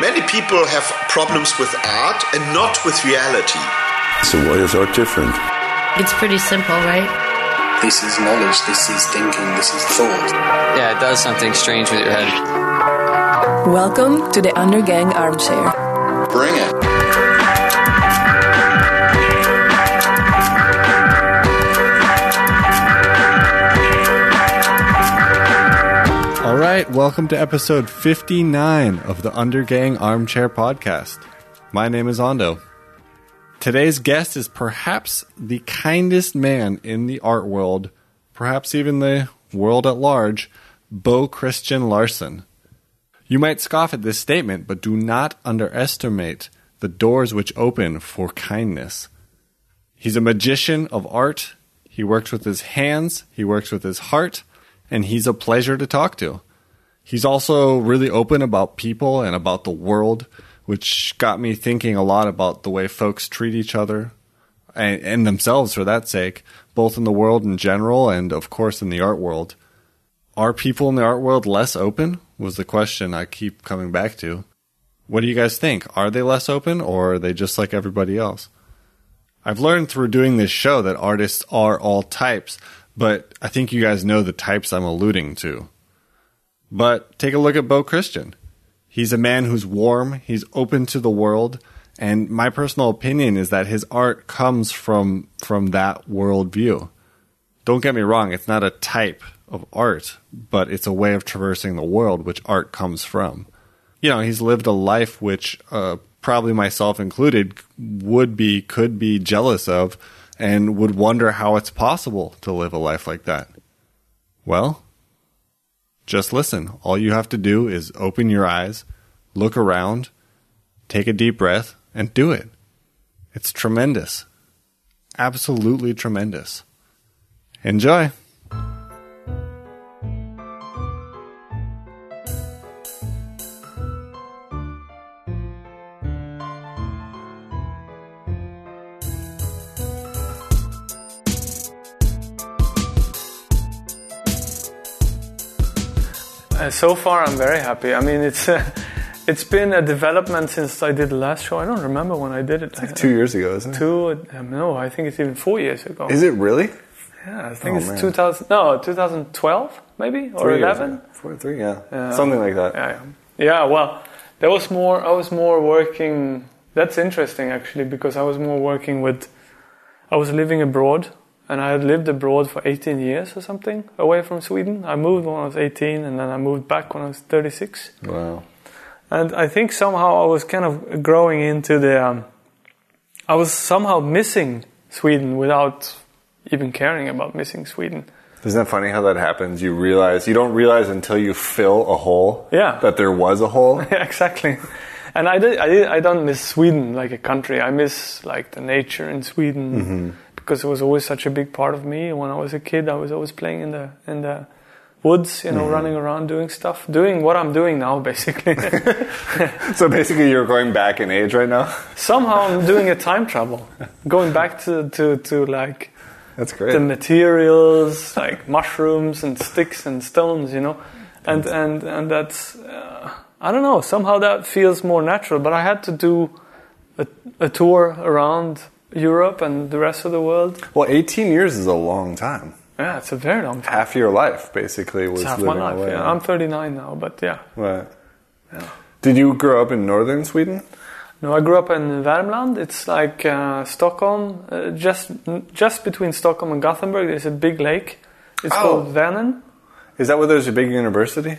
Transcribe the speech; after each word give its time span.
Many 0.00 0.22
people 0.26 0.66
have 0.66 0.82
problems 1.08 1.56
with 1.56 1.72
art 1.86 2.20
and 2.34 2.42
not 2.52 2.84
with 2.84 3.04
reality. 3.04 3.62
So 4.26 4.42
why 4.42 4.58
is 4.58 4.74
art 4.74 4.92
different? 4.92 5.30
It's 6.02 6.12
pretty 6.14 6.38
simple, 6.38 6.74
right? 6.74 7.06
This 7.80 8.02
is 8.02 8.18
knowledge, 8.18 8.58
this 8.66 8.90
is 8.90 9.06
thinking, 9.14 9.46
this 9.54 9.72
is 9.72 9.84
thought. 9.94 10.30
Yeah, 10.76 10.96
it 10.96 11.00
does 11.00 11.22
something 11.22 11.54
strange 11.54 11.92
with 11.92 12.00
your 12.00 12.10
head. 12.10 12.26
Welcome 13.70 14.32
to 14.32 14.42
the 14.42 14.50
Undergang 14.58 15.14
Armchair. 15.14 15.70
Bring 16.28 16.56
it. 16.56 16.93
Right, 26.74 26.90
welcome 26.90 27.28
to 27.28 27.40
episode 27.40 27.88
59 27.88 28.98
of 28.98 29.22
the 29.22 29.30
Undergang 29.30 30.00
Armchair 30.00 30.48
Podcast. 30.48 31.24
My 31.70 31.88
name 31.88 32.08
is 32.08 32.18
Ondo. 32.18 32.60
Today's 33.60 34.00
guest 34.00 34.36
is 34.36 34.48
perhaps 34.48 35.24
the 35.38 35.60
kindest 35.60 36.34
man 36.34 36.80
in 36.82 37.06
the 37.06 37.20
art 37.20 37.46
world, 37.46 37.90
perhaps 38.32 38.74
even 38.74 38.98
the 38.98 39.28
world 39.52 39.86
at 39.86 39.98
large, 39.98 40.50
Bo 40.90 41.28
Christian 41.28 41.88
Larsson. 41.88 42.44
You 43.28 43.38
might 43.38 43.60
scoff 43.60 43.94
at 43.94 44.02
this 44.02 44.18
statement, 44.18 44.66
but 44.66 44.82
do 44.82 44.96
not 44.96 45.38
underestimate 45.44 46.50
the 46.80 46.88
doors 46.88 47.32
which 47.32 47.56
open 47.56 48.00
for 48.00 48.30
kindness. 48.30 49.06
He's 49.94 50.16
a 50.16 50.20
magician 50.20 50.88
of 50.88 51.06
art. 51.06 51.54
He 51.88 52.02
works 52.02 52.32
with 52.32 52.44
his 52.44 52.62
hands, 52.62 53.26
he 53.30 53.44
works 53.44 53.70
with 53.70 53.84
his 53.84 54.00
heart, 54.10 54.42
and 54.90 55.04
he's 55.04 55.28
a 55.28 55.32
pleasure 55.32 55.76
to 55.76 55.86
talk 55.86 56.16
to. 56.16 56.40
He's 57.04 57.24
also 57.24 57.76
really 57.76 58.08
open 58.08 58.40
about 58.40 58.78
people 58.78 59.20
and 59.20 59.36
about 59.36 59.64
the 59.64 59.70
world, 59.70 60.26
which 60.64 61.16
got 61.18 61.38
me 61.38 61.54
thinking 61.54 61.94
a 61.94 62.02
lot 62.02 62.26
about 62.26 62.62
the 62.62 62.70
way 62.70 62.88
folks 62.88 63.28
treat 63.28 63.54
each 63.54 63.74
other 63.74 64.12
and, 64.74 65.02
and 65.02 65.26
themselves 65.26 65.74
for 65.74 65.84
that 65.84 66.08
sake, 66.08 66.42
both 66.74 66.96
in 66.96 67.04
the 67.04 67.12
world 67.12 67.44
in 67.44 67.58
general 67.58 68.08
and, 68.08 68.32
of 68.32 68.48
course, 68.48 68.80
in 68.80 68.88
the 68.88 69.02
art 69.02 69.18
world. 69.18 69.54
Are 70.34 70.54
people 70.54 70.88
in 70.88 70.94
the 70.94 71.04
art 71.04 71.20
world 71.20 71.44
less 71.46 71.76
open? 71.76 72.20
Was 72.38 72.56
the 72.56 72.64
question 72.64 73.14
I 73.14 73.26
keep 73.26 73.62
coming 73.62 73.92
back 73.92 74.16
to. 74.16 74.44
What 75.06 75.20
do 75.20 75.26
you 75.26 75.34
guys 75.34 75.58
think? 75.58 75.86
Are 75.96 76.10
they 76.10 76.22
less 76.22 76.48
open 76.48 76.80
or 76.80 77.14
are 77.14 77.18
they 77.18 77.34
just 77.34 77.58
like 77.58 77.74
everybody 77.74 78.16
else? 78.16 78.48
I've 79.44 79.60
learned 79.60 79.90
through 79.90 80.08
doing 80.08 80.38
this 80.38 80.50
show 80.50 80.80
that 80.80 80.96
artists 80.96 81.44
are 81.50 81.78
all 81.78 82.02
types, 82.02 82.56
but 82.96 83.34
I 83.42 83.48
think 83.48 83.72
you 83.72 83.82
guys 83.82 84.04
know 84.04 84.22
the 84.22 84.32
types 84.32 84.72
I'm 84.72 84.84
alluding 84.84 85.34
to. 85.36 85.68
But 86.74 87.16
take 87.20 87.34
a 87.34 87.38
look 87.38 87.54
at 87.54 87.68
Bo 87.68 87.84
Christian. 87.84 88.34
He's 88.88 89.12
a 89.12 89.18
man 89.18 89.44
who's 89.44 89.64
warm, 89.64 90.20
he's 90.24 90.44
open 90.52 90.86
to 90.86 90.98
the 90.98 91.08
world, 91.08 91.60
and 92.00 92.28
my 92.28 92.50
personal 92.50 92.90
opinion 92.90 93.36
is 93.36 93.50
that 93.50 93.68
his 93.68 93.86
art 93.92 94.26
comes 94.26 94.72
from 94.72 95.28
from 95.38 95.68
that 95.68 96.08
worldview. 96.08 96.88
Don't 97.64 97.80
get 97.80 97.94
me 97.94 98.00
wrong, 98.00 98.32
it's 98.32 98.48
not 98.48 98.64
a 98.64 98.70
type 98.70 99.22
of 99.46 99.64
art, 99.72 100.18
but 100.32 100.68
it's 100.68 100.86
a 100.88 100.92
way 100.92 101.14
of 101.14 101.24
traversing 101.24 101.76
the 101.76 101.84
world 101.84 102.26
which 102.26 102.42
art 102.44 102.72
comes 102.72 103.04
from. 103.04 103.46
You 104.00 104.10
know, 104.10 104.20
he's 104.20 104.40
lived 104.40 104.66
a 104.66 104.72
life 104.72 105.22
which 105.22 105.60
uh, 105.70 105.98
probably 106.22 106.52
myself 106.52 106.98
included 106.98 107.54
would 107.78 108.36
be 108.36 108.62
could 108.62 108.98
be 108.98 109.20
jealous 109.20 109.68
of 109.68 109.96
and 110.40 110.76
would 110.76 110.96
wonder 110.96 111.32
how 111.32 111.54
it's 111.54 111.70
possible 111.70 112.34
to 112.40 112.50
live 112.50 112.72
a 112.72 112.78
life 112.78 113.06
like 113.06 113.24
that. 113.26 113.48
Well, 114.44 114.83
just 116.06 116.32
listen. 116.32 116.78
All 116.82 116.98
you 116.98 117.12
have 117.12 117.28
to 117.30 117.38
do 117.38 117.68
is 117.68 117.92
open 117.94 118.30
your 118.30 118.46
eyes, 118.46 118.84
look 119.34 119.56
around, 119.56 120.10
take 120.88 121.06
a 121.06 121.12
deep 121.12 121.38
breath, 121.38 121.74
and 121.94 122.12
do 122.14 122.30
it. 122.30 122.48
It's 123.32 123.52
tremendous. 123.52 124.26
Absolutely 125.18 125.94
tremendous. 125.94 126.64
Enjoy. 127.62 128.10
So 146.74 146.94
far, 146.94 147.24
I'm 147.24 147.36
very 147.36 147.60
happy. 147.60 147.94
I 147.94 148.00
mean, 148.00 148.20
it's 148.20 148.48
uh, 148.48 148.62
it's 149.26 149.44
been 149.44 149.72
a 149.72 149.82
development 149.82 150.50
since 150.50 150.82
I 150.82 150.92
did 150.92 151.08
the 151.10 151.16
last 151.16 151.44
show. 151.44 151.58
I 151.58 151.64
don't 151.64 151.82
remember 151.82 152.16
when 152.16 152.32
I 152.32 152.42
did 152.42 152.62
it. 152.62 152.76
Like 152.78 152.94
two 152.94 153.08
years 153.10 153.34
ago, 153.34 153.56
isn't 153.56 153.74
it? 153.74 153.78
Two? 153.78 154.26
Um, 154.32 154.50
no, 154.50 154.76
I 154.76 154.88
think 154.88 155.08
it's 155.08 155.18
even 155.20 155.34
four 155.34 155.60
years 155.60 155.86
ago. 155.86 156.08
Is 156.08 156.22
it 156.22 156.34
really? 156.34 156.68
Yeah, 157.26 157.50
I 157.50 157.54
think 157.54 157.74
Oh, 157.76 157.78
it's 157.78 157.88
man. 157.88 157.98
2000. 158.00 158.50
No, 158.50 158.78
2012 158.78 159.80
maybe 159.98 160.30
or 160.34 160.40
Three 160.40 160.58
years 160.58 160.78
11. 160.78 160.92
ago. 160.92 161.02
Four, 161.12 161.36
three, 161.36 161.58
yeah. 161.58 162.10
Something 162.12 162.38
like 162.40 162.54
that. 162.54 162.74
Yeah, 162.74 163.00
yeah. 163.38 163.44
yeah. 163.44 163.64
Well, 163.64 164.02
there 164.40 164.50
was 164.50 164.70
more. 164.70 165.02
I 165.04 165.10
was 165.12 165.30
more 165.32 165.60
working. 165.62 166.48
That's 166.74 166.98
interesting 166.98 167.50
actually 167.50 167.84
because 167.84 168.16
I 168.16 168.22
was 168.22 168.36
more 168.38 168.58
working 168.60 169.00
with. 169.00 169.28
I 170.10 170.16
was 170.16 170.30
living 170.32 170.60
abroad, 170.60 171.08
and 171.48 171.60
I 171.60 171.72
had 171.72 171.84
lived 171.84 172.08
abroad 172.08 172.50
for 172.50 172.62
18 172.64 172.98
years 172.98 173.36
or 173.36 173.40
something 173.40 173.84
away 173.98 174.22
from 174.22 174.40
Sweden. 174.40 174.84
I 174.84 174.96
moved 174.96 175.26
when 175.26 175.36
I 175.36 175.46
was 175.46 175.56
18, 175.56 176.04
and 176.04 176.18
then 176.18 176.28
I 176.30 176.36
moved 176.36 176.66
back 176.66 176.94
when 176.94 177.04
I 177.04 177.08
was 177.08 177.18
36. 177.18 177.90
Wow. 178.04 178.42
And 179.10 179.34
I 179.34 179.48
think 179.48 179.72
somehow 179.72 180.22
I 180.22 180.26
was 180.26 180.44
kind 180.44 180.64
of 180.64 181.02
growing 181.02 181.40
into 181.40 181.78
the. 181.78 182.04
Um, 182.04 182.24
I 183.28 183.34
was 183.34 183.52
somehow 183.52 184.00
missing 184.00 184.64
Sweden 184.90 185.36
without 185.36 185.94
even 186.50 186.72
caring 186.72 187.08
about 187.08 187.34
missing 187.34 187.66
Sweden. 187.66 188.04
Isn't 188.44 188.58
that 188.58 188.70
funny 188.70 188.90
how 188.90 189.02
that 189.02 189.16
happens? 189.16 189.62
You 189.62 189.74
realize 189.74 190.28
you 190.28 190.34
don't 190.34 190.52
realize 190.52 190.88
until 190.90 191.16
you 191.16 191.32
fill 191.32 191.90
a 191.90 191.96
hole. 191.96 192.48
Yeah. 192.52 192.78
That 192.80 192.96
there 192.96 193.12
was 193.12 193.40
a 193.40 193.48
hole. 193.48 193.82
Yeah, 193.90 194.04
exactly. 194.04 194.58
And 195.14 195.28
I 195.28 195.38
did, 195.38 195.58
I 195.58 195.68
did, 195.68 195.86
I 195.86 196.00
don't 196.00 196.26
miss 196.26 196.40
Sweden 196.40 196.92
like 196.92 197.12
a 197.12 197.18
country. 197.18 197.60
I 197.60 197.70
miss 197.70 198.24
like 198.24 198.50
the 198.50 198.60
nature 198.60 199.08
in 199.08 199.22
Sweden 199.22 200.16
because 200.44 200.62
it 200.62 200.68
was 200.68 200.82
always 200.82 201.04
such 201.04 201.24
a 201.26 201.30
big 201.30 201.52
part 201.52 201.74
of 201.74 201.84
me. 201.84 202.12
When 202.12 202.30
I 202.30 202.36
was 202.36 202.52
a 202.52 202.60
kid, 202.60 202.88
I 202.88 202.94
was 202.94 203.10
always 203.10 203.32
playing 203.32 203.60
in 203.62 203.70
the 203.70 203.90
in 204.06 204.20
the 204.22 204.46
woods, 205.02 205.44
you 205.44 205.52
know, 205.52 205.68
running 205.68 205.94
around 205.94 206.26
doing 206.28 206.48
stuff, 206.48 206.86
doing 206.90 207.22
what 207.22 207.36
I'm 207.36 207.52
doing 207.52 207.78
now, 207.78 207.98
basically. 208.00 208.56
so 209.74 209.88
basically, 209.88 210.30
you're 210.30 210.46
going 210.46 210.72
back 210.72 211.00
in 211.00 211.10
age 211.10 211.34
right 211.34 211.48
now. 211.48 211.74
Somehow 211.96 212.40
I'm 212.48 212.66
doing 212.66 212.88
a 212.90 212.94
time 212.94 213.26
travel, 213.26 213.68
going 214.06 214.32
back 214.32 214.60
to 214.64 214.88
to 214.90 215.16
to 215.16 215.46
like 215.46 215.90
That's 216.36 216.52
great. 216.52 216.72
the 216.72 216.80
materials 216.80 218.16
like 218.16 218.48
mushrooms 218.48 219.24
and 219.24 219.38
sticks 219.38 219.86
and 219.86 220.02
stones 220.02 220.52
you 220.52 220.60
know 220.60 220.76
and 221.24 221.46
and 221.46 221.82
and 221.82 222.10
that's 222.10 222.56
uh, 222.56 223.10
i 223.40 223.52
don't 223.52 223.62
know 223.62 223.80
somehow 223.80 224.18
that 224.18 224.46
feels 224.46 224.82
more 224.82 225.02
natural 225.02 225.40
but 225.40 225.52
i 225.52 225.62
had 225.62 225.82
to 225.84 225.92
do 225.92 226.28
a, 226.98 227.06
a 227.40 227.48
tour 227.48 227.96
around 227.98 228.60
europe 228.94 229.40
and 229.42 229.70
the 229.70 229.78
rest 229.78 230.04
of 230.04 230.12
the 230.12 230.20
world 230.20 230.58
well, 230.74 230.88
18 230.88 231.26
years 231.32 231.56
is 231.56 231.66
a 231.66 231.74
long 231.74 232.16
time. 232.16 232.54
yeah 232.78 232.98
it's 232.98 233.12
a 233.12 233.16
very 233.16 233.42
long 233.42 233.60
time 233.62 233.72
Half 233.72 233.94
your 233.96 234.10
life 234.10 234.52
basically 234.52 235.08
was 235.08 235.20
it's 235.22 235.30
half 235.30 235.40
my 235.40 235.54
life 235.54 235.76
away. 235.78 235.90
yeah. 235.90 236.10
i'm 236.10 236.20
39 236.20 236.74
now 236.74 236.94
but 236.94 237.20
yeah 237.22 237.38
Right. 237.56 237.86
Did 239.02 239.16
you 239.16 239.34
grow 239.34 239.62
up 239.62 239.70
in 239.72 239.84
northern 239.86 240.24
Sweden? 240.24 240.62
no 241.22 241.34
i 241.36 241.40
grew 241.40 241.58
up 241.58 241.70
in 241.70 242.02
värmland 242.04 242.58
it's 242.58 242.86
like 242.88 243.24
uh, 243.26 243.64
stockholm 243.64 244.44
uh, 244.50 244.70
just 244.70 245.10
just 245.52 245.84
between 245.84 246.12
stockholm 246.12 246.52
and 246.52 246.62
gothenburg 246.62 247.08
there's 247.08 247.26
a 247.26 247.30
big 247.46 247.60
lake 247.60 247.98
it's 248.44 248.54
Oh. 248.56 248.62
called 248.62 248.94
vänern 248.94 249.42
Is 249.98 250.08
that 250.08 250.18
where 250.18 250.26
there's 250.26 250.48
a 250.48 250.52
big 250.52 250.70
university? 250.72 251.38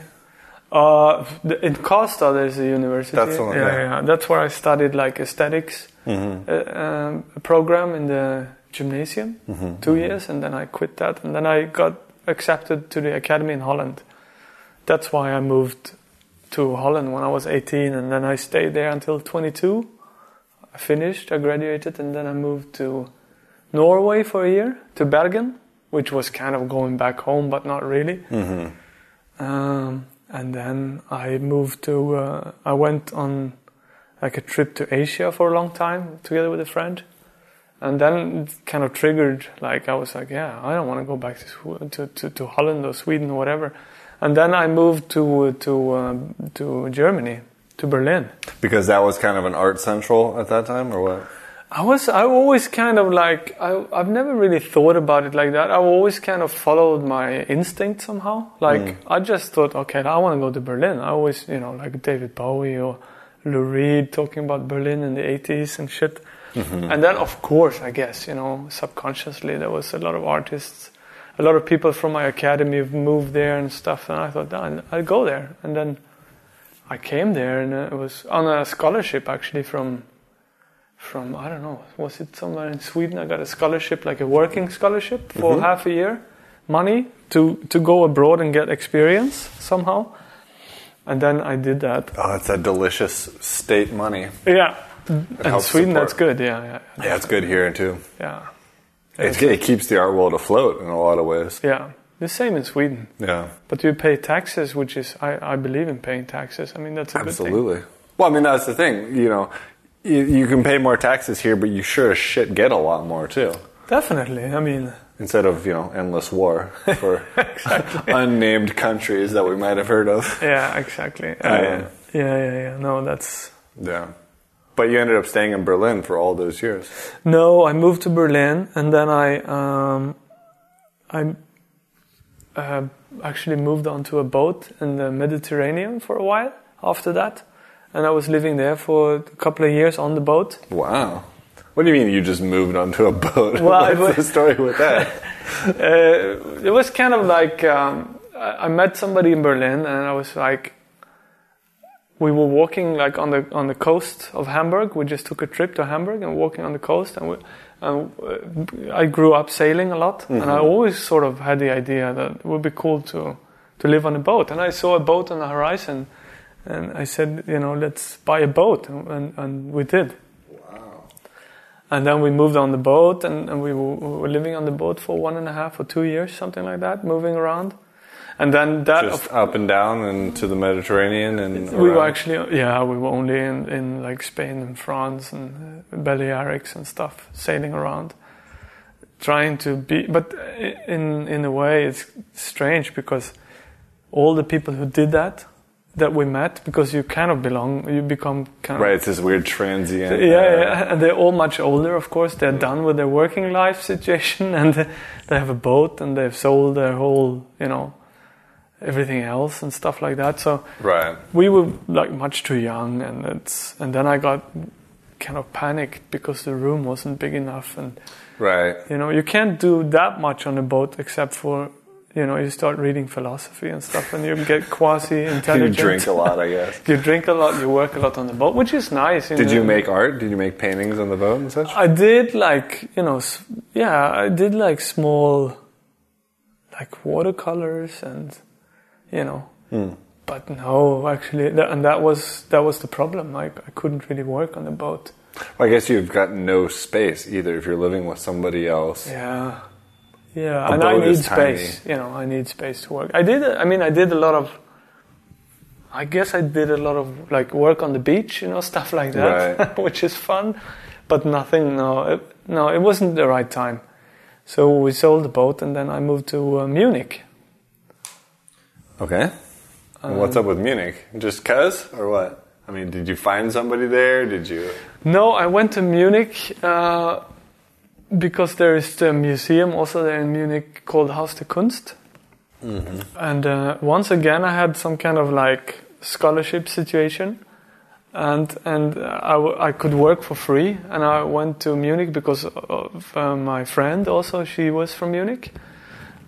Uh, 0.76 1.24
in 1.62 1.76
Costa, 1.78 2.32
there's 2.34 2.58
a 2.60 2.66
university. 2.66 3.16
That's 3.16 3.40
one, 3.40 3.56
yeah, 3.56 3.68
yeah. 3.68 3.78
yeah. 3.82 4.02
That's 4.02 4.28
where 4.28 4.42
I 4.42 4.50
studied 4.50 4.94
like 4.96 5.20
aesthetics 5.20 5.88
Mm-hmm. 6.06 6.50
uh, 6.50 6.82
um, 6.82 7.24
program 7.42 7.96
in 7.96 8.06
the 8.08 8.48
gymnasium, 8.72 9.40
Mm-hmm. 9.50 9.80
two 9.82 9.96
years, 9.96 10.30
and 10.30 10.44
then 10.44 10.54
I 10.54 10.66
quit 10.66 10.98
that, 10.98 11.24
and 11.24 11.34
then 11.34 11.46
I 11.48 11.64
got 11.64 11.94
accepted 12.28 12.90
to 12.92 13.02
the 13.02 13.16
academy 13.16 13.54
in 13.54 13.62
Holland. 13.62 14.04
That's 14.86 15.12
why 15.12 15.32
I 15.32 15.40
moved 15.40 15.94
to 16.52 16.76
Holland 16.76 17.12
when 17.14 17.24
I 17.24 17.28
was 17.28 17.48
18, 17.48 17.94
and 17.96 18.12
then 18.12 18.24
I 18.24 18.36
stayed 18.36 18.74
there 18.76 18.92
until 18.92 19.20
22. 19.20 19.88
I 20.74 20.78
finished, 20.78 21.32
I 21.32 21.38
graduated, 21.40 22.00
and 22.00 22.14
then 22.14 22.28
I 22.28 22.34
moved 22.34 22.76
to 22.76 23.10
Norway 23.74 24.22
for 24.24 24.46
a 24.46 24.50
year, 24.52 24.78
to 24.96 25.06
Bergen, 25.06 25.56
which 25.90 26.12
was 26.12 26.30
kind 26.30 26.54
of 26.56 26.70
going 26.70 26.98
back 26.98 27.22
home, 27.22 27.50
but 27.50 27.66
not 27.66 27.82
really. 27.84 28.20
Um, 29.40 30.06
and 30.36 30.54
then 30.54 31.02
I 31.10 31.38
moved 31.38 31.82
to, 31.84 32.16
uh, 32.16 32.52
I 32.66 32.74
went 32.74 33.14
on 33.14 33.54
like 34.22 34.38
a 34.38 34.42
trip 34.42 34.76
to 34.76 34.94
Asia 34.94 35.32
for 35.32 35.50
a 35.50 35.56
long 35.56 35.72
time 35.72 36.20
together 36.24 36.50
with 36.50 36.60
a 36.60 36.66
friend. 36.66 37.02
And 37.80 38.02
then 38.02 38.14
it 38.40 38.66
kind 38.66 38.84
of 38.84 38.92
triggered, 38.92 39.48
like, 39.62 39.88
I 39.88 39.96
was 39.96 40.14
like, 40.14 40.30
yeah, 40.30 40.60
I 40.62 40.74
don't 40.74 40.88
want 40.88 41.00
to 41.00 41.06
go 41.06 41.16
back 41.16 41.38
to, 41.40 41.88
to, 41.90 42.08
to, 42.08 42.30
to 42.30 42.48
Holland 42.48 42.86
or 42.86 42.94
Sweden 42.94 43.32
or 43.32 43.38
whatever. 43.38 43.74
And 44.20 44.36
then 44.36 44.54
I 44.54 44.68
moved 44.68 45.10
to, 45.12 45.54
to, 45.54 45.96
um, 45.96 46.36
to 46.56 46.90
Germany 46.90 47.40
to 47.78 47.88
Berlin. 47.88 48.30
Because 48.60 48.88
that 48.88 49.00
was 49.00 49.18
kind 49.18 49.38
of 49.38 49.46
an 49.46 49.56
art 49.56 49.80
central 49.80 50.38
at 50.38 50.50
that 50.50 50.66
time, 50.66 50.94
or 50.94 51.02
what? 51.02 51.30
I 51.72 51.82
was 51.82 52.08
I 52.08 52.24
always 52.24 52.68
kind 52.68 53.00
of 53.00 53.12
like 53.12 53.60
I 53.60 53.86
I've 53.92 54.08
never 54.08 54.36
really 54.36 54.60
thought 54.60 54.96
about 54.96 55.26
it 55.26 55.34
like 55.34 55.52
that. 55.54 55.72
I've 55.72 55.82
always 55.82 56.20
kind 56.20 56.42
of 56.42 56.52
followed 56.52 57.04
my 57.04 57.42
instinct 57.44 58.02
somehow. 58.02 58.52
Like 58.60 58.98
I 59.08 59.20
just 59.20 59.52
thought, 59.52 59.76
okay, 59.76 60.02
I 60.02 60.18
want 60.18 60.38
to 60.38 60.40
go 60.40 60.52
to 60.52 60.62
Berlin. 60.62 61.00
I 61.00 61.10
always, 61.10 61.48
you 61.48 61.60
know, 61.60 61.74
like 61.74 62.02
David 62.02 62.36
Bowie 62.36 62.78
or 62.78 63.00
Lou 63.44 63.62
Reed 63.64 64.14
talking 64.14 64.46
about 64.46 64.68
Berlin 64.68 65.04
in 65.04 65.16
the 65.16 65.22
80s 65.22 65.80
and 65.80 65.90
shit. 65.90 66.24
And 66.56 67.04
then 67.04 67.18
of 67.18 67.42
course, 67.42 67.82
I 67.82 67.92
guess, 67.92 68.28
you 68.28 68.36
know, 68.36 68.68
subconsciously 68.70 69.58
there 69.58 69.70
was 69.70 69.94
a 69.94 69.98
lot 70.00 70.16
of 70.16 70.24
artists, 70.24 70.92
a 71.38 71.44
lot 71.44 71.56
of 71.56 71.66
people 71.66 71.92
from 71.92 72.14
my 72.14 72.24
academy 72.24 72.78
have 72.78 72.94
moved 72.94 73.34
there 73.34 73.58
and 73.58 73.74
stuff 73.74 74.10
and 74.10 74.20
I 74.20 74.30
thought, 74.30 74.54
"Ah, 74.54 74.82
I'll 74.92 75.04
go 75.04 75.26
there. 75.26 75.58
And 75.64 75.76
then 75.76 75.98
I 76.90 76.98
came 76.98 77.34
there 77.34 77.60
and 77.60 77.74
it 77.74 77.98
was 77.98 78.26
on 78.28 78.48
a 78.48 78.64
scholarship 78.64 79.28
actually 79.28 79.64
from 79.64 80.04
from 81.06 81.36
I 81.36 81.48
don't 81.50 81.62
know 81.62 81.80
was 81.98 82.20
it 82.20 82.36
somewhere 82.36 82.68
in 82.70 82.80
Sweden 82.80 83.18
I 83.20 83.26
got 83.26 83.40
a 83.40 83.46
scholarship 83.46 84.06
like 84.06 84.22
a 84.22 84.28
working 84.28 84.70
scholarship 84.70 85.32
for 85.32 85.54
mm-hmm. 85.54 85.62
half 85.64 85.86
a 85.86 85.92
year 85.92 86.22
money 86.68 87.08
to 87.30 87.56
to 87.70 87.80
go 87.80 88.04
abroad 88.04 88.42
and 88.42 88.54
get 88.54 88.70
experience 88.70 89.36
somehow 89.60 90.06
and 91.06 91.22
then 91.22 91.42
I 91.42 91.56
did 91.56 91.80
that 91.82 92.12
Oh, 92.18 92.36
it's 92.36 92.48
that 92.48 92.64
delicious 92.64 93.30
state 93.40 93.94
money. 93.94 94.28
yeah 94.46 94.76
and 95.08 95.62
Sweden 95.62 95.62
support. 95.62 95.94
that's 95.94 96.14
good 96.14 96.40
yeah 96.40 96.64
yeah 96.64 96.80
Yeah, 97.06 97.16
it's 97.16 97.26
good 97.28 97.44
here 97.44 97.72
too. 97.72 97.98
yeah 98.20 98.48
It, 99.18 99.42
it 99.42 99.62
keeps 99.62 99.88
the 99.88 99.98
art 100.00 100.14
world 100.16 100.34
afloat 100.34 100.82
in 100.82 100.88
a 100.90 101.00
lot 101.00 101.20
of 101.20 101.26
ways. 101.26 101.62
yeah 101.64 101.92
the 102.20 102.28
same 102.28 102.56
in 102.58 102.64
Sweden 102.64 103.08
Yeah, 103.20 103.50
but 103.68 103.84
you 103.84 103.94
pay 103.94 104.16
taxes 104.18 104.74
which 104.74 104.98
is 104.98 105.16
I, 105.22 105.54
I 105.54 105.56
believe 105.58 105.88
in 105.88 106.00
paying 106.00 106.26
taxes 106.26 106.74
I 106.76 106.80
mean 106.80 106.96
that's 106.96 107.14
a 107.16 107.20
good 107.20 107.28
absolutely. 107.28 107.82
Well, 108.18 108.30
I 108.30 108.34
mean 108.34 108.44
that's 108.44 108.66
the 108.66 108.74
thing. 108.74 109.16
You 109.16 109.28
know, 109.30 109.50
you, 110.06 110.24
you 110.40 110.48
can 110.48 110.64
pay 110.64 110.78
more 110.78 110.98
taxes 110.98 111.40
here, 111.42 111.56
but 111.56 111.70
you 111.70 111.82
sure 111.84 112.12
as 112.12 112.18
shit 112.18 112.54
get 112.56 112.72
a 112.72 112.78
lot 112.78 113.06
more 113.06 113.28
too. 113.28 113.52
definitely. 113.88 114.46
I 114.46 114.60
mean 114.60 114.94
Instead 115.20 115.46
of 115.46 115.66
you 115.66 115.74
know 115.74 115.92
endless 115.96 116.32
war 116.32 116.72
for 117.00 117.26
unnamed 118.08 118.76
countries 118.76 119.32
that 119.32 119.46
we 119.50 119.56
might 119.56 119.78
have 119.78 119.88
heard 119.88 120.10
of. 120.10 120.24
yeah 120.42 120.78
exactly. 120.78 121.30
Um, 121.30 121.64
yeah 121.64 121.88
yeah 122.14 122.38
yeah 122.38 122.62
yeah. 122.66 122.78
No 122.78 123.04
that's 123.04 123.52
Yeah, 123.82 124.08
but 124.76 124.84
you 124.90 125.00
ended 125.00 125.16
up 125.18 125.26
staying 125.26 125.54
in 125.54 125.64
Berlin 125.64 126.04
for 126.04 126.18
all 126.18 126.36
those 126.36 126.62
years. 126.62 126.86
No, 127.24 127.66
I 127.70 127.74
moved 127.74 128.02
to 128.04 128.10
Berlin, 128.10 128.68
and 128.76 128.92
then 128.94 129.08
I 129.10 129.40
um, 129.58 130.16
I 131.10 131.36
uh, 132.56 132.84
actually 133.24 133.56
moved 133.70 133.88
onto 133.88 134.20
a 134.20 134.24
boat 134.24 134.70
in 134.82 134.98
the 134.98 135.12
Mediterranean 135.12 136.00
for 136.00 136.16
a 136.18 136.24
while 136.24 136.52
after 136.84 137.14
that, 137.14 137.44
and 137.96 138.06
I 138.06 138.10
was 138.12 138.28
living 138.28 138.58
there 138.58 138.76
for 138.76 139.16
a 139.16 139.22
couple 139.22 139.66
of 139.66 139.72
years 139.72 139.98
on 139.98 140.14
the 140.16 140.22
boat. 140.22 140.60
Wow. 140.70 141.24
What 141.74 141.84
do 141.84 141.90
you 141.92 141.98
mean 141.98 142.14
you 142.14 142.22
just 142.22 142.42
moved 142.42 142.76
onto 142.76 143.06
a 143.06 143.12
boat? 143.12 143.60
Well, 143.62 143.96
What's 143.96 144.00
was- 144.00 144.16
the 144.16 144.24
story 144.24 144.56
with 144.56 144.78
that? 144.78 145.08
Uh, 145.66 146.64
it 146.64 146.72
was 146.72 146.90
kind 146.90 147.14
of 147.14 147.26
like 147.26 147.64
um, 147.64 148.20
I 148.36 148.68
met 148.68 148.98
somebody 148.98 149.32
in 149.32 149.42
Berlin, 149.42 149.80
and 149.86 150.06
I 150.12 150.14
was 150.14 150.36
like, 150.36 150.74
we 152.20 152.32
were 152.32 152.48
walking 152.48 152.96
like 152.96 153.18
on 153.20 153.30
the 153.30 153.46
on 153.52 153.68
the 153.68 153.76
coast 153.76 154.30
of 154.34 154.48
Hamburg. 154.48 154.96
We 154.96 155.06
just 155.06 155.26
took 155.26 155.42
a 155.42 155.48
trip 155.48 155.76
to 155.76 155.86
Hamburg 155.86 156.24
and 156.24 156.36
walking 156.36 156.66
on 156.66 156.74
the 156.74 156.80
coast, 156.80 157.18
and, 157.18 157.30
we, 157.30 157.36
and 157.82 158.12
uh, 158.24 158.94
I 159.02 159.06
grew 159.06 159.34
up 159.34 159.50
sailing 159.50 159.92
a 159.92 159.98
lot, 159.98 160.30
and 160.30 160.44
I 160.44 160.58
always 160.58 160.98
sort 160.98 161.24
of 161.24 161.40
had 161.40 161.60
the 161.60 161.70
idea 161.70 162.14
that 162.14 162.32
it 162.38 162.46
would 162.46 162.62
be 162.64 162.72
cool 162.72 163.02
to 163.14 163.38
to 163.80 163.88
live 163.88 164.06
on 164.06 164.16
a 164.16 164.20
boat. 164.20 164.52
And 164.52 164.60
I 164.62 164.72
saw 164.72 164.96
a 164.96 165.00
boat 165.00 165.32
on 165.32 165.40
the 165.40 165.48
horizon, 165.48 166.08
and 166.66 166.98
I 166.98 167.04
said, 167.04 167.44
you 167.48 167.60
know, 167.60 167.74
let's 167.74 168.18
buy 168.18 168.40
a 168.40 168.48
boat, 168.48 168.90
and, 168.90 169.34
and, 169.38 169.72
we 169.72 169.84
did. 169.84 170.16
Wow. 170.50 171.04
And 171.92 172.06
then 172.06 172.22
we 172.22 172.32
moved 172.32 172.56
on 172.56 172.72
the 172.72 172.78
boat, 172.78 173.24
and, 173.24 173.50
and 173.50 173.62
we, 173.62 173.74
were, 173.74 173.96
we 173.96 174.08
were 174.08 174.30
living 174.30 174.56
on 174.56 174.66
the 174.66 174.72
boat 174.72 175.00
for 175.00 175.18
one 175.18 175.38
and 175.38 175.48
a 175.48 175.54
half 175.54 175.80
or 175.80 175.84
two 175.84 176.04
years, 176.04 176.34
something 176.34 176.64
like 176.64 176.80
that, 176.80 177.04
moving 177.04 177.36
around. 177.36 177.76
And 178.38 178.54
then 178.54 178.84
that, 178.84 179.04
Just 179.04 179.32
up 179.32 179.56
and 179.56 179.68
down 179.68 180.04
and 180.04 180.36
to 180.38 180.48
the 180.48 180.56
Mediterranean 180.56 181.40
and 181.40 181.72
we 181.72 181.90
were 181.90 182.06
actually, 182.06 182.58
yeah, 182.58 182.84
we 182.84 182.98
were 182.98 183.08
only 183.08 183.40
in, 183.40 183.70
in 183.70 184.04
like 184.04 184.22
Spain 184.24 184.60
and 184.62 184.78
France 184.78 185.32
and 185.32 185.86
uh, 185.92 185.96
Balearics 185.96 186.76
and 186.76 186.86
stuff, 186.86 187.30
sailing 187.32 187.74
around, 187.74 188.14
trying 189.22 189.58
to 189.60 189.78
be. 189.78 190.06
But 190.08 190.34
in 190.86 191.30
in 191.30 191.46
a 191.46 191.52
way, 191.52 191.86
it's 191.86 192.12
strange 192.34 192.94
because 192.94 193.32
all 194.12 194.36
the 194.36 194.44
people 194.44 194.74
who 194.74 194.86
did 194.86 195.12
that, 195.14 195.46
that 195.98 196.14
we 196.14 196.26
met, 196.26 196.62
because 196.66 196.94
you 196.94 197.04
kind 197.04 197.32
of 197.32 197.42
belong, 197.42 197.90
you 197.90 198.02
become 198.02 198.46
kind 198.62 198.76
of 198.78 198.82
right. 198.82 198.96
It's 198.96 199.06
this 199.06 199.20
weird 199.20 199.46
transient. 199.46 200.22
yeah, 200.22 200.28
uh, 200.38 200.42
yeah, 200.42 200.92
and 200.92 201.02
they're 201.02 201.16
all 201.16 201.32
much 201.32 201.60
older, 201.60 201.96
of 201.96 202.10
course. 202.10 202.36
They're 202.36 202.52
done 202.52 202.84
with 202.84 202.98
their 202.98 203.08
working 203.08 203.52
life 203.54 203.82
situation, 203.82 204.54
and 204.60 204.74
they 204.74 204.88
they 205.28 205.40
have 205.40 205.50
a 205.50 205.54
boat, 205.56 206.02
and 206.02 206.16
they've 206.18 206.36
sold 206.36 206.76
their 206.76 206.94
whole, 206.94 207.46
you 207.60 207.68
know, 207.68 207.94
everything 208.82 209.22
else 209.22 209.64
and 209.64 209.74
stuff 209.74 210.02
like 210.02 210.18
that. 210.18 210.40
So 210.40 210.64
Right. 210.82 211.16
we 211.34 211.50
were 211.50 211.68
like 211.88 212.12
much 212.12 212.44
too 212.44 212.56
young, 212.58 213.02
and 213.02 213.26
it's 213.26 213.76
and 213.80 213.94
then 213.94 214.06
I 214.06 214.18
got 214.18 214.42
kind 215.20 215.38
of 215.38 215.46
panicked 215.54 216.12
because 216.12 216.44
the 216.44 216.54
room 216.56 216.84
wasn't 216.84 217.20
big 217.20 217.34
enough, 217.34 217.78
and 217.78 218.00
Right. 218.38 218.76
you 218.90 218.98
know, 218.98 219.12
you 219.12 219.24
can't 219.24 219.58
do 219.60 219.84
that 219.92 220.20
much 220.20 220.46
on 220.46 220.58
a 220.58 220.62
boat 220.62 220.96
except 221.00 221.34
for. 221.34 221.70
You 222.16 222.26
know, 222.26 222.38
you 222.38 222.50
start 222.50 222.78
reading 222.78 223.08
philosophy 223.08 223.68
and 223.68 223.84
stuff, 223.84 224.14
and 224.14 224.24
you 224.24 224.38
get 224.46 224.70
quasi 224.70 225.26
intelligent. 225.36 225.78
You 225.78 225.84
drink 225.84 226.08
a 226.08 226.14
lot, 226.14 226.40
I 226.40 226.50
guess. 226.50 226.82
You 226.88 226.96
drink 226.96 227.28
a 227.28 227.34
lot. 227.34 227.60
You 227.60 227.70
work 227.70 227.96
a 227.98 228.00
lot 228.00 228.18
on 228.18 228.28
the 228.28 228.34
boat, 228.34 228.56
which 228.56 228.74
is 228.74 228.90
nice. 228.90 229.32
in 229.32 229.38
Did 229.38 229.52
you 229.52 229.66
make 229.66 229.90
art? 229.90 230.20
Did 230.20 230.32
you 230.32 230.38
make 230.38 230.58
paintings 230.58 230.98
on 230.98 231.10
the 231.10 231.18
boat 231.18 231.42
and 231.42 231.52
such? 231.52 231.68
I 231.76 231.88
did 231.88 232.34
like 232.34 232.90
you 232.96 233.04
know, 233.04 233.20
yeah, 233.74 234.12
I 234.12 234.30
did 234.30 234.56
like 234.56 234.80
small, 234.80 235.58
like 236.72 237.04
watercolors 237.04 238.02
and 238.02 238.38
you 239.12 239.26
know, 239.26 239.50
hmm. 239.70 239.90
but 240.26 240.50
no, 240.50 241.08
actually, 241.10 241.50
that, 241.50 241.70
and 241.70 241.84
that 241.84 242.02
was 242.02 242.44
that 242.44 242.64
was 242.64 242.80
the 242.80 242.88
problem. 242.88 243.34
Like 243.34 243.60
I 243.68 243.72
couldn't 243.72 244.10
really 244.10 244.24
work 244.24 244.56
on 244.56 244.64
the 244.64 244.72
boat. 244.72 245.12
Well, 245.58 245.68
I 245.68 245.72
guess 245.72 245.90
you've 245.90 246.14
got 246.14 246.32
no 246.32 246.70
space 246.70 247.28
either 247.28 247.58
if 247.58 247.66
you're 247.66 247.76
living 247.76 248.06
with 248.06 248.20
somebody 248.20 248.68
else. 248.68 249.06
Yeah, 249.06 249.60
yeah, 250.36 250.72
and 250.74 250.84
I 250.84 250.98
need 250.98 251.08
is 251.08 251.26
tiny. 251.26 251.58
space. 251.58 251.86
You 251.86 251.96
know, 251.96 252.14
I 252.14 252.26
need 252.26 252.48
space 252.48 252.82
to 252.84 252.94
work. 252.94 253.12
I 253.14 253.24
did. 253.24 253.42
I 253.44 253.64
mean, 253.64 253.82
I 253.82 253.90
did 253.90 254.12
a 254.12 254.16
lot 254.20 254.36
of. 254.36 254.52
I 255.94 256.04
guess 256.06 256.34
I 256.36 256.42
did 256.42 256.70
a 256.70 256.78
lot 256.78 256.98
of 256.98 257.32
like 257.32 257.54
work 257.54 257.82
on 257.82 257.94
the 257.94 258.00
beach, 258.00 258.42
you 258.42 258.50
know, 258.50 258.62
stuff 258.74 258.92
like 258.94 259.14
that, 259.14 259.58
Right. 259.60 259.78
which 259.86 260.04
is 260.04 260.16
fun, 260.16 260.60
but 261.08 261.26
nothing. 261.26 261.78
No, 261.78 262.04
it, 262.04 262.22
no, 262.48 262.68
it 262.70 262.80
wasn't 262.82 263.16
the 263.16 263.26
right 263.28 263.50
time. 263.50 263.80
So 264.46 264.70
we 264.78 264.92
sold 264.92 265.24
the 265.24 265.30
boat, 265.30 265.62
and 265.62 265.76
then 265.76 265.90
I 265.90 266.00
moved 266.00 266.28
to 266.28 266.60
uh, 266.60 266.68
Munich. 266.68 267.22
Okay. 269.02 269.32
And 270.04 270.20
what's 270.20 270.36
up 270.36 270.46
with 270.46 270.60
Munich? 270.60 270.96
Just 271.18 271.44
cuz 271.44 271.88
or 271.94 272.10
what? 272.10 272.46
I 272.68 272.72
mean, 272.72 272.90
did 272.92 273.08
you 273.08 273.16
find 273.16 273.52
somebody 273.52 273.88
there? 273.88 274.26
Did 274.26 274.48
you? 274.50 274.70
No, 275.04 275.32
I 275.32 275.48
went 275.48 275.72
to 275.74 275.82
Munich 275.82 276.56
uh, 276.64 277.22
because 278.10 278.56
there 278.56 278.76
is 278.76 278.96
the 278.96 279.14
museum 279.14 279.74
also 279.74 280.04
there 280.04 280.22
in 280.22 280.32
Munich 280.32 280.84
called 280.86 281.12
Haus 281.12 281.36
der 281.36 281.46
Kunst. 281.46 281.96
And 283.20 283.46
uh, 283.46 283.78
once 283.82 284.10
again, 284.10 284.44
I 284.44 284.52
had 284.54 284.76
some 284.76 284.98
kind 284.98 285.18
of 285.18 285.32
like 285.32 285.82
scholarship 286.02 286.68
situation, 286.68 287.40
and 288.14 288.58
and 288.66 288.98
I, 288.98 289.34
w- 289.34 289.56
I 289.60 289.72
could 289.72 289.94
work 289.94 290.24
for 290.24 290.36
free. 290.36 290.78
And 290.90 291.04
I 291.04 291.22
went 291.24 291.60
to 291.62 291.76
Munich 291.76 292.12
because 292.12 292.46
of 292.46 293.16
uh, 293.16 293.36
my 293.36 293.66
friend 293.66 294.08
also. 294.08 294.46
She 294.46 294.72
was 294.72 294.94
from 294.96 295.12
Munich, 295.12 295.52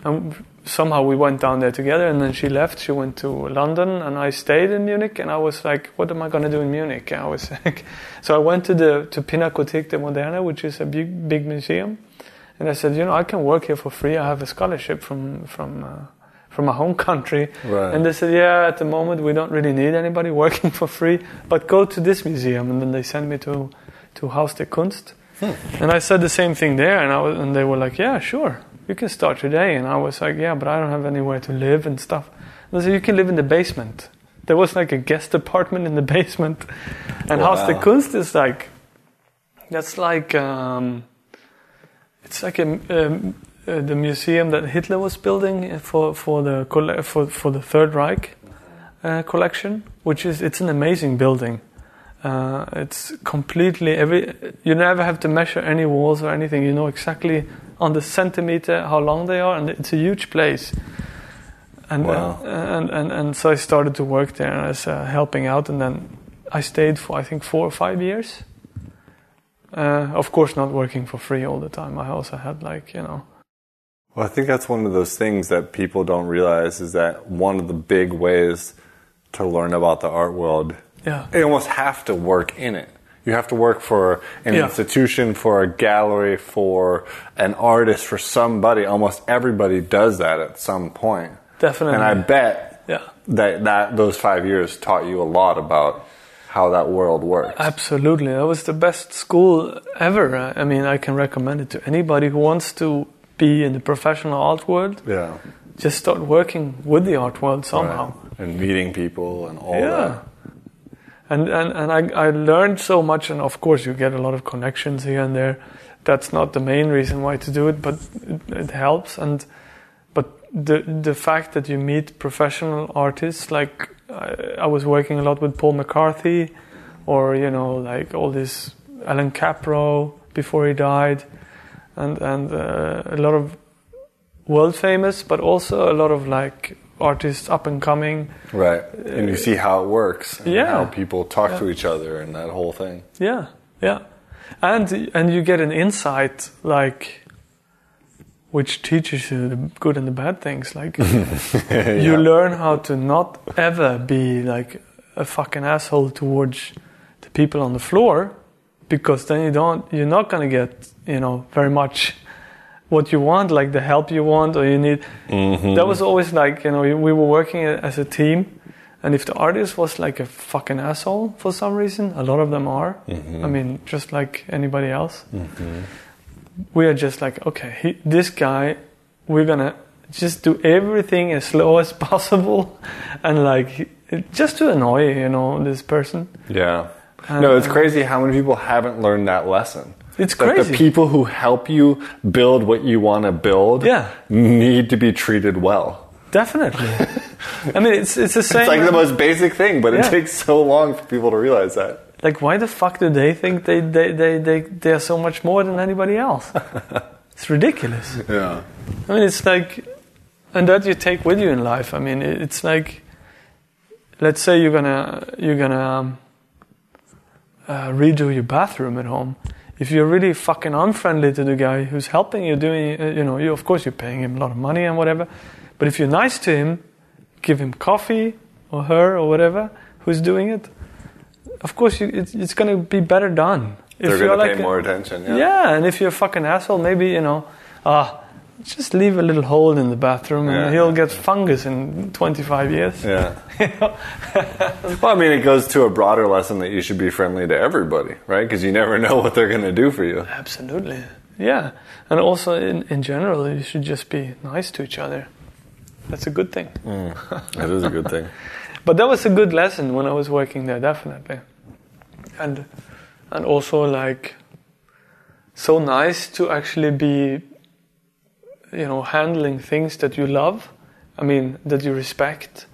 and 0.03 0.35
somehow 0.67 1.01
we 1.01 1.15
went 1.15 1.41
down 1.41 1.59
there 1.59 1.71
together. 1.71 2.07
And 2.07 2.21
then 2.21 2.33
she 2.33 2.49
left. 2.49 2.79
She 2.79 2.91
went 2.91 3.17
to 3.17 3.29
London, 3.29 3.89
and 3.89 4.17
I 4.17 4.29
stayed 4.29 4.71
in 4.71 4.85
Munich. 4.85 5.19
And 5.19 5.31
I 5.31 5.37
was 5.37 5.65
like, 5.65 5.87
what 5.95 6.11
am 6.11 6.21
I 6.21 6.29
going 6.29 6.43
to 6.43 6.49
do 6.49 6.61
in 6.61 6.69
Munich? 6.71 7.11
And 7.11 7.21
I 7.21 7.27
was 7.27 7.51
like, 7.65 7.85
so 8.21 8.35
I 8.35 8.37
went 8.37 8.65
to 8.65 8.73
the 8.73 9.07
to 9.11 9.21
Pinakothek 9.21 9.89
der 9.89 9.99
Moderne, 9.99 10.43
which 10.43 10.63
is 10.63 10.79
a 10.79 10.85
big 10.85 11.27
big 11.27 11.45
museum. 11.45 11.97
And 12.59 12.69
I 12.69 12.73
said, 12.73 12.95
you 12.95 13.05
know, 13.05 13.13
I 13.13 13.23
can 13.23 13.43
work 13.43 13.65
here 13.65 13.75
for 13.75 13.91
free. 13.91 14.17
I 14.17 14.27
have 14.27 14.41
a 14.41 14.47
scholarship 14.47 15.01
from 15.01 15.45
from 15.45 15.83
uh, 15.83 16.05
from 16.49 16.65
my 16.65 16.73
home 16.73 16.95
country. 16.95 17.49
Right. 17.63 17.93
And 17.93 18.05
they 18.05 18.13
said, 18.13 18.33
yeah, 18.33 18.67
at 18.67 18.77
the 18.77 18.85
moment 18.85 19.21
we 19.21 19.33
don't 19.33 19.51
really 19.51 19.73
need 19.73 19.93
anybody 19.93 20.31
working 20.31 20.71
for 20.79 20.87
free, 20.87 21.19
but 21.47 21.67
go 21.67 21.85
to 21.85 21.99
this 21.99 22.25
museum. 22.25 22.71
And 22.71 22.81
then 22.81 22.91
they 22.91 23.03
sent 23.03 23.27
me 23.27 23.37
to 23.39 23.69
to 24.15 24.27
Haus 24.29 24.55
der 24.55 24.65
Kunst. 24.65 25.13
And 25.79 25.91
I 25.91 25.99
said 25.99 26.21
the 26.21 26.29
same 26.29 26.55
thing 26.55 26.77
there, 26.77 26.97
and 26.97 27.13
I 27.13 27.21
was, 27.21 27.37
and 27.37 27.55
they 27.55 27.63
were 27.63 27.77
like, 27.77 27.99
yeah, 27.99 28.17
sure, 28.17 28.59
you 28.87 28.95
can 28.95 29.09
start 29.09 29.39
today. 29.39 29.75
And 29.75 29.87
I 29.87 29.97
was 29.97 30.21
like, 30.21 30.37
yeah, 30.37 30.55
but 30.55 30.67
I 30.67 30.79
don't 30.79 30.91
have 30.91 31.05
anywhere 31.05 31.39
to 31.41 31.53
live 31.53 31.85
and 31.85 31.99
stuff. 31.99 32.29
And 32.71 32.79
they 32.79 32.85
said, 32.85 32.93
you 32.93 33.01
can 33.01 33.15
live 33.15 33.29
in 33.29 33.35
the 33.35 33.43
basement. 33.43 34.09
There 34.45 34.57
was 34.57 34.75
like 34.75 34.91
a 34.91 34.97
guest 34.97 35.33
apartment 35.33 35.85
in 35.85 35.95
the 35.95 36.01
basement, 36.15 36.65
and 37.29 37.41
Haus 37.41 37.67
der 37.67 37.79
Kunst 37.79 38.15
is 38.15 38.33
like, 38.33 38.69
that's 39.69 39.97
like. 39.97 40.33
Um, 40.35 41.03
it's 42.27 42.43
like 42.43 42.59
a, 42.59 42.65
um, 42.89 43.35
uh, 43.67 43.79
the 43.79 43.95
museum 43.95 44.51
that 44.51 44.69
Hitler 44.69 44.99
was 44.99 45.17
building 45.17 45.79
for 45.79 46.13
for 46.13 46.43
the 46.43 46.65
for 47.03 47.27
for 47.27 47.51
the 47.51 47.61
Third 47.61 47.93
Reich, 47.93 48.35
uh, 49.03 49.23
collection, 49.23 49.83
which 50.03 50.25
is 50.25 50.41
it's 50.41 50.61
an 50.61 50.69
amazing 50.69 51.17
building. 51.17 51.61
Uh, 52.23 52.65
it's 52.73 53.13
completely 53.23 53.93
every. 53.93 54.33
You 54.63 54.75
never 54.75 55.03
have 55.03 55.19
to 55.21 55.27
measure 55.27 55.59
any 55.59 55.85
walls 55.85 56.21
or 56.21 56.29
anything. 56.29 56.63
You 56.63 56.73
know 56.73 56.87
exactly 56.87 57.45
on 57.79 57.93
the 57.93 58.01
centimeter 58.01 58.83
how 58.87 58.99
long 58.99 59.27
they 59.27 59.39
are, 59.39 59.57
and 59.57 59.69
it's 59.69 59.93
a 59.93 59.97
huge 59.97 60.29
place. 60.29 60.73
And 61.89 62.05
Wow. 62.05 62.39
uh, 62.43 62.47
and, 62.47 62.89
and 62.89 63.11
and 63.11 63.35
so 63.35 63.51
I 63.51 63.55
started 63.55 63.95
to 63.95 64.03
work 64.03 64.33
there 64.33 64.51
as 64.69 64.87
uh, 64.87 65.05
helping 65.05 65.47
out, 65.47 65.69
and 65.69 65.79
then 65.79 66.17
I 66.51 66.61
stayed 66.61 66.97
for 66.99 67.19
I 67.19 67.23
think 67.23 67.43
four 67.43 67.65
or 67.65 67.71
five 67.71 68.01
years. 68.01 68.43
Uh, 69.73 70.07
of 70.15 70.31
course, 70.31 70.55
not 70.55 70.71
working 70.71 71.05
for 71.05 71.17
free 71.17 71.45
all 71.45 71.59
the 71.59 71.69
time. 71.69 71.99
I 71.99 72.09
also 72.09 72.37
had 72.37 72.63
like 72.63 72.93
you 72.93 73.01
know. 73.03 73.21
Well, 74.15 74.25
I 74.25 74.29
think 74.29 74.47
that's 74.47 74.67
one 74.69 74.85
of 74.87 74.93
those 74.93 75.17
things 75.17 75.47
that 75.49 75.71
people 75.71 76.03
don't 76.03 76.27
realize 76.27 76.81
is 76.81 76.93
that 76.93 77.27
one 77.29 77.59
of 77.59 77.67
the 77.67 77.73
big 77.73 78.11
ways 78.13 78.73
to 79.33 79.45
learn 79.45 79.73
about 79.73 79.99
the 79.99 80.07
art 80.09 80.33
world, 80.33 80.73
Yeah. 81.05 81.27
you 81.33 81.43
almost 81.43 81.67
have 81.67 82.03
to 82.05 82.15
work 82.15 82.57
in 82.57 82.75
it. 82.75 82.89
You 83.27 83.33
have 83.33 83.47
to 83.53 83.55
work 83.67 83.79
for 83.81 84.03
an 84.45 84.53
Yeah. 84.53 84.63
institution, 84.67 85.25
for 85.43 85.53
a 85.61 85.67
gallery, 85.87 86.37
for 86.37 87.03
an 87.45 87.53
artist, 87.75 88.01
for 88.11 88.17
somebody. 88.17 88.81
Almost 88.85 89.17
everybody 89.37 89.79
does 89.81 90.13
that 90.23 90.37
at 90.47 90.53
some 90.69 90.85
point. 91.05 91.31
Definitely. 91.59 91.95
And 91.95 92.03
I 92.11 92.13
bet 92.35 92.55
Yeah. 92.87 93.01
that, 93.39 93.53
that 93.69 93.97
those 93.97 94.15
five 94.27 94.41
years 94.51 94.77
taught 94.77 95.03
you 95.11 95.17
a 95.21 95.29
lot 95.39 95.55
about 95.65 95.93
how 96.55 96.69
that 96.69 96.87
world 96.89 97.21
works. 97.35 97.55
Absolutely, 97.59 98.31
that 98.37 98.47
was 98.53 98.63
the 98.63 98.73
best 98.87 99.11
school 99.23 99.77
ever. 99.99 100.53
I 100.55 100.63
mean, 100.63 100.85
I 100.85 100.97
can 100.97 101.13
recommend 101.25 101.57
it 101.61 101.69
to 101.75 101.79
anybody 101.85 102.27
who 102.29 102.39
wants 102.39 102.71
to 102.81 102.87
be 103.37 103.49
in 103.65 103.73
the 103.73 103.81
professional 103.91 104.41
art 104.51 104.63
world. 104.67 105.01
yeah. 105.05 105.31
Just 105.85 105.97
start 105.99 106.19
working 106.37 106.65
with 106.85 107.03
the 107.05 107.15
art 107.17 107.37
world 107.43 107.63
somehow. 107.65 108.05
Right. 108.05 108.39
And 108.39 108.59
meeting 108.59 108.93
people 108.93 109.47
and 109.49 109.59
all 109.59 109.79
Yeah. 109.79 109.89
that. 110.07 110.13
And 111.29 111.49
and, 111.49 111.73
and 111.73 111.91
I, 111.91 112.27
I 112.27 112.29
learned 112.29 112.79
so 112.79 113.01
much, 113.01 113.29
and 113.29 113.41
of 113.41 113.59
course, 113.59 113.85
you 113.85 113.93
get 113.93 114.13
a 114.13 114.21
lot 114.21 114.33
of 114.33 114.43
connections 114.43 115.03
here 115.03 115.21
and 115.21 115.35
there. 115.35 115.59
That's 116.03 116.31
not 116.31 116.53
the 116.53 116.59
main 116.59 116.87
reason 116.87 117.21
why 117.21 117.37
to 117.37 117.51
do 117.51 117.67
it, 117.67 117.81
but 117.81 117.95
it, 118.23 118.41
it 118.49 118.71
helps. 118.71 119.17
And 119.17 119.45
but 120.13 120.25
the 120.53 120.79
the 120.81 121.13
fact 121.13 121.51
that 121.53 121.67
you 121.67 121.77
meet 121.77 122.17
professional 122.17 122.91
artists, 122.95 123.51
like 123.51 123.89
I, 124.09 124.55
I 124.59 124.65
was 124.67 124.85
working 124.85 125.19
a 125.19 125.23
lot 125.23 125.41
with 125.41 125.57
Paul 125.57 125.73
McCarthy, 125.73 126.55
or 127.05 127.35
you 127.35 127.51
know, 127.51 127.75
like 127.75 128.13
all 128.13 128.31
this 128.31 128.71
Allan 129.05 129.31
Kaprow 129.31 130.13
before 130.33 130.65
he 130.67 130.73
died, 130.73 131.25
and 131.97 132.21
and 132.21 132.53
uh, 132.53 133.03
a 133.05 133.17
lot 133.17 133.33
of 133.33 133.57
world 134.47 134.77
famous, 134.77 135.23
but 135.23 135.41
also 135.41 135.91
a 135.91 135.95
lot 135.95 136.11
of 136.11 136.25
like 136.25 136.77
artists 136.99 137.49
up 137.49 137.67
and 137.67 137.81
coming. 137.81 138.29
Right. 138.53 138.83
And 139.05 139.29
you 139.29 139.37
see 139.37 139.55
how 139.55 139.83
it 139.83 139.87
works 139.87 140.39
and 140.39 140.53
Yeah. 140.53 140.71
how 140.71 140.85
people 140.85 141.23
talk 141.25 141.57
to 141.59 141.69
each 141.69 141.85
other 141.85 142.21
and 142.21 142.33
that 142.35 142.49
whole 142.49 142.71
thing. 142.73 143.03
Yeah, 143.19 143.45
yeah, 143.81 143.99
and 144.61 145.09
and 145.13 145.33
you 145.33 145.41
get 145.41 145.59
an 145.61 145.71
insight 145.71 146.49
like 146.63 147.23
which 148.51 148.81
teaches 148.81 149.29
you 149.31 149.49
the 149.49 149.55
good 149.79 149.97
and 149.97 150.07
the 150.07 150.11
bad 150.11 150.41
things. 150.41 150.75
Like 150.75 150.97
you 152.07 152.17
learn 152.17 152.53
how 152.53 152.77
to 152.77 152.95
not 152.95 153.37
ever 153.57 153.97
be 153.99 154.41
like 154.41 154.81
a 155.15 155.25
fucking 155.25 155.63
asshole 155.65 156.09
towards 156.11 156.71
the 157.21 157.29
people 157.29 157.61
on 157.61 157.73
the 157.73 157.79
floor, 157.79 158.31
because 158.89 159.25
then 159.25 159.41
you 159.41 159.51
don't 159.51 159.85
you're 159.93 160.05
not 160.09 160.29
gonna 160.29 160.47
get 160.47 160.89
you 161.05 161.19
know 161.19 161.45
very 161.51 161.69
much 161.69 162.15
what 162.89 163.11
you 163.11 163.19
want, 163.19 163.51
like 163.51 163.71
the 163.71 163.81
help 163.81 164.11
you 164.11 164.23
want 164.23 164.55
or 164.55 164.65
you 164.65 164.77
need. 164.77 165.03
Mm-hmm. 165.27 165.75
That 165.75 165.87
was 165.87 166.01
always 166.01 166.33
like 166.33 166.63
you 166.63 166.71
know 166.71 166.81
we 166.81 167.13
were 167.13 167.27
working 167.27 167.63
as 167.63 167.97
a 167.97 168.05
team. 168.05 168.59
And 169.03 169.13
if 169.13 169.25
the 169.25 169.33
artist 169.33 169.77
was 169.77 169.99
like 169.99 170.19
a 170.19 170.25
fucking 170.25 170.79
asshole 170.79 171.35
for 171.37 171.53
some 171.53 171.75
reason, 171.75 172.13
a 172.15 172.23
lot 172.23 172.39
of 172.39 172.49
them 172.49 172.67
are. 172.67 172.97
Mm-hmm. 173.07 173.45
I 173.45 173.47
mean, 173.47 173.79
just 173.85 174.11
like 174.11 174.43
anybody 174.49 174.87
else. 174.87 175.23
Mm-hmm. 175.33 175.81
We 176.73 176.87
are 176.87 176.95
just 176.95 177.21
like, 177.21 177.45
okay, 177.45 177.77
he, 177.81 177.97
this 178.03 178.31
guy, 178.31 178.77
we're 179.27 179.45
gonna 179.45 179.75
just 180.11 180.43
do 180.43 180.59
everything 180.63 181.31
as 181.31 181.45
slow 181.45 181.77
as 181.77 181.93
possible, 182.09 182.79
and 183.23 183.43
like 183.43 183.89
just 184.31 184.57
to 184.57 184.71
annoy 184.71 185.13
you 185.13 185.29
know 185.29 185.63
this 185.63 185.81
person. 185.81 186.27
Yeah. 186.49 186.89
And, 187.29 187.41
no, 187.41 187.57
it's 187.57 187.67
crazy 187.67 188.03
how 188.03 188.21
many 188.21 188.37
people 188.37 188.55
haven't 188.55 189.01
learned 189.01 189.27
that 189.27 189.47
lesson. 189.47 189.93
It's 190.17 190.35
That 190.35 190.55
crazy. 190.55 190.71
the 190.71 190.77
people 190.77 191.07
who 191.07 191.25
help 191.25 191.69
you 191.69 192.01
build 192.31 192.63
what 192.63 192.83
you 192.83 192.99
want 192.99 193.25
to 193.25 193.31
build 193.31 193.83
Yeah. 193.85 194.07
need 194.29 194.89
to 194.89 194.97
be 194.97 195.11
treated 195.11 195.57
well. 195.57 196.07
Definitely. 196.31 196.89
I 197.75 197.79
mean, 197.79 197.93
it's 197.93 198.17
it's 198.17 198.33
the 198.33 198.43
same. 198.43 198.61
It's 198.61 198.67
like 198.69 198.85
the 198.85 198.91
most 198.91 199.15
basic 199.17 199.53
thing, 199.53 199.81
but 199.81 199.93
it 199.93 200.03
takes 200.09 200.31
so 200.33 200.61
long 200.61 200.93
for 200.95 201.03
people 201.05 201.29
to 201.31 201.37
realize 201.37 201.75
that. 201.75 201.93
like 202.23 202.41
why 202.41 202.57
the 202.57 202.67
fuck 202.67 202.97
do 202.99 203.09
they 203.09 203.33
think 203.33 203.63
they 203.65 203.79
they 203.79 204.11
they 204.11 204.37
they, 204.39 204.59
they 204.61 204.91
are 204.91 204.99
so 204.99 205.17
much 205.17 205.43
more 205.43 205.63
than 205.63 205.79
anybody 205.79 206.17
else? 206.17 206.51
it's 207.31 207.49
ridiculous. 207.49 208.07
Yeah. 208.27 208.61
I 209.07 209.13
mean, 209.13 209.23
it's 209.23 209.45
like, 209.45 209.85
and 210.53 210.67
that 210.67 210.85
you 210.85 210.95
take 210.95 211.23
with 211.25 211.39
you 211.39 211.49
in 211.49 211.63
life. 211.63 211.93
I 211.93 211.99
mean, 211.99 212.21
it's 212.21 212.63
like, 212.63 213.01
let's 214.19 214.41
say 214.41 214.59
you're 214.61 214.73
gonna 214.73 215.23
you're 215.37 215.57
gonna 215.63 215.85
um, 215.99 216.17
uh, 217.67 217.89
redo 217.91 218.33
your 218.33 218.43
bathroom 218.43 218.97
at 218.97 219.05
home. 219.05 219.35
If 219.79 219.91
you're 219.91 220.05
really 220.05 220.33
fucking 220.33 220.73
unfriendly 220.73 221.33
to 221.33 221.43
the 221.43 221.55
guy 221.55 221.83
who's 221.83 222.07
helping 222.07 222.43
you 222.43 222.55
doing, 222.55 222.99
uh, 222.99 223.05
you 223.07 223.23
know, 223.23 223.37
you 223.37 223.51
of 223.53 223.63
course 223.63 223.85
you're 223.85 223.91
paying 223.91 224.21
him 224.21 224.37
a 224.37 224.39
lot 224.39 224.51
of 224.51 224.57
money 224.57 224.83
and 224.85 224.97
whatever, 224.97 225.27
but 225.77 225.87
if 225.87 225.99
you're 225.99 226.07
nice 226.07 226.39
to 226.39 226.55
him, 226.55 226.83
give 227.41 227.59
him 227.59 227.73
coffee 227.73 228.33
or 228.71 228.83
her 228.83 229.17
or 229.17 229.29
whatever 229.29 229.69
who's 229.99 230.21
doing 230.21 230.49
it, 230.49 230.69
of 231.61 231.75
course 231.75 231.99
you, 232.01 232.09
it's, 232.13 232.33
it's 232.33 232.53
gonna 232.53 232.77
be 232.77 232.99
better 232.99 233.29
done. 233.29 233.77
If 233.99 234.09
They're 234.09 234.17
you're 234.17 234.27
going 234.27 234.39
to 234.39 234.45
like 234.45 234.57
pay 234.57 234.61
more 234.61 234.77
attention. 234.77 235.23
Yeah. 235.23 235.37
yeah, 235.37 235.73
and 235.73 235.85
if 235.85 235.99
you're 235.99 236.09
a 236.09 236.11
fucking 236.11 236.45
asshole, 236.45 236.77
maybe, 236.77 237.09
you 237.09 237.21
know, 237.21 237.47
ah, 237.83 238.23
just 238.63 238.93
leave 238.93 239.17
a 239.17 239.21
little 239.21 239.43
hole 239.43 239.77
in 239.77 239.89
the 239.89 239.95
bathroom 239.95 240.47
Yeah. 240.47 240.65
and 240.65 240.73
he'll 240.73 240.91
get 240.91 241.11
fungus 241.11 241.65
in 241.65 242.11
25 242.13 242.71
years. 242.71 243.03
Yeah. 243.03 243.35
well, 245.01 245.05
I 245.11 245.15
mean, 245.15 245.31
it 245.31 245.41
goes 245.43 245.67
to 245.69 245.83
a 245.83 245.89
broader 245.89 246.27
lesson 246.27 246.59
that 246.59 246.69
you 246.71 246.81
should 246.81 246.97
be 246.97 247.09
friendly 247.09 247.47
to 247.47 247.57
everybody, 247.57 248.15
right? 248.27 248.43
Because 248.43 248.63
you 248.63 248.71
never 248.71 248.97
know 248.97 249.17
what 249.17 249.35
they're 249.35 249.49
going 249.49 249.61
to 249.61 249.71
do 249.71 249.91
for 249.91 250.03
you. 250.03 250.21
Absolutely. 250.21 251.03
Yeah. 251.37 251.71
And 252.09 252.19
also, 252.19 252.55
in, 252.55 252.83
in 252.89 253.03
general, 253.03 253.47
you 253.49 253.61
should 253.61 253.83
just 253.83 254.09
be 254.09 254.33
nice 254.43 254.71
to 254.71 254.83
each 254.83 254.97
other. 254.97 255.27
That's 256.09 256.25
a 256.25 256.31
good 256.31 256.51
thing. 256.51 256.69
Mm. 256.85 257.51
That 257.53 257.69
is 257.69 257.83
a 257.83 257.89
good 257.89 258.09
thing. 258.09 258.27
But 258.85 258.95
that 258.97 259.07
was 259.09 259.25
a 259.25 259.29
good 259.29 259.51
lesson 259.51 259.93
when 259.95 260.05
I 260.05 260.13
was 260.13 260.29
working 260.29 260.65
there, 260.65 260.79
definitely. 260.79 261.41
And 262.39 262.63
and 263.29 263.45
also 263.45 263.83
like 263.83 264.35
so 265.55 265.77
nice 265.79 266.29
to 266.37 266.49
actually 266.49 266.91
be 266.91 267.41
you 268.71 268.85
know 268.87 269.01
handling 269.01 269.59
things 269.59 269.97
that 269.97 270.17
you 270.17 270.27
love. 270.27 270.69
I 271.17 271.23
mean 271.23 271.57
that 271.65 271.83
you 271.83 271.93
respect, 271.93 272.67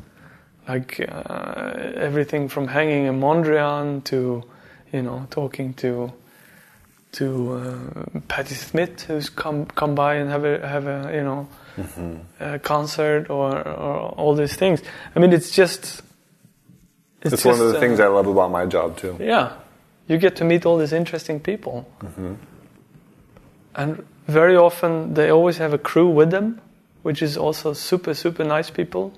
like 0.67 0.99
uh, 0.99 1.73
everything 1.95 2.49
from 2.49 2.67
hanging 2.67 3.07
a 3.07 3.13
Mondrian 3.13 4.03
to 4.05 4.43
you 4.91 5.01
know 5.01 5.27
talking 5.29 5.73
to 5.75 6.11
to 7.13 7.53
uh, 7.53 8.19
Patti 8.27 8.55
Smith 8.55 9.03
who's 9.03 9.29
come 9.29 9.65
come 9.65 9.95
by 9.95 10.15
and 10.15 10.29
have 10.29 10.43
a 10.45 10.67
have 10.67 10.87
a 10.87 11.11
you 11.13 11.23
know 11.23 11.47
a 12.39 12.59
concert 12.59 13.29
or, 13.29 13.57
or 13.67 14.09
all 14.17 14.35
these 14.35 14.55
things. 14.55 14.81
I 15.15 15.19
mean, 15.19 15.33
it's 15.33 15.51
just 15.51 16.01
it's, 17.21 17.33
It's 17.33 17.45
one 17.45 17.59
of 17.59 17.71
the 17.71 17.77
uh, 17.77 17.79
things 17.79 17.99
I 17.99 18.07
love 18.07 18.27
about 18.27 18.51
my 18.51 18.65
job, 18.67 18.97
too. 18.97 19.15
yeah, 19.19 19.53
you 20.07 20.17
get 20.17 20.35
to 20.35 20.43
meet 20.43 20.65
all 20.65 20.77
these 20.77 20.91
interesting 20.93 21.39
people, 21.39 21.85
and 23.75 24.05
very 24.27 24.55
often 24.55 25.13
they 25.13 25.29
always 25.31 25.57
have 25.57 25.73
a 25.73 25.77
crew 25.77 26.07
with 26.09 26.31
them, 26.31 26.59
which 27.03 27.21
is 27.21 27.37
also 27.37 27.73
super 27.73 28.13
super 28.13 28.43
nice 28.43 28.69
people. 28.69 29.11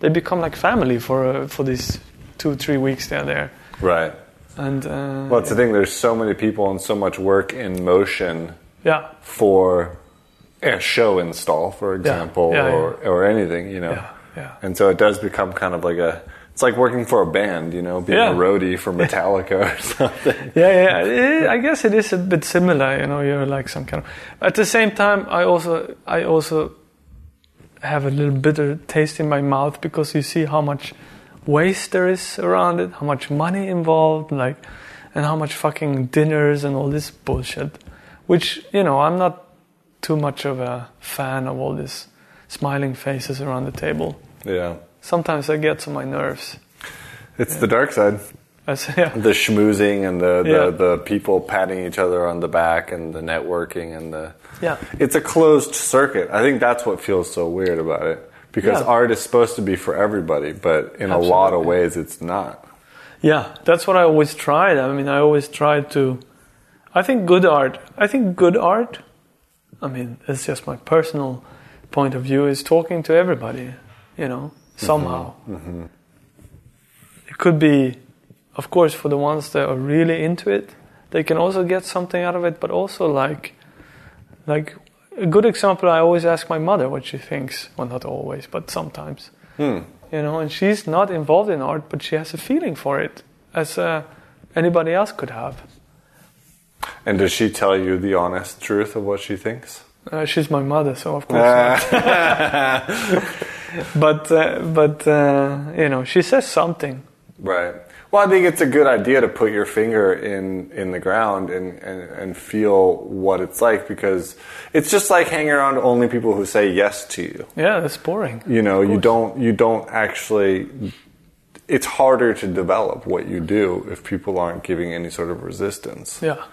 They 0.00 0.08
become 0.08 0.40
like 0.40 0.56
family 0.56 0.98
for 0.98 1.26
uh, 1.26 1.46
for 1.48 1.64
these 1.64 1.98
two 2.38 2.54
three 2.56 2.76
weeks 2.78 3.08
they're 3.08 3.24
there, 3.24 3.50
Right. 3.80 4.12
and 4.56 4.84
uh, 4.86 5.26
Well, 5.30 5.40
it's 5.40 5.48
the 5.50 5.56
thing. 5.56 5.72
There's 5.72 5.92
so 5.92 6.14
many 6.14 6.34
people 6.34 6.70
and 6.70 6.80
so 6.80 6.94
much 6.94 7.18
work 7.18 7.52
in 7.52 7.84
motion 7.84 8.54
yeah, 8.84 9.08
for 9.22 9.96
a 10.62 10.78
show 10.80 11.18
install, 11.18 11.70
for 11.72 11.94
example, 11.94 12.50
Yeah, 12.52 12.66
yeah. 12.68 12.74
or 12.74 12.94
or 13.04 13.24
anything, 13.24 13.70
you 13.70 13.80
know. 13.80 13.92
yeah, 13.92 14.10
yeah. 14.36 14.50
And 14.62 14.76
so 14.76 14.88
it 14.90 14.98
does 14.98 15.18
become 15.18 15.52
kind 15.52 15.74
of 15.74 15.84
like 15.84 15.98
a. 15.98 16.20
It's 16.54 16.62
like 16.62 16.76
working 16.76 17.04
for 17.04 17.20
a 17.20 17.26
band, 17.26 17.74
you 17.74 17.82
know, 17.82 18.00
being 18.00 18.16
Yeah. 18.18 18.30
a 18.30 18.34
roadie 18.34 18.78
for 18.78 18.92
Metallica 18.92 19.74
or 19.76 19.78
something. 19.96 20.52
yeah, 20.54 21.02
yeah. 21.02 21.04
It, 21.04 21.46
I 21.48 21.58
guess 21.58 21.84
it 21.84 21.92
is 21.94 22.12
a 22.12 22.16
bit 22.16 22.44
similar. 22.44 22.96
You 23.00 23.06
know, 23.08 23.20
you're 23.20 23.44
like 23.44 23.68
some 23.68 23.84
kind 23.84 24.04
of. 24.04 24.08
At 24.40 24.54
the 24.54 24.64
same 24.64 24.92
time, 24.92 25.26
I 25.28 25.42
also, 25.42 25.96
I 26.06 26.22
also 26.22 26.72
have 27.82 28.06
a 28.06 28.10
little 28.10 28.34
bitter 28.34 28.76
taste 28.86 29.18
in 29.20 29.28
my 29.28 29.40
mouth 29.42 29.80
because 29.80 30.14
you 30.14 30.22
see 30.22 30.44
how 30.44 30.60
much 30.60 30.94
waste 31.44 31.90
there 31.90 32.08
is 32.08 32.38
around 32.38 32.78
it, 32.80 32.92
how 32.92 33.06
much 33.06 33.30
money 33.30 33.66
involved, 33.68 34.30
like, 34.30 34.56
and 35.14 35.24
how 35.24 35.36
much 35.36 35.54
fucking 35.54 36.06
dinners 36.06 36.62
and 36.64 36.76
all 36.76 36.88
this 36.88 37.10
bullshit. 37.10 37.82
Which 38.26 38.64
you 38.72 38.84
know, 38.84 39.00
I'm 39.00 39.18
not 39.18 39.44
too 40.02 40.16
much 40.16 40.44
of 40.46 40.60
a 40.60 40.88
fan 41.00 41.46
of 41.48 41.58
all 41.58 41.74
this 41.74 42.06
smiling 42.48 42.94
faces 42.94 43.40
around 43.40 43.64
the 43.64 43.72
table. 43.72 44.20
Yeah. 44.44 44.76
Sometimes 45.04 45.46
that 45.46 45.58
gets 45.58 45.86
on 45.86 45.94
my 45.94 46.04
nerves. 46.04 46.56
It's 47.38 47.56
the 47.56 47.66
dark 47.66 47.92
side. 47.92 48.20
As, 48.66 48.88
yeah. 48.96 49.10
The 49.10 49.30
schmoozing 49.36 50.08
and 50.08 50.20
the, 50.22 50.42
Yeah. 50.46 50.70
the, 50.70 50.70
the 50.70 50.98
people 50.98 51.38
patting 51.40 51.84
each 51.86 51.98
other 51.98 52.26
on 52.26 52.40
the 52.40 52.48
back 52.48 52.92
and 52.92 53.12
the 53.12 53.20
networking 53.20 53.94
and 53.94 54.10
the. 54.12 54.32
Yeah. 54.62 54.78
It's 54.98 55.14
a 55.14 55.20
closed 55.20 55.74
circuit. 55.74 56.30
I 56.30 56.40
think 56.40 56.60
that's 56.60 56.86
what 56.86 56.98
feels 57.02 57.30
so 57.30 57.46
weird 57.46 57.78
about 57.78 58.06
it. 58.06 58.30
Because 58.52 58.80
Yeah. 58.80 58.86
art 58.86 59.10
is 59.10 59.20
supposed 59.20 59.56
to 59.56 59.62
be 59.62 59.76
for 59.76 59.94
everybody, 59.94 60.52
but 60.52 60.96
in 60.98 61.10
a 61.10 61.18
lot 61.18 61.52
of 61.52 61.66
ways 61.66 61.96
it's 61.98 62.22
not. 62.22 62.66
Yeah, 63.20 63.54
that's 63.64 63.86
what 63.86 63.96
I 63.98 64.02
always 64.04 64.34
tried. 64.34 64.78
I 64.78 64.90
mean, 64.94 65.08
I 65.08 65.18
always 65.18 65.46
tried 65.48 65.90
to. 65.92 66.20
I 66.94 67.02
think 67.02 67.26
good 67.26 67.44
art. 67.44 67.78
I 67.98 68.06
think 68.06 68.36
good 68.36 68.56
art. 68.56 69.00
I 69.82 69.88
mean, 69.88 70.16
it's 70.28 70.46
just 70.46 70.66
my 70.66 70.76
personal 70.76 71.42
point 71.90 72.14
of 72.14 72.22
view. 72.22 72.46
Is 72.46 72.62
talking 72.62 73.02
to 73.02 73.12
everybody, 73.14 73.74
you 74.16 74.28
know, 74.28 74.52
somehow. 74.76 75.34
It 77.28 77.38
could 77.38 77.58
be, 77.58 77.96
of 78.56 78.70
course, 78.70 78.94
for 78.94 79.08
the 79.08 79.18
ones 79.18 79.50
that 79.50 79.68
are 79.68 79.76
really 79.76 80.22
into 80.22 80.50
it, 80.50 80.70
they 81.10 81.22
can 81.22 81.36
also 81.36 81.64
get 81.64 81.84
something 81.84 82.22
out 82.22 82.36
of 82.36 82.44
it. 82.44 82.60
But 82.60 82.70
also, 82.70 83.06
like, 83.06 83.54
like 84.46 84.76
a 85.16 85.26
good 85.26 85.44
example, 85.44 85.88
I 85.88 85.98
always 85.98 86.24
ask 86.24 86.48
my 86.48 86.58
mother 86.58 86.88
what 86.88 87.04
she 87.04 87.18
thinks. 87.18 87.68
Well, 87.76 87.88
not 87.88 88.04
always, 88.04 88.46
but 88.46 88.70
sometimes 88.70 89.30
you 90.14 90.22
know, 90.22 90.38
and 90.38 90.50
she's 90.50 90.86
not 90.86 91.10
involved 91.10 91.50
in 91.50 91.60
art, 91.60 91.88
but 91.88 92.00
she 92.02 92.14
has 92.14 92.32
a 92.34 92.38
feeling 92.38 92.76
for 92.76 93.00
it, 93.00 93.24
as 93.52 93.78
uh, 93.78 94.04
anybody 94.54 94.92
else 94.92 95.10
could 95.10 95.30
have. 95.30 95.62
And 97.04 97.18
does 97.18 97.32
she 97.32 97.50
tell 97.50 97.76
you 97.76 97.98
the 97.98 98.14
honest 98.14 98.60
truth 98.60 98.94
of 98.94 99.04
what 99.04 99.20
she 99.20 99.36
thinks? 99.36 99.82
Uh, 100.10 100.24
she's 100.24 100.50
my 100.50 100.62
mother, 100.62 100.94
so 100.94 101.16
of 101.16 101.26
course. 101.26 101.92
not. 101.92 102.84
but 103.96 104.30
uh, 104.30 104.60
but 104.60 105.06
uh, 105.06 105.72
you 105.76 105.88
know, 105.88 106.04
she 106.04 106.22
says 106.22 106.46
something. 106.46 107.02
Right. 107.38 107.74
Well, 108.14 108.24
I 108.24 108.30
think 108.30 108.46
it's 108.46 108.60
a 108.60 108.66
good 108.66 108.86
idea 108.86 109.20
to 109.22 109.28
put 109.28 109.50
your 109.50 109.66
finger 109.66 110.12
in, 110.12 110.70
in 110.70 110.92
the 110.92 111.00
ground 111.00 111.50
and, 111.50 111.76
and, 111.80 112.02
and 112.10 112.36
feel 112.36 112.98
what 112.98 113.40
it's 113.40 113.60
like 113.60 113.88
because 113.88 114.36
it's 114.72 114.88
just 114.88 115.10
like 115.10 115.26
hanging 115.26 115.50
around 115.50 115.78
only 115.78 116.06
people 116.06 116.32
who 116.32 116.46
say 116.46 116.70
yes 116.70 117.08
to 117.08 117.22
you. 117.22 117.44
Yeah, 117.56 117.80
that's 117.80 117.96
boring. 117.96 118.40
You 118.46 118.62
know, 118.62 118.82
you 118.82 119.00
don't 119.00 119.40
you 119.40 119.52
don't 119.52 119.90
actually. 119.90 120.92
It's 121.66 121.86
harder 121.86 122.34
to 122.34 122.46
develop 122.46 123.04
what 123.04 123.26
you 123.26 123.40
do 123.40 123.84
if 123.90 124.04
people 124.04 124.38
aren't 124.38 124.62
giving 124.62 124.94
any 124.94 125.10
sort 125.10 125.30
of 125.30 125.42
resistance. 125.42 126.22
Yeah, 126.22 126.44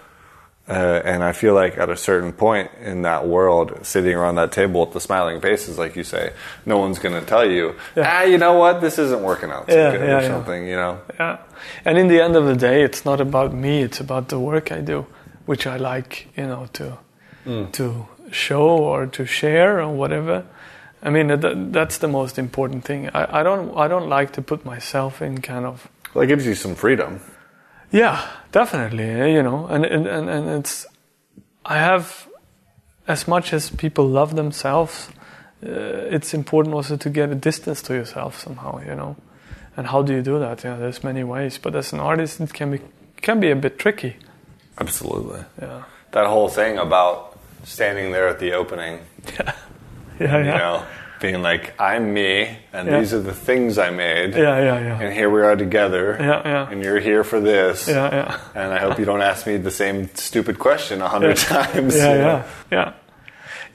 Uh, 0.68 1.02
and 1.04 1.24
I 1.24 1.32
feel 1.32 1.54
like 1.54 1.76
at 1.76 1.90
a 1.90 1.96
certain 1.96 2.32
point 2.32 2.70
in 2.80 3.02
that 3.02 3.26
world, 3.26 3.84
sitting 3.84 4.14
around 4.14 4.36
that 4.36 4.52
table 4.52 4.80
with 4.84 4.92
the 4.92 5.00
smiling 5.00 5.40
faces, 5.40 5.76
like 5.76 5.96
you 5.96 6.04
say, 6.04 6.32
no 6.64 6.78
one's 6.78 7.00
going 7.00 7.18
to 7.20 7.26
tell 7.26 7.44
you, 7.44 7.74
Yeah. 7.96 8.20
ah, 8.20 8.22
you 8.22 8.38
know 8.38 8.52
what, 8.54 8.80
this 8.80 8.96
isn't 8.98 9.22
working 9.24 9.50
out 9.50 9.68
so 9.68 9.76
Yeah, 9.76 9.92
yeah, 9.92 9.98
or 10.18 10.20
yeah. 10.20 10.28
something, 10.28 10.66
you 10.68 10.76
know. 10.76 11.00
yeah. 11.18 11.38
And 11.84 11.98
in 11.98 12.06
the 12.06 12.20
end 12.22 12.36
of 12.36 12.46
the 12.46 12.54
day, 12.54 12.82
it's 12.84 13.04
not 13.04 13.20
about 13.20 13.52
me; 13.52 13.82
it's 13.82 13.98
about 14.00 14.28
the 14.28 14.38
work 14.38 14.70
I 14.70 14.80
do, 14.80 15.06
which 15.46 15.66
I 15.66 15.76
like, 15.78 16.28
you 16.36 16.46
know, 16.46 16.68
to 16.74 16.98
to 17.72 18.06
show 18.30 18.62
or 18.68 19.06
to 19.06 19.26
share 19.26 19.80
or 19.80 19.88
whatever. 19.88 20.44
I 21.02 21.10
mean, 21.10 21.26
that, 21.26 21.72
that's 21.72 21.98
the 21.98 22.06
most 22.08 22.38
important 22.38 22.84
thing. 22.84 23.10
I, 23.12 23.40
I 23.40 23.42
don't 23.42 23.76
I 23.76 23.88
don't 23.88 24.08
like 24.08 24.32
to 24.34 24.42
put 24.42 24.64
myself 24.64 25.20
in 25.20 25.40
kind 25.42 25.66
of 25.66 25.88
Well, 26.14 26.22
it 26.24 26.28
gives 26.28 26.46
you 26.46 26.54
some 26.54 26.76
freedom. 26.76 27.20
Yeah, 27.92 28.20
definitely. 28.52 29.04
eh, 29.04 29.26
You 29.26 29.42
know, 29.42 29.66
and 29.66 29.84
and 29.84 30.06
and, 30.28 30.48
it's 30.48 30.86
I 31.64 31.78
have 31.78 32.26
as 33.06 33.28
much 33.28 33.52
as 33.52 33.70
people 33.70 34.06
love 34.06 34.34
themselves, 34.34 35.08
uh, 35.66 36.14
it's 36.16 36.34
important 36.34 36.74
also 36.74 36.96
to 36.96 37.10
get 37.10 37.30
a 37.30 37.34
distance 37.34 37.82
to 37.82 37.94
yourself 37.94 38.38
somehow. 38.40 38.80
You 38.80 38.94
know, 38.94 39.16
and 39.76 39.86
how 39.86 40.02
do 40.02 40.12
you 40.12 40.22
do 40.22 40.38
that? 40.38 40.64
Yeah, 40.64 40.76
there's 40.78 41.04
many 41.04 41.24
ways, 41.24 41.58
but 41.58 41.74
as 41.74 41.92
an 41.92 42.00
artist, 42.00 42.40
it 42.40 42.52
can 42.54 42.70
be 42.70 42.78
can 43.22 43.40
be 43.40 43.50
a 43.50 43.56
bit 43.56 43.78
tricky. 43.78 44.16
Absolutely. 44.78 45.44
Yeah, 45.60 45.82
That 46.12 46.26
whole 46.26 46.48
thing 46.48 46.78
about 46.78 47.38
standing 47.64 48.12
there 48.12 48.28
at 48.28 48.38
the 48.38 48.54
opening, 48.54 49.00
yeah, 49.38 49.52
yeah, 50.18 50.38
you 50.38 50.44
know, 50.44 50.82
being 51.22 51.40
like, 51.50 51.72
I'm 51.80 52.12
me, 52.12 52.58
and 52.74 52.88
Yeah. 52.88 52.98
these 52.98 53.14
are 53.14 53.22
the 53.22 53.32
things 53.48 53.78
I 53.78 53.90
made, 53.90 54.34
yeah, 54.34 54.58
yeah, 54.68 54.78
yeah, 54.88 55.00
and 55.02 55.10
here 55.14 55.30
we 55.30 55.40
are 55.40 55.56
together, 55.56 56.16
Yeah, 56.20 56.42
yeah. 56.44 56.70
and 56.70 56.82
you're 56.82 57.00
here 57.00 57.24
for 57.24 57.40
this. 57.40 57.88
yeah, 57.88 58.14
yeah. 58.14 58.36
And 58.54 58.74
I 58.74 58.78
hope 58.84 58.98
you 58.98 59.06
don't 59.06 59.22
ask 59.22 59.46
me 59.46 59.56
the 59.56 59.70
same 59.70 60.08
stupid 60.14 60.58
question 60.58 61.00
a 61.00 61.08
hundred 61.08 61.36
times. 61.38 61.96
yeah, 61.96 62.14
yeah, 62.16 62.42
yeah, 62.72 62.92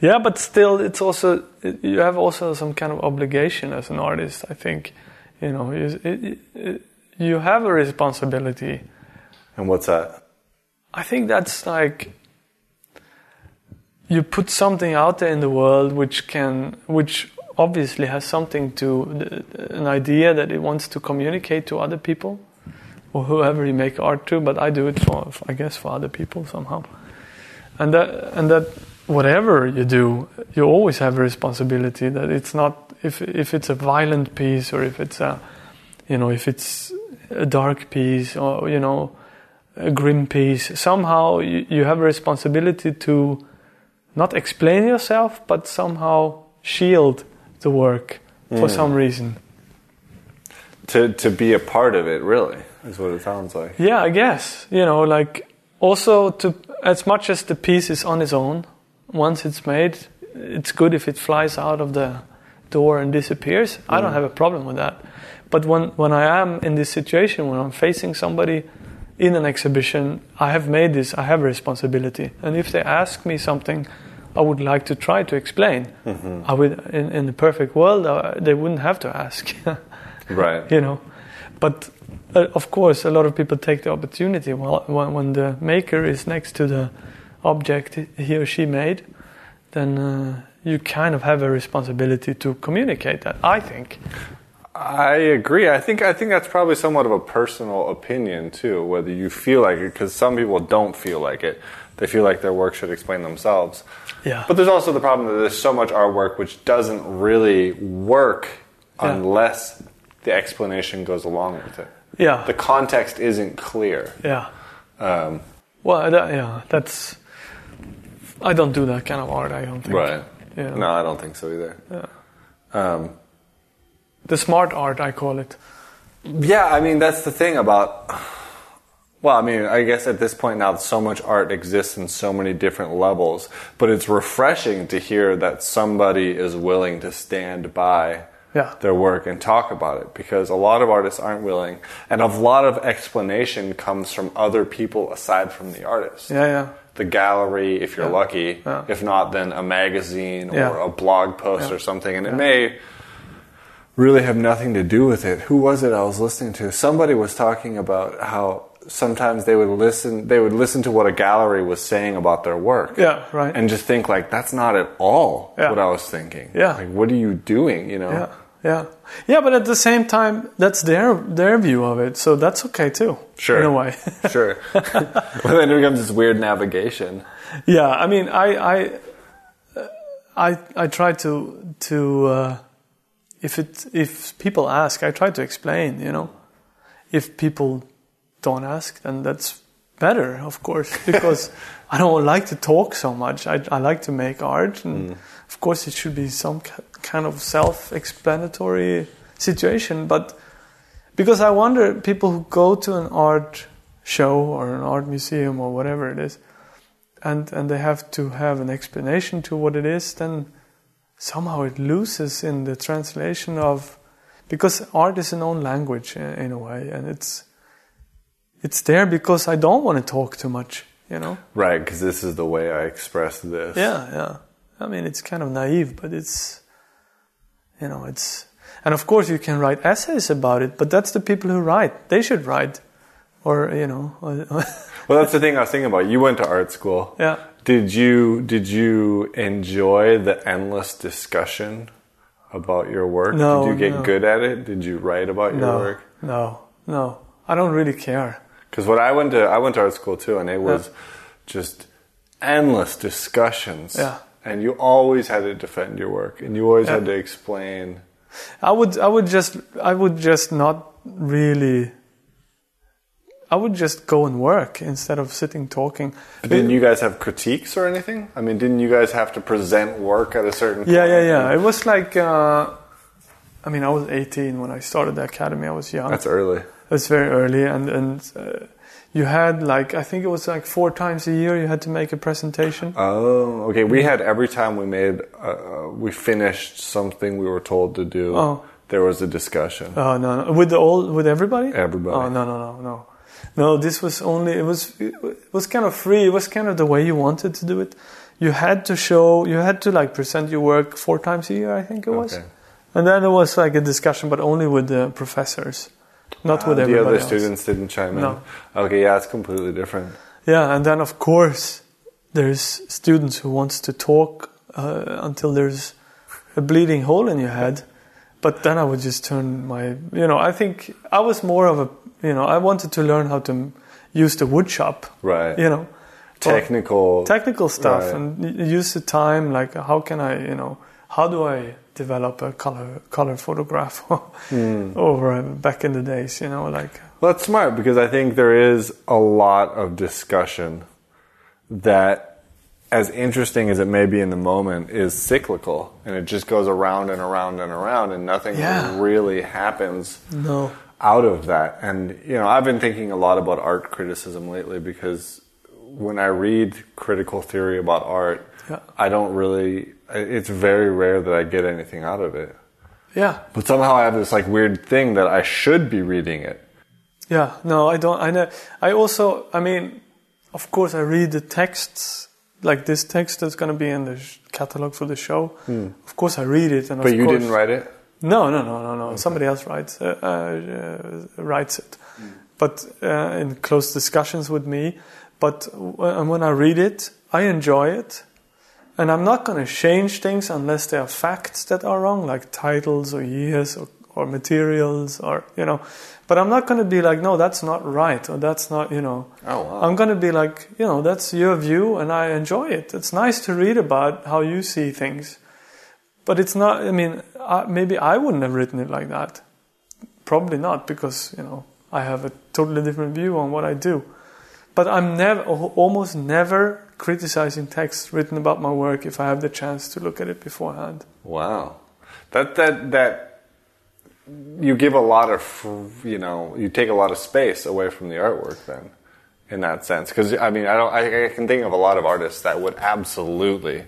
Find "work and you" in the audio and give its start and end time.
256.11-256.63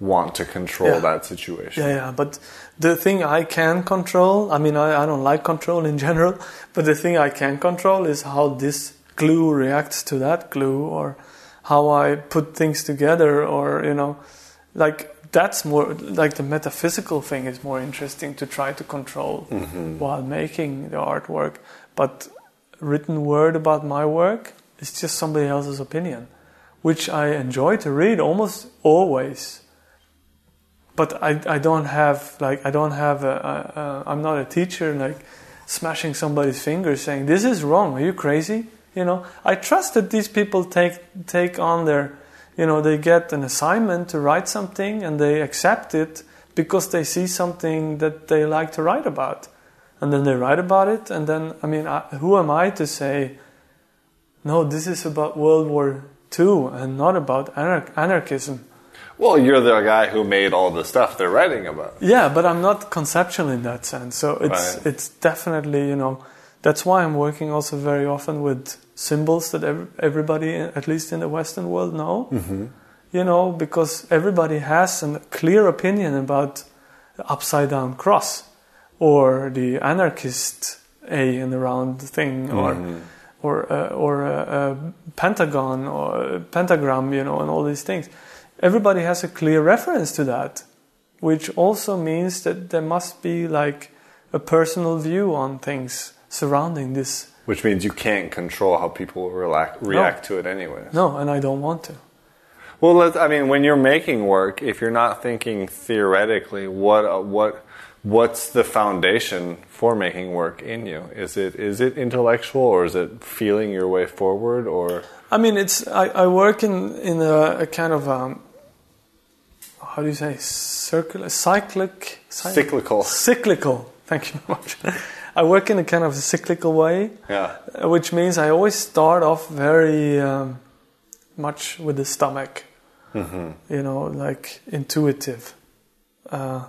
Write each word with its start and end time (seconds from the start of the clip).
want 0.00 0.34
to 0.34 0.44
control 0.46 0.90
Yeah. 0.90 0.98
that 1.00 1.24
situation. 1.26 1.82
Yeah, 1.84 1.94
yeah. 1.94 2.10
But 2.10 2.38
the 2.78 2.96
thing 2.96 3.22
I 3.22 3.44
can 3.44 3.82
control, 3.82 4.50
I 4.50 4.56
mean, 4.56 4.74
I, 4.74 5.02
I 5.02 5.04
don't 5.04 5.22
like 5.22 5.44
control 5.44 5.84
in 5.84 5.98
general, 6.06 6.38
but 6.72 6.86
the 6.86 6.94
thing 6.94 7.18
I 7.18 7.28
can 7.28 7.58
control 7.58 8.06
is 8.06 8.22
how 8.22 8.48
this 8.48 8.94
glue 9.16 9.52
reacts 9.52 10.02
to 10.04 10.18
that 10.18 10.48
glue 10.50 10.80
or 10.86 11.16
how 11.70 11.88
I 11.88 12.16
put 12.16 12.56
things 12.56 12.82
together 12.84 13.46
or, 13.46 13.84
you 13.84 13.94
know, 13.94 14.16
like 14.74 14.98
that's 15.32 15.64
more 15.64 15.94
like 16.20 16.34
the 16.34 16.42
metaphysical 16.42 17.20
thing 17.22 17.46
is 17.46 17.62
more 17.62 17.80
interesting 17.80 18.34
to 18.34 18.46
try 18.46 18.72
to 18.72 18.84
control 18.84 19.46
Mm-hmm. 19.50 19.98
while 20.02 20.22
making 20.22 20.90
the 20.90 20.96
artwork. 20.98 21.54
But 21.94 22.28
written 22.80 23.24
word 23.24 23.54
about 23.56 23.86
my 23.86 24.04
work 24.04 24.52
is 24.80 24.90
just 25.00 25.14
somebody 25.16 25.46
else's 25.46 25.78
opinion, 25.80 26.26
which 26.82 27.08
I 27.08 27.36
enjoy 27.44 27.76
to 27.84 27.90
read 27.92 28.18
almost 28.20 28.66
always. 28.82 29.62
But 30.96 31.22
I, 31.22 31.40
I 31.56 31.58
don't 31.58 31.86
have 31.86 32.18
like 32.40 32.66
I 32.66 32.70
don't 32.72 32.96
have 33.06 33.22
a, 33.24 33.36
a, 33.52 33.80
a 33.80 33.84
I'm 34.10 34.22
not 34.22 34.38
a 34.38 34.44
teacher 34.44 34.92
like 34.94 35.18
smashing 35.66 36.14
somebody's 36.14 36.60
fingers 36.62 37.00
saying 37.00 37.26
this 37.26 37.44
is 37.44 37.62
wrong. 37.62 37.94
Are 37.94 38.04
you 38.04 38.12
crazy? 38.12 38.66
You 38.94 39.04
know 39.04 39.24
I 39.44 39.54
trust 39.54 39.94
that 39.94 40.10
these 40.10 40.28
people 40.28 40.64
take 40.64 40.98
take 41.26 41.58
on 41.58 41.84
their 41.86 42.18
you 42.56 42.66
know 42.66 42.80
they 42.82 42.98
get 42.98 43.32
an 43.32 43.42
assignment 43.44 44.08
to 44.10 44.18
write 44.20 44.48
something 44.48 45.02
and 45.04 45.18
they 45.20 45.40
accept 45.42 45.94
it 45.94 46.22
because 46.54 46.88
they 46.90 47.04
see 47.04 47.26
something 47.26 47.98
that 47.98 48.26
they 48.28 48.44
like 48.44 48.72
to 48.72 48.82
write 48.82 49.06
about 49.06 49.48
and 50.00 50.12
then 50.12 50.24
they 50.24 50.34
write 50.34 50.58
about 50.58 50.88
it 50.88 51.10
and 51.10 51.26
then 51.26 51.54
i 51.62 51.66
mean 51.66 51.86
I, 51.86 52.00
who 52.20 52.36
am 52.36 52.50
i 52.50 52.70
to 52.70 52.86
say 52.86 53.38
no 54.44 54.64
this 54.64 54.86
is 54.86 55.06
about 55.06 55.36
world 55.36 55.68
war 55.68 56.04
ii 56.38 56.66
and 56.72 56.98
not 56.98 57.16
about 57.16 57.54
anar- 57.54 57.88
anarchism 57.96 58.64
Well, 59.18 59.38
you're 59.38 59.60
the 59.60 59.80
guy 59.82 60.06
who 60.08 60.24
made 60.24 60.52
all 60.52 60.70
the 60.70 60.84
stuff 60.84 61.16
they're 61.18 61.30
writing 61.30 61.66
about. 61.66 61.94
yeah 62.00 62.28
but 62.28 62.44
i'm 62.44 62.60
not 62.60 62.90
conceptual 62.90 63.48
in 63.48 63.62
that 63.62 63.84
sense 63.86 64.16
so 64.16 64.36
it's 64.40 64.76
Right. 64.76 64.86
it's 64.86 65.08
definitely 65.20 65.88
you 65.88 65.96
know 65.96 66.24
that's 66.62 66.84
why 66.84 67.02
i'm 67.02 67.14
working 67.14 67.50
also 67.50 67.76
very 67.76 68.06
often 68.06 68.42
with 68.42 68.76
symbols 69.00 69.50
that 69.50 69.64
ev- 69.64 69.88
everybody 69.98 70.54
at 70.54 70.86
least 70.86 71.10
in 71.12 71.20
the 71.20 71.28
western 71.28 71.70
world 71.70 71.94
know. 71.94 72.28
Mm-hmm. 72.30 72.66
You 73.12 73.24
know 73.24 73.50
because 73.50 74.06
everybody 74.10 74.58
has 74.58 75.02
a 75.02 75.18
clear 75.30 75.66
opinion 75.66 76.14
about 76.14 76.64
the 77.16 77.26
upside 77.26 77.70
down 77.70 77.94
cross 77.96 78.44
or 78.98 79.50
the 79.50 79.78
anarchist 79.78 80.78
a 81.08 81.38
in 81.38 81.50
the 81.50 81.58
round 81.58 82.00
thing 82.02 82.52
or 82.52 82.74
mm-hmm. 82.74 82.98
or 83.42 83.72
uh, 83.72 83.88
or 83.88 84.26
a, 84.26 84.38
a 84.60 84.92
pentagon 85.16 85.88
or 85.88 86.36
a 86.36 86.40
pentagram 86.40 87.12
you 87.14 87.24
know 87.24 87.40
and 87.40 87.50
all 87.50 87.64
these 87.64 87.82
things. 87.82 88.08
Everybody 88.60 89.00
has 89.00 89.24
a 89.24 89.28
clear 89.28 89.62
reference 89.62 90.12
to 90.12 90.24
that 90.24 90.62
which 91.20 91.50
also 91.56 91.96
means 91.96 92.42
that 92.42 92.70
there 92.70 92.82
must 92.82 93.22
be 93.22 93.48
like 93.48 93.90
a 94.32 94.38
personal 94.38 94.98
view 94.98 95.34
on 95.34 95.58
things 95.58 96.12
surrounding 96.30 96.94
this 96.94 97.30
Which 97.44 97.62
means 97.64 97.84
you 97.84 97.92
can't 97.92 98.30
control 98.32 98.78
how 98.78 98.88
people 98.88 99.30
relax, 99.30 99.76
react 99.82 100.24
to 100.28 100.38
it 100.38 100.46
anyway. 100.46 100.84
no 100.92 101.16
and 101.18 101.28
i 101.30 101.38
don't 101.40 101.60
want 101.60 101.82
to 101.88 101.94
Well, 102.82 102.94
let's, 103.02 103.14
I 103.24 103.28
mean, 103.28 103.48
when 103.52 103.62
you're 103.66 103.82
making 103.94 104.20
work, 104.26 104.62
if 104.62 104.80
you're 104.80 104.96
not 105.02 105.20
thinking 105.22 105.68
theoretically, 105.68 106.66
what 106.66 107.04
uh, 107.04 107.20
what 107.36 107.52
what's 108.02 108.42
the 108.56 108.64
foundation 108.64 109.56
for 109.68 109.94
making 109.94 110.32
work 110.32 110.62
in 110.62 110.86
you? 110.86 111.00
Is 111.24 111.36
it 111.36 111.52
is 111.56 111.80
it 111.86 111.92
intellectual 111.98 112.62
or 112.74 112.86
is 112.86 112.94
it 112.94 113.10
feeling 113.38 113.68
your 113.78 113.86
way 113.96 114.06
forward 114.06 114.64
or 114.66 115.02
I 115.30 115.36
mean, 115.44 115.56
it's 115.58 115.76
I, 116.02 116.04
I 116.24 116.26
work 116.42 116.62
in 116.68 116.74
in 117.10 117.20
a, 117.20 117.64
a 117.64 117.66
kind 117.66 117.92
of 117.92 118.08
um, 118.08 118.40
how 119.92 120.00
do 120.02 120.08
you 120.08 120.14
say 120.14 120.36
circular 120.38 121.28
cyclic 121.28 122.20
cy- 122.30 122.52
Cyclical. 122.54 123.02
cyclical. 123.02 123.76
Thank 124.06 124.22
you 124.32 124.40
very 124.40 124.58
much. 124.58 124.70
I 125.40 125.42
work 125.42 125.70
in 125.70 125.78
a 125.78 125.84
kind 125.84 126.04
of 126.04 126.14
cyclical 126.14 126.74
way, 126.74 127.12
yeah? 127.26 127.56
which 127.86 128.12
means 128.12 128.36
I 128.36 128.50
always 128.50 128.74
start 128.74 129.22
off 129.22 129.48
very 129.48 130.20
um, 130.20 130.60
much 131.34 131.78
with 131.78 131.96
the 131.96 132.04
stomach, 132.04 132.64
you 133.70 133.82
know, 133.82 134.02
like 134.02 134.60
intuitive, 134.66 135.54
uh, 136.28 136.66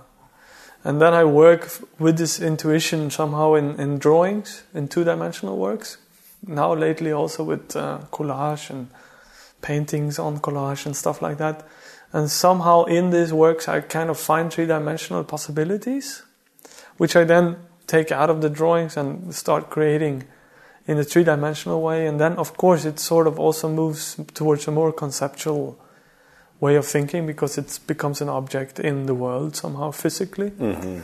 and 0.84 1.02
then 1.02 1.12
I 1.12 1.24
work 1.24 1.68
with 1.98 2.16
this 2.16 2.40
intuition 2.40 3.10
somehow 3.10 3.52
in, 3.56 3.78
in 3.78 3.98
drawings, 3.98 4.62
in 4.72 4.88
two 4.88 5.04
dimensional 5.04 5.58
works. 5.58 5.98
Now 6.46 6.72
lately 6.72 7.12
also 7.12 7.44
with 7.44 7.76
uh, 7.76 7.98
collage 8.10 8.70
and 8.70 8.88
paintings 9.60 10.18
on 10.18 10.38
collage 10.38 10.86
and 10.86 10.96
stuff 10.96 11.20
like 11.20 11.36
that. 11.36 11.62
And 12.14 12.30
somehow 12.30 12.84
in 12.84 13.10
these 13.10 13.34
works 13.34 13.68
I 13.68 13.82
kind 13.82 14.08
of 14.08 14.18
find 14.18 14.50
three 14.50 14.64
dimensional 14.64 15.24
possibilities, 15.24 16.22
which 16.96 17.14
I 17.16 17.24
then 17.24 17.58
take 17.86 18.12
out 18.12 18.30
of 18.30 18.40
the 18.40 18.50
drawings 18.50 18.96
and 18.96 19.34
start 19.34 19.70
creating 19.70 20.24
in 20.86 20.98
a 20.98 21.04
three 21.04 21.24
dimensional 21.24 21.80
way. 21.80 22.06
And 22.06 22.20
then, 22.20 22.34
of 22.34 22.56
course, 22.56 22.84
it 22.84 22.98
sort 22.98 23.26
of 23.26 23.38
also 23.38 23.68
moves 23.68 24.16
towards 24.34 24.66
a 24.68 24.70
more 24.70 24.92
conceptual 24.92 25.78
way 26.60 26.76
of 26.76 26.86
thinking 26.86 27.26
because 27.26 27.58
it 27.58 27.80
becomes 27.86 28.20
an 28.20 28.28
object 28.28 28.78
in 28.78 29.06
the 29.06 29.14
world 29.14 29.56
somehow 29.56 29.90
physically. 29.90 30.50
Mm-hmm. 30.50 31.00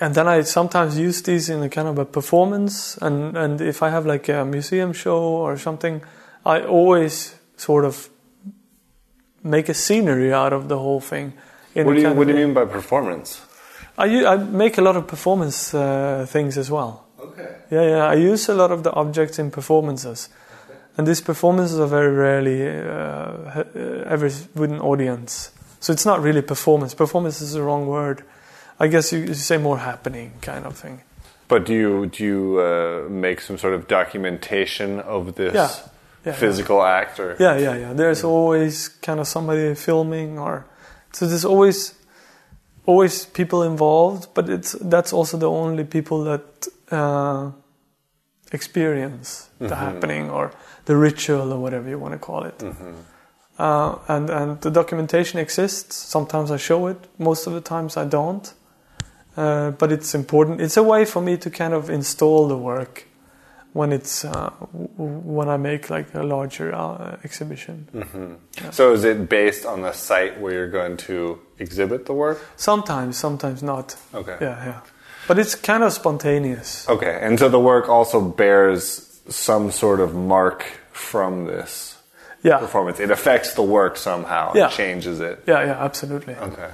And 0.00 0.14
then 0.14 0.28
I 0.28 0.42
sometimes 0.42 0.98
use 0.98 1.22
these 1.22 1.50
in 1.50 1.62
a 1.62 1.68
kind 1.68 1.88
of 1.88 1.98
a 1.98 2.04
performance. 2.04 2.96
And, 2.98 3.36
and 3.36 3.60
if 3.60 3.82
I 3.82 3.90
have 3.90 4.06
like 4.06 4.28
a 4.28 4.44
museum 4.44 4.92
show 4.92 5.18
or 5.18 5.58
something, 5.58 6.02
I 6.46 6.60
always 6.62 7.34
sort 7.56 7.84
of 7.84 8.08
make 9.42 9.68
a 9.68 9.74
scenery 9.74 10.32
out 10.32 10.52
of 10.52 10.68
the 10.68 10.78
whole 10.78 11.00
thing. 11.00 11.32
What 11.74 11.94
do 11.94 12.00
you 12.00 12.12
What 12.12 12.26
do 12.26 12.34
you 12.34 12.46
mean 12.46 12.54
by 12.54 12.64
performance? 12.64 13.40
I, 13.98 14.06
u- 14.06 14.26
I 14.26 14.36
make 14.36 14.78
a 14.78 14.82
lot 14.82 14.96
of 14.96 15.06
performance 15.06 15.74
uh, 15.74 16.26
things 16.28 16.56
as 16.58 16.70
well. 16.70 17.04
Okay. 17.20 17.48
Yeah, 17.70 17.82
yeah. 17.88 18.06
I 18.06 18.14
use 18.14 18.48
a 18.48 18.54
lot 18.54 18.70
of 18.72 18.82
the 18.82 18.90
objects 18.92 19.38
in 19.38 19.50
performances, 19.50 20.28
and 20.96 21.06
these 21.06 21.20
performances 21.20 21.78
are 21.78 21.86
very 21.86 22.10
rarely 22.12 22.66
uh, 22.66 23.62
uh, 23.62 24.04
ever 24.06 24.26
with 24.54 24.70
an 24.72 24.80
audience. 24.80 25.50
So 25.80 25.92
it's 25.92 26.06
not 26.06 26.22
really 26.22 26.42
performance. 26.42 26.94
Performance 26.94 27.40
is 27.40 27.52
the 27.52 27.62
wrong 27.62 27.86
word. 27.86 28.22
I 28.80 28.88
guess 28.88 29.12
you, 29.12 29.20
you 29.20 29.34
say 29.34 29.58
more 29.58 29.78
happening 29.78 30.32
kind 30.40 30.64
of 30.66 30.76
thing. 30.76 31.02
But 31.48 31.66
do 31.66 31.74
you 31.74 32.06
do 32.06 32.24
you 32.24 32.60
uh, 32.60 33.08
make 33.10 33.40
some 33.40 33.58
sort 33.58 33.74
of 33.74 33.86
documentation 33.88 35.00
of 35.00 35.34
this 35.34 35.54
Yeah. 35.54 35.70
Yeah, 36.24 36.32
physical 36.34 36.82
act 36.82 37.18
or 37.18 37.36
Yeah, 37.38 37.58
yeah, 37.58 37.76
yeah. 37.76 37.92
There's 37.94 38.22
always 38.24 38.88
kind 38.88 39.18
of 39.20 39.26
somebody 39.26 39.74
filming, 39.74 40.38
or 40.38 40.64
so 41.12 41.26
there's 41.26 41.44
always 41.44 41.94
always 42.86 43.26
people 43.26 43.62
involved. 43.62 44.28
But 44.34 44.48
it's 44.48 44.72
that's 44.72 45.12
also 45.12 45.36
the 45.36 45.50
only 45.50 45.84
people 45.84 46.24
that 46.24 46.68
uh, 46.90 47.50
experience 48.52 49.48
the 49.58 49.76
happening 49.76 50.30
or 50.30 50.52
the 50.84 50.96
ritual 50.96 51.52
or 51.52 51.58
whatever 51.60 51.88
you 51.88 51.98
want 51.98 52.12
to 52.12 52.18
call 52.18 52.44
it. 52.44 52.62
Uh, 53.58 53.98
and 54.08 54.30
and 54.30 54.60
the 54.60 54.70
documentation 54.70 55.40
exists. 55.40 55.96
Sometimes 55.96 56.50
I 56.50 56.56
show 56.56 56.88
it. 56.88 56.96
Most 57.18 57.46
of 57.46 57.52
the 57.52 57.60
times 57.60 57.96
I 57.96 58.04
don't. 58.04 58.52
Uh, 59.36 59.70
but 59.70 59.90
it's 59.92 60.14
important. 60.14 60.60
It's 60.60 60.76
a 60.76 60.82
way 60.82 61.04
for 61.04 61.22
me 61.22 61.36
to 61.38 61.50
kind 61.50 61.72
of 61.72 61.88
install 61.88 62.48
the 62.48 62.56
work 62.56 63.06
when 63.72 63.92
it's 63.92 64.24
uh, 64.24 64.50
when 64.96 65.48
I 65.48 65.56
make 65.56 65.88
like 65.90 66.14
a 66.14 66.22
larger 66.22 66.74
uh, 66.74 67.16
exhibition. 67.24 68.38
So 68.70 68.92
is 68.92 69.04
it 69.04 69.28
based 69.28 69.64
on 69.66 69.82
the 69.82 69.92
site 69.92 70.40
where 70.40 70.52
you're 70.52 70.70
going 70.70 70.96
to 71.08 71.38
exhibit 71.58 72.06
the 72.06 72.12
work? 72.12 72.38
Sometimes, 72.56 73.16
sometimes 73.16 73.62
not. 73.62 73.96
Okay. 74.14 74.36
Yeah, 74.40 74.64
yeah. 74.64 74.80
But 75.28 75.38
it's 75.38 75.54
kind 75.54 75.82
of 75.84 75.92
spontaneous. 75.92 76.88
Okay, 76.88 77.18
and 77.22 77.38
so 77.38 77.48
the 77.48 77.60
work 77.60 77.88
also 77.88 78.20
bears 78.20 79.20
some 79.28 79.70
sort 79.70 80.00
of 80.00 80.14
mark 80.14 80.64
from 80.90 81.46
this 81.46 81.96
Yeah, 82.42 82.58
performance. 82.58 82.98
It 83.00 83.10
affects 83.10 83.54
the 83.54 83.62
work 83.62 83.96
somehow. 83.96 84.52
Yeah. 84.54 84.66
It 84.66 84.72
changes 84.72 85.20
it. 85.20 85.44
yeah, 85.46 85.64
yeah. 85.64 85.84
Absolutely. 85.84 86.34
Okay. 86.34 86.70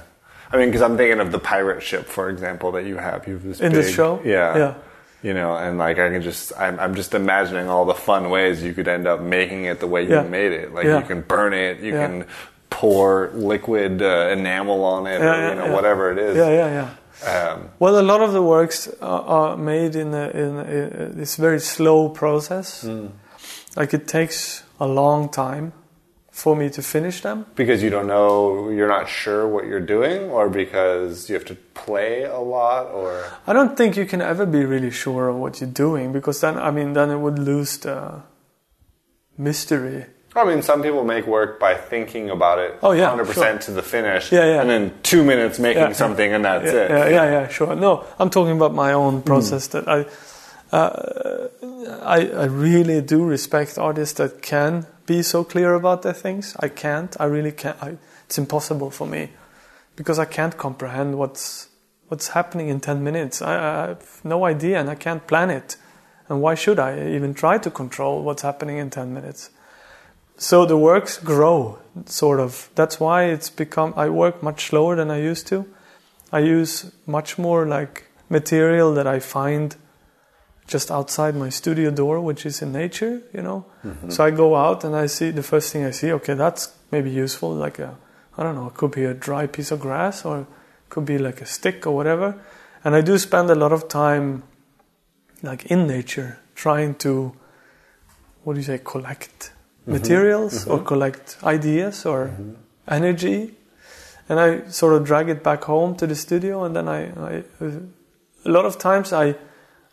I 0.51 0.57
mean, 0.57 0.69
because 0.69 0.81
I'm 0.81 0.97
thinking 0.97 1.19
of 1.19 1.31
the 1.31 1.37
pirate 1.37 1.83
ship, 1.83 2.07
for 2.07 2.27
example, 2.29 2.71
that 2.71 2.85
you 2.85 2.97
have. 2.97 3.27
You 3.27 3.33
have 3.35 3.43
this 3.43 3.59
In 3.61 3.71
this 3.71 3.93
show? 3.93 4.19
Yeah. 4.25 4.57
Yeah. 4.57 4.73
You 5.21 5.33
know, 5.33 5.55
and 5.57 5.77
like 5.77 5.99
I 5.99 6.09
can 6.09 6.21
just, 6.21 6.53
I'm, 6.57 6.79
I'm 6.79 6.95
just 6.95 7.13
imagining 7.13 7.67
all 7.67 7.83
the 7.85 7.93
fun 7.93 8.29
ways 8.29 8.63
you 8.63 8.73
could 8.73 8.87
end 8.87 9.05
up 9.05 9.19
making 9.19 9.65
it 9.65 9.79
the 9.81 9.87
way 9.87 10.03
you 10.03 10.09
Yeah. 10.15 10.23
made 10.23 10.53
it. 10.53 10.73
Like 10.73 10.85
Yeah. 10.85 10.99
you 10.99 11.05
can 11.05 11.21
burn 11.21 11.53
it, 11.53 11.79
you 11.81 11.91
Yeah. 11.93 12.07
can 12.07 12.25
pour 12.69 13.29
liquid 13.33 14.01
uh, 14.01 14.29
enamel 14.31 14.83
on 14.83 15.07
it, 15.07 15.19
or 15.21 15.49
you 15.49 15.55
know, 15.55 15.73
whatever 15.73 16.11
it 16.13 16.17
is. 16.19 16.37
Yeah, 16.37 16.49
yeah, 16.49 16.69
yeah. 16.79 16.89
Um, 17.51 17.69
Well, 17.79 17.99
a 17.99 18.01
lot 18.01 18.21
of 18.21 18.31
the 18.31 18.41
works 18.41 18.87
are, 19.01 19.21
are 19.21 19.57
made 19.57 19.95
in, 19.97 20.13
a, 20.13 20.29
in 20.29 20.57
a, 20.59 21.09
this 21.13 21.35
very 21.35 21.59
slow 21.59 22.07
process. 22.07 22.83
Hmm. 22.83 23.07
Like 23.75 23.93
it 23.93 24.07
takes 24.07 24.63
a 24.79 24.87
long 24.87 25.27
time 25.27 25.73
for 26.39 26.55
me 26.55 26.69
to 26.69 26.81
finish 26.81 27.21
them. 27.21 27.45
because 27.55 27.83
you 27.83 27.89
don't 27.89 28.07
know, 28.07 28.69
you're 28.69 28.87
not 28.87 29.09
sure 29.09 29.45
what 29.45 29.65
you're 29.69 29.87
doing, 29.97 30.19
or 30.31 30.47
because 30.47 31.27
you 31.27 31.35
have 31.35 31.43
to 31.53 31.55
play 31.85 32.23
a 32.23 32.39
lot, 32.39 32.83
or 32.99 33.11
I 33.45 33.51
don't 33.51 33.75
think 33.75 33.97
you 33.97 34.05
can 34.05 34.21
ever 34.21 34.45
be 34.45 34.63
really 34.63 34.91
sure 34.91 35.27
of 35.31 35.35
what 35.35 35.59
you're 35.59 35.75
doing 35.87 36.13
because 36.13 36.39
then, 36.39 36.55
I 36.57 36.71
mean, 36.71 36.93
then 36.93 37.09
it 37.09 37.19
would 37.25 37.39
lose 37.39 37.77
the 37.79 38.21
mystery. 39.37 40.05
I 40.35 40.45
mean, 40.45 40.61
some 40.61 40.81
people 40.81 41.03
make 41.03 41.25
work 41.27 41.59
by 41.59 41.73
thinking 41.75 42.29
about 42.29 42.59
it 42.59 42.71
Oh, 42.81 42.91
yeah, 42.93 43.09
100% 43.09 43.33
sure. 43.33 43.57
to 43.57 43.71
the 43.71 43.81
finish, 43.81 44.31
Yeah, 44.31 44.45
yeah. 44.45 44.61
and 44.61 44.69
then 44.69 44.93
two 45.03 45.23
minutes 45.23 45.59
making 45.59 45.81
Yeah. 45.91 46.03
something, 46.03 46.33
and 46.35 46.45
that's 46.45 46.71
yeah, 46.71 46.81
it. 46.81 46.89
Yeah, 46.89 47.09
yeah, 47.09 47.25
yeah, 47.35 47.47
sure. 47.49 47.75
No, 47.75 48.05
I'm 48.19 48.29
talking 48.29 48.55
about 48.55 48.73
my 48.73 48.93
own 48.93 49.21
process 49.23 49.67
hmm. 49.67 49.71
that 49.73 49.87
I, 49.89 50.05
uh, 50.71 51.47
I, 52.01 52.29
I 52.29 52.45
really 52.45 53.01
do 53.01 53.23
respect 53.23 53.77
artists 53.77 54.17
that 54.17 54.41
can 54.41 54.85
be 55.05 55.23
so 55.23 55.43
clear 55.43 55.73
about 55.73 56.03
their 56.03 56.13
things. 56.13 56.55
I 56.59 56.67
can't. 56.67 57.15
I 57.19 57.25
really 57.25 57.51
can't. 57.51 57.81
I, 57.81 57.97
it's 58.25 58.37
impossible 58.37 58.91
for 58.91 59.07
me 59.07 59.29
because 59.95 60.19
I 60.19 60.25
can't 60.25 60.57
comprehend 60.57 61.17
what's 61.17 61.69
what's 62.09 62.29
happening 62.29 62.69
in 62.69 62.79
10 62.79 63.03
minutes. 63.03 63.41
I, 63.41 63.55
I 63.55 63.87
have 63.89 64.21
no 64.23 64.45
idea 64.45 64.79
and 64.79 64.89
I 64.89 64.95
can't 64.95 65.25
plan 65.27 65.49
it. 65.49 65.77
And 66.27 66.41
why 66.41 66.55
should 66.55 66.79
I 66.79 67.07
even 67.07 67.33
try 67.33 67.57
to 67.57 67.71
control 67.71 68.23
what's 68.23 68.41
happening 68.41 68.77
in 68.77 68.89
10 68.89 69.13
minutes? 69.13 69.49
So 70.37 70.65
the 70.65 70.77
works 70.77 71.17
grow, 71.17 71.79
sort 72.05 72.39
of. 72.39 72.69
That's 72.75 72.99
why 72.99 73.25
it's 73.25 73.49
become, 73.49 73.93
I 73.97 74.09
work 74.09 74.41
much 74.41 74.67
slower 74.67 74.95
than 74.95 75.11
I 75.11 75.19
used 75.19 75.47
to. 75.47 75.65
I 76.31 76.39
use 76.39 76.91
much 77.05 77.37
more 77.37 77.67
like 77.67 78.05
material 78.29 78.93
that 78.93 79.07
I 79.07 79.19
find 79.19 79.75
just 80.69 80.91
outside 80.91 81.35
my 81.35 81.49
studio 81.49 81.89
door, 81.89 82.21
which 82.21 82.45
is 82.45 82.61
in 82.61 82.71
nature, 82.71 83.21
you 83.33 83.41
know. 83.41 83.65
Mm-hmm. 83.83 84.11
So 84.11 84.23
I 84.23 84.31
go 84.31 84.55
out 84.55 84.83
and 84.83 84.95
I 84.95 85.07
see 85.07 85.31
the 85.31 85.43
first 85.43 85.73
thing 85.73 85.83
I 85.83 85.91
see, 85.91 86.11
okay, 86.13 86.35
that's 86.35 86.71
maybe 86.91 87.09
useful, 87.09 87.53
like 87.53 87.79
a, 87.79 87.97
I 88.37 88.43
don't 88.43 88.55
know, 88.55 88.67
it 88.67 88.75
could 88.75 88.91
be 88.91 89.03
a 89.03 89.13
dry 89.13 89.47
piece 89.47 89.71
of 89.71 89.79
grass 89.79 90.23
or 90.23 90.41
it 90.41 90.47
could 90.89 91.05
be 91.05 91.17
like 91.17 91.41
a 91.41 91.45
stick 91.45 91.87
or 91.87 91.95
whatever. 91.95 92.39
And 92.83 92.95
I 92.95 93.01
do 93.01 93.17
spend 93.17 93.49
a 93.49 93.55
lot 93.55 93.73
of 93.73 93.87
time 93.89 94.43
like 95.41 95.65
in 95.65 95.87
nature 95.87 96.39
trying 96.55 96.95
to 96.95 97.33
what 98.43 98.53
do 98.53 98.59
you 98.59 98.65
say 98.65 98.79
collect 98.83 99.51
mm-hmm. 99.81 99.93
materials 99.93 100.61
mm-hmm. 100.61 100.71
or 100.71 100.83
collect 100.83 101.37
ideas 101.43 102.05
or 102.05 102.27
mm-hmm. 102.27 102.53
energy 102.87 103.55
and 104.27 104.39
I 104.39 104.67
sort 104.67 104.93
of 104.93 105.05
drag 105.05 105.29
it 105.29 105.43
back 105.43 105.63
home 105.63 105.95
to 105.95 106.05
the 106.05 106.15
studio 106.15 106.63
and 106.63 106.75
then 106.75 106.87
I, 106.87 106.99
I 107.27 107.43
a 108.45 108.51
lot 108.51 108.65
of 108.65 108.77
times 108.77 109.13
I 109.13 109.35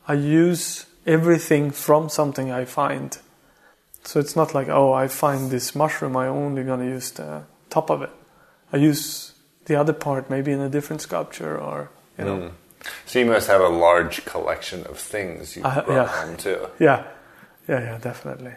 I 0.08 0.14
use 0.14 0.86
everything 1.06 1.70
from 1.70 2.08
something 2.08 2.50
I 2.50 2.64
find 2.64 3.16
so 4.04 4.20
it's 4.20 4.36
not 4.36 4.54
like 4.54 4.68
oh 4.68 4.92
I 4.92 5.08
find 5.08 5.50
this 5.50 5.74
mushroom 5.74 6.16
I'm 6.16 6.32
only 6.32 6.64
gonna 6.64 6.86
use 6.86 7.10
the 7.10 7.42
top 7.70 7.90
of 7.90 8.02
it 8.02 8.10
I 8.72 8.76
use 8.76 9.32
the 9.66 9.76
other 9.76 9.92
part 9.92 10.30
maybe 10.30 10.52
in 10.52 10.60
a 10.60 10.68
different 10.68 11.02
sculpture 11.02 11.58
or 11.58 11.90
you 12.18 12.24
know 12.24 12.38
mm. 12.38 12.52
So 13.04 13.18
you 13.18 13.26
must 13.26 13.48
have 13.48 13.60
a 13.60 13.68
large 13.68 14.24
collection 14.24 14.84
of 14.84 14.98
things 14.98 15.56
you 15.56 15.64
uh, 15.64 15.84
brought 15.84 15.94
yeah. 15.94 16.24
home 16.24 16.36
too. 16.36 16.68
Yeah, 16.78 17.04
yeah, 17.68 17.80
yeah, 17.80 17.98
definitely. 17.98 18.52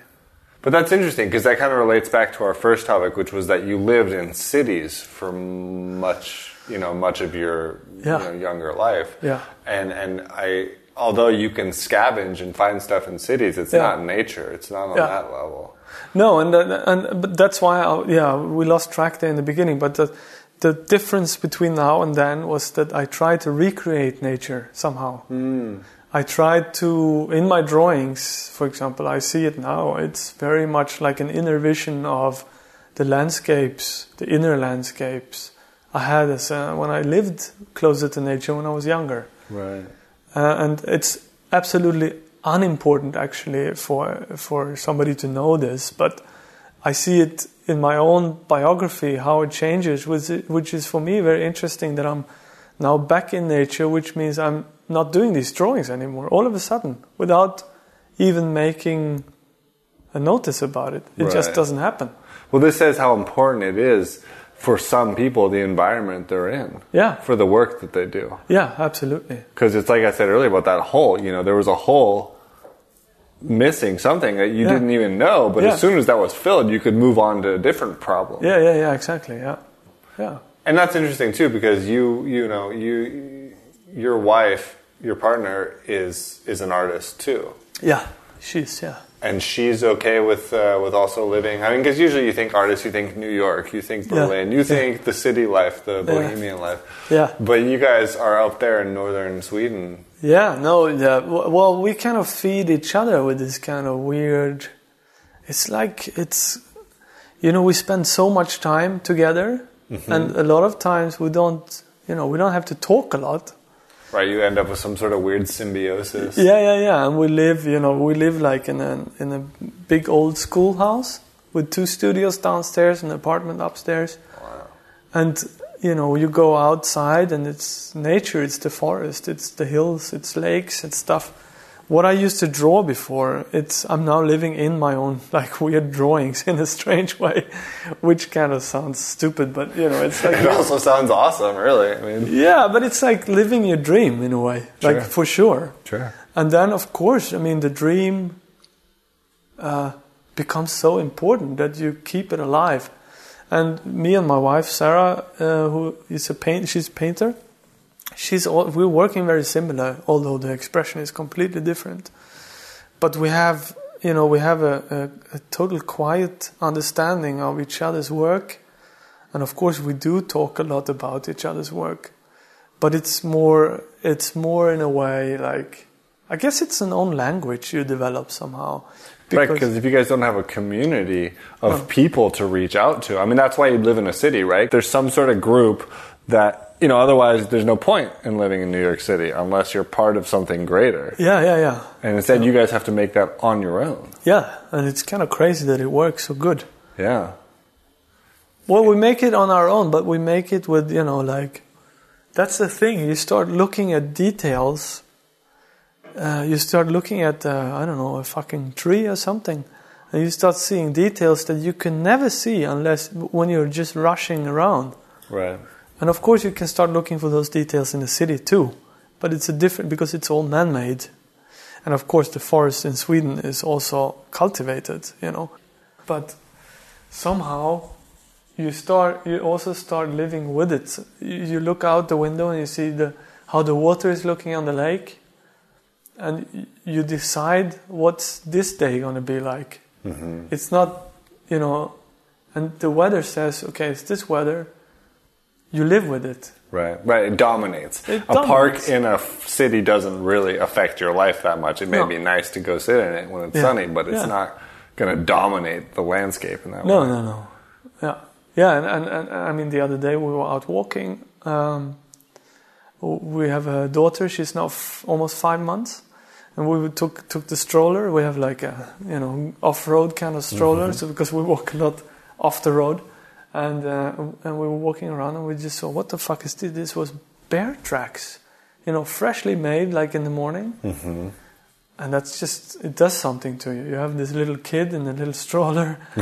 But 0.62 0.71
that's 0.71 0.91
interesting 0.91 1.27
because 1.27 1.43
that 1.43 1.57
kind 1.57 1.71
of 1.71 1.79
relates 1.79 2.09
back 2.09 2.33
to 2.33 2.43
our 2.43 2.53
first 2.53 2.85
topic, 2.85 3.15
which 3.15 3.31
was 3.31 3.47
that 3.47 3.63
you 3.63 3.77
lived 3.77 4.12
in 4.12 4.33
cities 4.33 5.01
for 5.01 5.31
much, 5.31 6.53
you 6.67 6.77
know, 6.77 6.93
much 6.93 7.21
of 7.21 7.33
your 7.33 7.79
yeah. 8.03 8.17
you 8.17 8.23
know, 8.25 8.39
younger 8.39 8.73
life. 8.73 9.17
Yeah. 9.21 9.41
And 9.65 9.91
and 9.91 10.27
I, 10.29 10.71
although 10.99 11.29
you 11.29 11.49
can 11.49 11.69
scavenge 11.69 12.41
and 12.41 12.55
find 12.55 12.81
stuff 12.81 13.07
in 13.07 13.17
cities, 13.17 13.57
it's 13.57 13.73
yeah. 13.73 13.81
not 13.81 14.03
nature. 14.03 14.51
It's 14.51 14.69
not 14.69 14.89
on 14.89 14.97
yeah. 14.97 15.07
that 15.07 15.31
level. 15.31 15.75
No, 16.13 16.39
and 16.39 16.53
and 16.53 17.21
but 17.21 17.38
that's 17.38 17.62
why, 17.62 17.81
I, 17.81 18.07
yeah, 18.07 18.35
we 18.35 18.65
lost 18.65 18.91
track 18.91 19.19
there 19.19 19.29
in 19.29 19.35
the 19.35 19.41
beginning. 19.41 19.79
But 19.79 19.95
the, 19.95 20.15
the 20.59 20.73
difference 20.73 21.38
between 21.38 21.75
now 21.75 22.01
and 22.01 22.15
then 22.15 22.47
was 22.47 22.71
that 22.71 22.93
I 22.93 23.05
tried 23.05 23.41
to 23.41 23.51
recreate 23.51 24.21
nature 24.21 24.69
somehow. 24.73 25.23
Mm. 25.31 25.83
I 26.12 26.23
tried 26.23 26.73
to, 26.75 27.29
in 27.31 27.47
my 27.47 27.62
drawings, 27.62 28.49
for 28.49 28.65
example, 28.65 29.07
I 29.07 29.19
see 29.19 29.45
it 29.45 29.59
now, 29.59 29.95
it's 29.95 30.31
very 30.31 30.65
much 30.65 31.01
like 31.01 31.19
an 31.19 31.29
inner 31.29 31.59
vision 31.59 32.03
of 32.05 32.45
the 32.95 33.05
landscapes, 33.05 34.07
the 34.17 34.27
inner 34.27 34.57
landscapes 34.57 35.51
I 35.93 35.99
had 35.99 36.29
as 36.29 36.49
uh, 36.49 36.75
when 36.75 36.89
I 36.89 37.01
lived 37.01 37.51
closer 37.75 38.09
to 38.09 38.21
nature 38.21 38.55
when 38.55 38.65
I 38.65 38.69
was 38.69 38.88
younger. 38.88 39.27
Right. 39.51 39.85
Uh, 40.35 40.55
and 40.59 40.83
it's 40.87 41.27
absolutely 41.51 42.13
unimportant 42.43 43.15
actually 43.15 43.75
for 43.75 44.25
for 44.35 44.75
somebody 44.75 45.13
to 45.15 45.27
know 45.27 45.57
this, 45.57 45.91
but 45.91 46.21
I 46.83 46.93
see 46.93 47.19
it 47.19 47.47
in 47.67 47.81
my 47.81 47.97
own 47.97 48.39
biography 48.47 49.17
how 49.17 49.41
it 49.41 49.51
changes, 49.51 50.07
which, 50.07 50.29
which 50.47 50.73
is 50.73 50.87
for 50.87 51.01
me 51.01 51.19
very 51.19 51.45
interesting 51.45 51.95
that 51.95 52.05
I'm 52.05 52.25
now 52.79 52.97
back 52.97 53.33
in 53.33 53.47
nature, 53.47 53.87
which 53.87 54.15
means 54.15 54.39
I'm 54.39 54.65
not 54.87 55.11
doing 55.11 55.33
these 55.33 55.51
drawings 55.51 55.89
anymore. 55.89 56.29
All 56.29 56.47
of 56.47 56.55
a 56.55 56.59
sudden, 56.59 57.03
without 57.17 57.63
even 58.17 58.53
making 58.53 59.23
a 60.13 60.19
notice 60.19 60.61
about 60.61 60.93
it, 60.93 61.03
it 61.17 61.23
right. 61.23 61.33
just 61.33 61.53
doesn't 61.53 61.77
happen. 61.77 62.09
Well, 62.51 62.61
this 62.61 62.77
says 62.77 62.97
how 62.97 63.15
important 63.15 63.63
it 63.63 63.77
is 63.77 64.23
for 64.59 64.77
some 64.77 65.15
people 65.15 65.49
the 65.49 65.59
environment 65.59 66.27
they're 66.27 66.49
in. 66.49 66.81
Yeah. 66.91 67.15
For 67.15 67.35
the 67.35 67.45
work 67.45 67.79
that 67.81 67.93
they 67.93 68.05
do. 68.05 68.37
Yeah, 68.49 68.75
absolutely. 68.77 69.37
Because 69.53 69.73
it's 69.73 69.89
like 69.89 70.03
I 70.03 70.11
said 70.11 70.27
earlier 70.27 70.49
about 70.49 70.65
that 70.65 70.81
hole. 70.91 71.19
You 71.19 71.31
know, 71.31 71.43
there 71.43 71.55
was 71.55 71.67
a 71.67 71.75
hole 71.75 72.35
missing 73.41 73.97
something 73.97 74.35
that 74.35 74.49
you 74.49 74.65
yeah. 74.65 74.73
didn't 74.73 74.91
even 74.91 75.17
know, 75.17 75.49
but 75.49 75.63
yeah. 75.63 75.73
as 75.73 75.79
soon 75.79 75.97
as 75.97 76.05
that 76.07 76.17
was 76.17 76.33
filled, 76.33 76.69
you 76.69 76.79
could 76.79 76.93
move 76.93 77.17
on 77.17 77.41
to 77.41 77.53
a 77.53 77.57
different 77.57 78.01
problem. 78.01 78.43
Yeah, 78.43 78.59
yeah, 78.59 78.75
yeah, 78.75 78.93
exactly. 78.93 79.37
Yeah, 79.37 79.59
yeah. 80.17 80.39
And 80.65 80.77
that's 80.77 80.95
interesting 80.95 81.31
too, 81.31 81.47
because 81.47 81.87
you, 81.87 82.25
you 82.25 82.49
know, 82.49 82.69
you, 82.69 83.55
your 83.95 84.17
wife, 84.17 84.77
your 85.01 85.15
partner 85.15 85.79
is 85.87 86.41
is 86.45 86.59
an 86.59 86.73
artist 86.73 87.21
too. 87.21 87.53
Yeah, 87.81 88.07
she's 88.41 88.81
yeah. 88.81 88.97
And 89.21 89.43
she's 89.43 89.84
okay 89.84 90.21
with 90.21 90.53
uh, 90.53 90.79
with 90.82 90.93
also 90.93 91.27
living. 91.27 91.62
I 91.62 91.71
mean, 91.71 91.79
because 91.79 91.99
usually 91.99 92.25
you 92.25 92.32
think 92.32 92.53
artists, 92.53 92.86
you 92.86 92.91
think 92.91 93.17
New 93.17 93.29
York, 93.29 93.73
you 93.73 93.82
think 93.82 94.08
Berlin, 94.08 94.51
yeah. 94.51 94.58
you 94.58 94.63
think 94.63 95.03
the 95.03 95.12
city 95.12 95.45
life, 95.45 95.84
the 95.84 96.03
bohemian 96.03 96.60
life. 96.60 96.79
Yeah. 97.12 97.36
But 97.38 97.62
you 97.63 97.79
guys 97.79 98.15
are 98.15 98.39
out 98.39 98.62
there 98.62 98.82
in 98.82 98.93
northern 98.93 99.41
Sweden 99.41 100.05
yeah, 100.21 100.58
no, 100.60 100.88
yeah. 100.88 101.19
Well, 101.19 101.82
we 101.82 101.93
kind 101.93 102.17
of 102.17 102.29
feed 102.29 102.69
each 102.69 102.93
other 102.93 103.23
with 103.23 103.39
this 103.39 103.58
kind 103.58 103.88
of 103.88 103.99
weird. 103.99 104.67
It's 105.47 105.69
like 105.69 106.17
it's, 106.17 106.60
you 107.39 107.51
know, 107.51 107.63
we 107.63 107.73
spend 107.73 108.05
so 108.05 108.29
much 108.29 108.60
time 108.60 108.99
together, 108.99 109.67
mm-hmm. 109.89 110.12
and 110.12 110.36
a 110.36 110.43
lot 110.43 110.63
of 110.63 110.77
times 110.77 111.19
we 111.19 111.29
don't, 111.29 111.84
you 112.08 112.15
know, 112.15 112.27
we 112.27 112.38
don't 112.38 112.51
have 112.51 112.65
to 112.65 112.75
talk 112.75 113.13
a 113.13 113.17
lot. 113.17 113.53
Right, 114.11 114.27
you 114.27 114.41
end 114.41 114.57
up 114.57 114.69
with 114.69 114.79
some 114.79 114.97
sort 114.97 115.13
of 115.13 115.21
weird 115.21 115.47
symbiosis. 115.47 116.37
Yeah, 116.37 116.59
yeah, 116.59 116.79
yeah. 116.79 117.05
And 117.05 117.17
we 117.19 117.27
live, 117.27 117.65
you 117.65 117.79
know, 117.79 117.95
we 117.97 118.15
live 118.15 118.41
like 118.41 118.67
in 118.67 118.81
a 118.81 119.05
in 119.19 119.31
a 119.31 119.39
big 119.87 120.09
old 120.09 120.37
schoolhouse 120.37 121.19
with 121.53 121.69
two 121.69 121.85
studios 121.85 122.37
downstairs, 122.37 123.03
and 123.03 123.11
an 123.11 123.17
apartment 123.17 123.61
upstairs. 123.61 124.17
Wow. 124.41 124.67
And 125.13 125.43
you 125.81 125.95
know, 125.95 126.15
you 126.15 126.27
go 126.27 126.57
outside 126.57 127.31
and 127.31 127.47
it's 127.47 127.95
nature, 127.95 128.43
it's 128.43 128.57
the 128.57 128.69
forest, 128.69 129.27
it's 129.27 129.49
the 129.51 129.65
hills, 129.65 130.11
it's 130.11 130.35
lakes, 130.35 130.83
it's 130.83 130.97
stuff. 130.97 131.31
What 131.89 132.06
I 132.06 132.13
used 132.13 132.39
to 132.39 132.47
draw 132.47 132.82
before, 132.84 133.45
it's 133.52 133.86
I'm 133.89 134.06
now 134.06 134.21
living 134.21 134.56
in 134.56 134.80
my 134.80 134.95
own 134.95 135.19
like 135.34 135.60
weird 135.60 135.91
drawings 135.91 136.43
in 136.47 136.58
a 136.60 136.65
strange 136.65 137.19
way, 137.19 137.45
which 137.99 138.32
kind 138.32 138.54
of 138.54 138.63
sounds 138.63 138.99
stupid, 138.99 139.54
but 139.54 139.75
you 139.75 139.89
know, 139.89 140.04
it's 140.04 140.23
like 140.23 140.38
it 140.38 140.47
also 140.47 140.78
sounds 140.78 141.12
awesome, 141.12 141.58
really. 141.58 141.91
I 141.91 142.02
mean, 142.02 142.34
yeah, 142.34 142.69
but 142.71 142.84
it's 142.84 143.02
like 143.02 143.28
living 143.28 143.65
your 143.65 143.78
dream 143.78 144.23
in 144.23 144.32
a 144.32 144.39
way, 144.39 144.67
sure. 144.80 144.93
like 144.93 145.04
for 145.04 145.25
sure. 145.25 145.73
Sure. 145.84 146.13
And 146.36 146.52
then, 146.52 146.71
of 146.71 146.93
course, 146.93 147.34
I 147.34 147.38
mean, 147.38 147.60
the 147.60 147.69
dream 147.69 148.39
uh, 149.58 149.91
becomes 150.38 150.71
so 150.71 150.99
important 150.99 151.58
that 151.58 151.78
you 151.78 151.99
keep 152.06 152.32
it 152.32 152.39
alive 152.39 152.89
and 153.52 153.84
me 153.86 154.15
and 154.15 154.28
my 154.28 154.38
wife 154.38 154.65
Sarah, 154.65 155.25
uh, 155.39 155.69
who 155.69 155.97
is 156.10 156.30
a 156.30 156.36
paint, 156.36 156.69
she's 156.69 156.88
a 156.88 156.91
painter. 156.91 157.36
She's 158.15 158.45
all, 158.47 158.65
we're 158.65 158.87
working 158.87 159.25
very 159.25 159.43
similar, 159.43 160.01
although 160.07 160.37
the 160.37 160.51
expression 160.51 161.01
is 161.01 161.11
completely 161.11 161.61
different. 161.61 162.11
But 162.99 163.15
we 163.15 163.29
have, 163.29 163.77
you 164.01 164.13
know, 164.13 164.25
we 164.25 164.39
have 164.39 164.61
a, 164.61 165.11
a, 165.31 165.35
a 165.37 165.39
total 165.51 165.79
quiet 165.79 166.51
understanding 166.61 167.41
of 167.41 167.61
each 167.61 167.81
other's 167.81 168.11
work, 168.11 168.59
and 169.33 169.41
of 169.43 169.55
course 169.55 169.79
we 169.79 169.93
do 169.93 170.21
talk 170.21 170.59
a 170.59 170.63
lot 170.63 170.89
about 170.89 171.29
each 171.29 171.45
other's 171.45 171.71
work. 171.71 172.13
But 172.79 172.95
it's 172.95 173.23
more, 173.23 173.83
it's 174.03 174.35
more 174.35 174.73
in 174.73 174.81
a 174.81 174.89
way 174.89 175.37
like, 175.37 175.87
I 176.29 176.35
guess 176.35 176.61
it's 176.61 176.81
an 176.81 176.93
own 176.93 177.11
language 177.11 177.73
you 177.73 177.83
develop 177.83 178.31
somehow. 178.31 178.83
Because 179.29 179.49
right, 179.49 179.53
because 179.53 179.75
if 179.75 179.85
you 179.85 179.91
guys 179.91 180.07
don't 180.07 180.21
have 180.21 180.35
a 180.35 180.43
community 180.43 181.33
of 181.61 181.87
people 181.87 182.31
to 182.31 182.45
reach 182.45 182.75
out 182.75 183.03
to, 183.03 183.19
I 183.19 183.25
mean, 183.25 183.35
that's 183.35 183.57
why 183.57 183.67
you 183.67 183.77
live 183.77 183.97
in 183.97 184.07
a 184.07 184.13
city, 184.13 184.43
right? 184.43 184.69
There's 184.69 184.89
some 184.89 185.09
sort 185.09 185.29
of 185.29 185.39
group 185.39 185.91
that, 186.27 186.68
you 186.81 186.87
know, 186.87 186.99
otherwise 186.99 187.47
there's 187.49 187.65
no 187.65 187.75
point 187.75 188.12
in 188.23 188.37
living 188.37 188.62
in 188.62 188.71
New 188.71 188.81
York 188.81 188.99
City 188.99 189.31
unless 189.31 189.73
you're 189.73 189.83
part 189.83 190.17
of 190.17 190.27
something 190.27 190.65
greater. 190.65 191.15
Yeah, 191.19 191.41
yeah, 191.41 191.58
yeah. 191.58 191.83
And 192.04 192.17
instead, 192.17 192.41
yeah. 192.41 192.47
you 192.47 192.54
guys 192.54 192.71
have 192.71 192.83
to 192.85 192.91
make 192.91 193.13
that 193.13 193.35
on 193.41 193.62
your 193.62 193.81
own. 193.81 194.12
Yeah, 194.23 194.58
and 194.71 194.87
it's 194.87 195.04
kind 195.04 195.21
of 195.21 195.29
crazy 195.29 195.65
that 195.67 195.79
it 195.79 195.91
works 195.91 196.27
so 196.27 196.33
good. 196.33 196.63
Yeah. 196.97 197.33
Well, 198.67 198.85
we 198.85 198.95
make 198.95 199.23
it 199.23 199.33
on 199.33 199.49
our 199.49 199.67
own, 199.67 199.91
but 199.91 200.06
we 200.06 200.17
make 200.17 200.54
it 200.54 200.67
with, 200.67 200.91
you 200.91 201.04
know, 201.04 201.19
like, 201.19 201.63
that's 202.33 202.58
the 202.58 202.69
thing. 202.69 202.99
You 202.99 203.15
start 203.15 203.49
looking 203.49 203.93
at 203.93 204.13
details 204.13 205.04
uh, 206.15 206.45
you 206.47 206.58
start 206.58 206.87
looking 206.87 207.21
at 207.21 207.45
uh, 207.45 207.75
I 207.75 207.85
don't 207.85 207.97
know 207.97 208.17
a 208.17 208.23
fucking 208.23 208.73
tree 208.73 209.08
or 209.08 209.15
something, 209.15 209.63
and 210.12 210.21
you 210.21 210.29
start 210.29 210.56
seeing 210.56 210.93
details 210.93 211.45
that 211.45 211.58
you 211.58 211.73
can 211.73 212.04
never 212.04 212.29
see 212.29 212.63
unless 212.63 213.12
when 213.13 213.49
you're 213.49 213.67
just 213.67 213.95
rushing 213.95 214.47
around. 214.47 214.95
Right. 215.29 215.60
And 216.00 216.10
of 216.10 216.21
course, 216.21 216.43
you 216.43 216.52
can 216.52 216.67
start 216.67 216.91
looking 216.91 217.19
for 217.19 217.29
those 217.29 217.50
details 217.50 217.93
in 217.93 218.00
the 218.00 218.08
city 218.08 218.39
too, 218.39 218.73
but 219.19 219.33
it's 219.33 219.50
a 219.50 219.54
different 219.54 219.89
because 219.89 220.13
it's 220.13 220.29
all 220.29 220.43
man-made, 220.43 221.08
and 221.85 221.93
of 221.93 222.08
course, 222.08 222.29
the 222.29 222.39
forest 222.39 222.85
in 222.85 222.93
Sweden 222.93 223.39
is 223.39 223.63
also 223.63 224.15
cultivated. 224.31 225.12
You 225.21 225.31
know, 225.31 225.50
but 226.06 226.35
somehow 227.10 227.89
you 228.58 228.71
start 228.71 229.25
you 229.25 229.39
also 229.39 229.73
start 229.73 230.10
living 230.10 230.54
with 230.54 230.71
it. 230.71 231.00
You, 231.21 231.60
look 231.60 231.83
out 231.83 232.10
the 232.10 232.17
window 232.17 232.50
and 232.50 232.60
you 232.60 232.65
see 232.65 232.89
the 232.89 233.13
how 233.47 233.63
the 233.63 233.75
water 233.75 234.10
is 234.10 234.25
looking 234.25 234.56
on 234.56 234.65
the 234.65 234.73
lake. 234.73 235.19
And 236.17 236.67
you 236.83 237.04
decide 237.04 237.79
what's 237.87 238.39
this 238.39 238.75
day 238.75 239.00
going 239.00 239.15
to 239.15 239.21
be 239.21 239.39
like. 239.39 239.79
Mm-hmm. 240.06 240.47
It's 240.52 240.71
not 240.71 241.10
you 241.50 241.60
know 241.60 241.93
and 242.56 242.77
the 242.79 242.89
weather 242.89 243.23
says 243.23 243.63
okay 243.63 243.87
it's 243.87 244.04
this 244.04 244.29
weather 244.29 244.67
you 245.71 245.83
live 245.85 246.07
with 246.07 246.25
it 246.25 246.51
Right, 246.71 247.03
right. 247.03 247.25
It 247.25 247.35
dominates. 247.37 248.07
It 248.07 248.21
a 248.29 248.33
dominates. 248.33 248.47
park 248.47 248.89
in 248.89 249.03
a 249.03 249.17
city 249.47 249.81
doesn't 249.81 250.23
really 250.23 250.57
affect 250.57 251.01
your 251.01 251.13
life 251.15 251.41
that 251.41 251.59
much. 251.59 251.81
It 251.81 251.89
may 251.89 251.97
No. 251.97 252.05
be 252.05 252.19
nice 252.19 252.51
to 252.51 252.59
go 252.59 252.77
sit 252.77 252.99
in 253.07 253.13
it 253.15 253.27
when 253.31 253.45
it's 253.45 253.55
Yeah. 253.55 253.63
sunny, 253.63 253.87
but 253.87 254.07
it's 254.07 254.21
Yeah. 254.21 254.27
not 254.37 254.49
going 254.95 255.17
to 255.17 255.23
dominate 255.23 255.95
the 255.95 256.03
landscape 256.03 256.59
in 256.65 256.71
that 256.73 256.85
No, 256.85 257.01
way. 257.01 257.07
no, 257.07 257.21
no. 257.21 257.21
No. 257.31 257.47
Yeah, 258.03 258.15
yeah, 258.55 258.71
and, 258.77 258.85
and, 258.85 259.07
and 259.07 259.29
I 259.49 259.51
mean, 259.51 259.69
the 259.71 259.81
other 259.81 259.97
day 259.97 260.15
we 260.15 260.31
were 260.31 260.45
out 260.45 260.69
walking. 260.69 261.25
Um, 261.43 261.95
we 263.01 263.49
have 263.49 263.65
a 263.67 263.87
daughter. 263.87 264.29
She's 264.29 264.53
now 264.55 264.65
f- 264.65 265.03
almost 265.07 265.35
five 265.37 265.59
months, 265.59 266.01
and 266.55 266.67
we 266.69 266.89
took 266.89 267.27
took 267.29 267.47
the 267.47 267.55
stroller. 267.55 268.11
We 268.11 268.23
have 268.23 268.37
like 268.37 268.61
a 268.63 268.73
you 269.07 269.19
know 269.19 269.53
off 269.61 269.87
road 269.87 270.15
kind 270.15 270.35
of 270.35 270.43
stroller, 270.43 270.93
so 270.93 271.07
because 271.07 271.31
we 271.33 271.41
walk 271.41 271.73
a 271.73 271.77
lot 271.77 272.01
off 272.39 272.61
the 272.61 272.71
road, 272.71 273.01
and 273.54 273.85
uh, 273.85 274.13
and 274.43 274.60
we 274.60 274.67
were 274.67 274.77
walking 274.77 275.10
around, 275.10 275.35
and 275.35 275.45
we 275.45 275.56
just 275.56 275.77
saw 275.79 275.89
what 275.89 276.10
the 276.10 276.17
fuck 276.17 276.45
is 276.45 276.54
this? 276.56 276.71
This 276.71 276.95
was 276.95 277.12
bear 277.50 277.77
tracks, 277.83 278.39
you 278.85 278.93
know, 278.93 279.04
freshly 279.04 279.56
made, 279.56 279.93
like 279.93 280.15
in 280.15 280.23
the 280.23 280.29
morning. 280.29 280.73
And 282.02 282.13
that's 282.13 282.39
just, 282.39 282.81
it 282.81 282.95
does 282.95 283.13
something 283.13 283.58
to 283.58 283.75
you. 283.75 283.83
You 283.83 283.95
have 283.95 284.15
this 284.15 284.31
little 284.31 284.56
kid 284.56 284.93
in 284.93 285.06
a 285.06 285.12
little 285.12 285.33
stroller, 285.33 286.00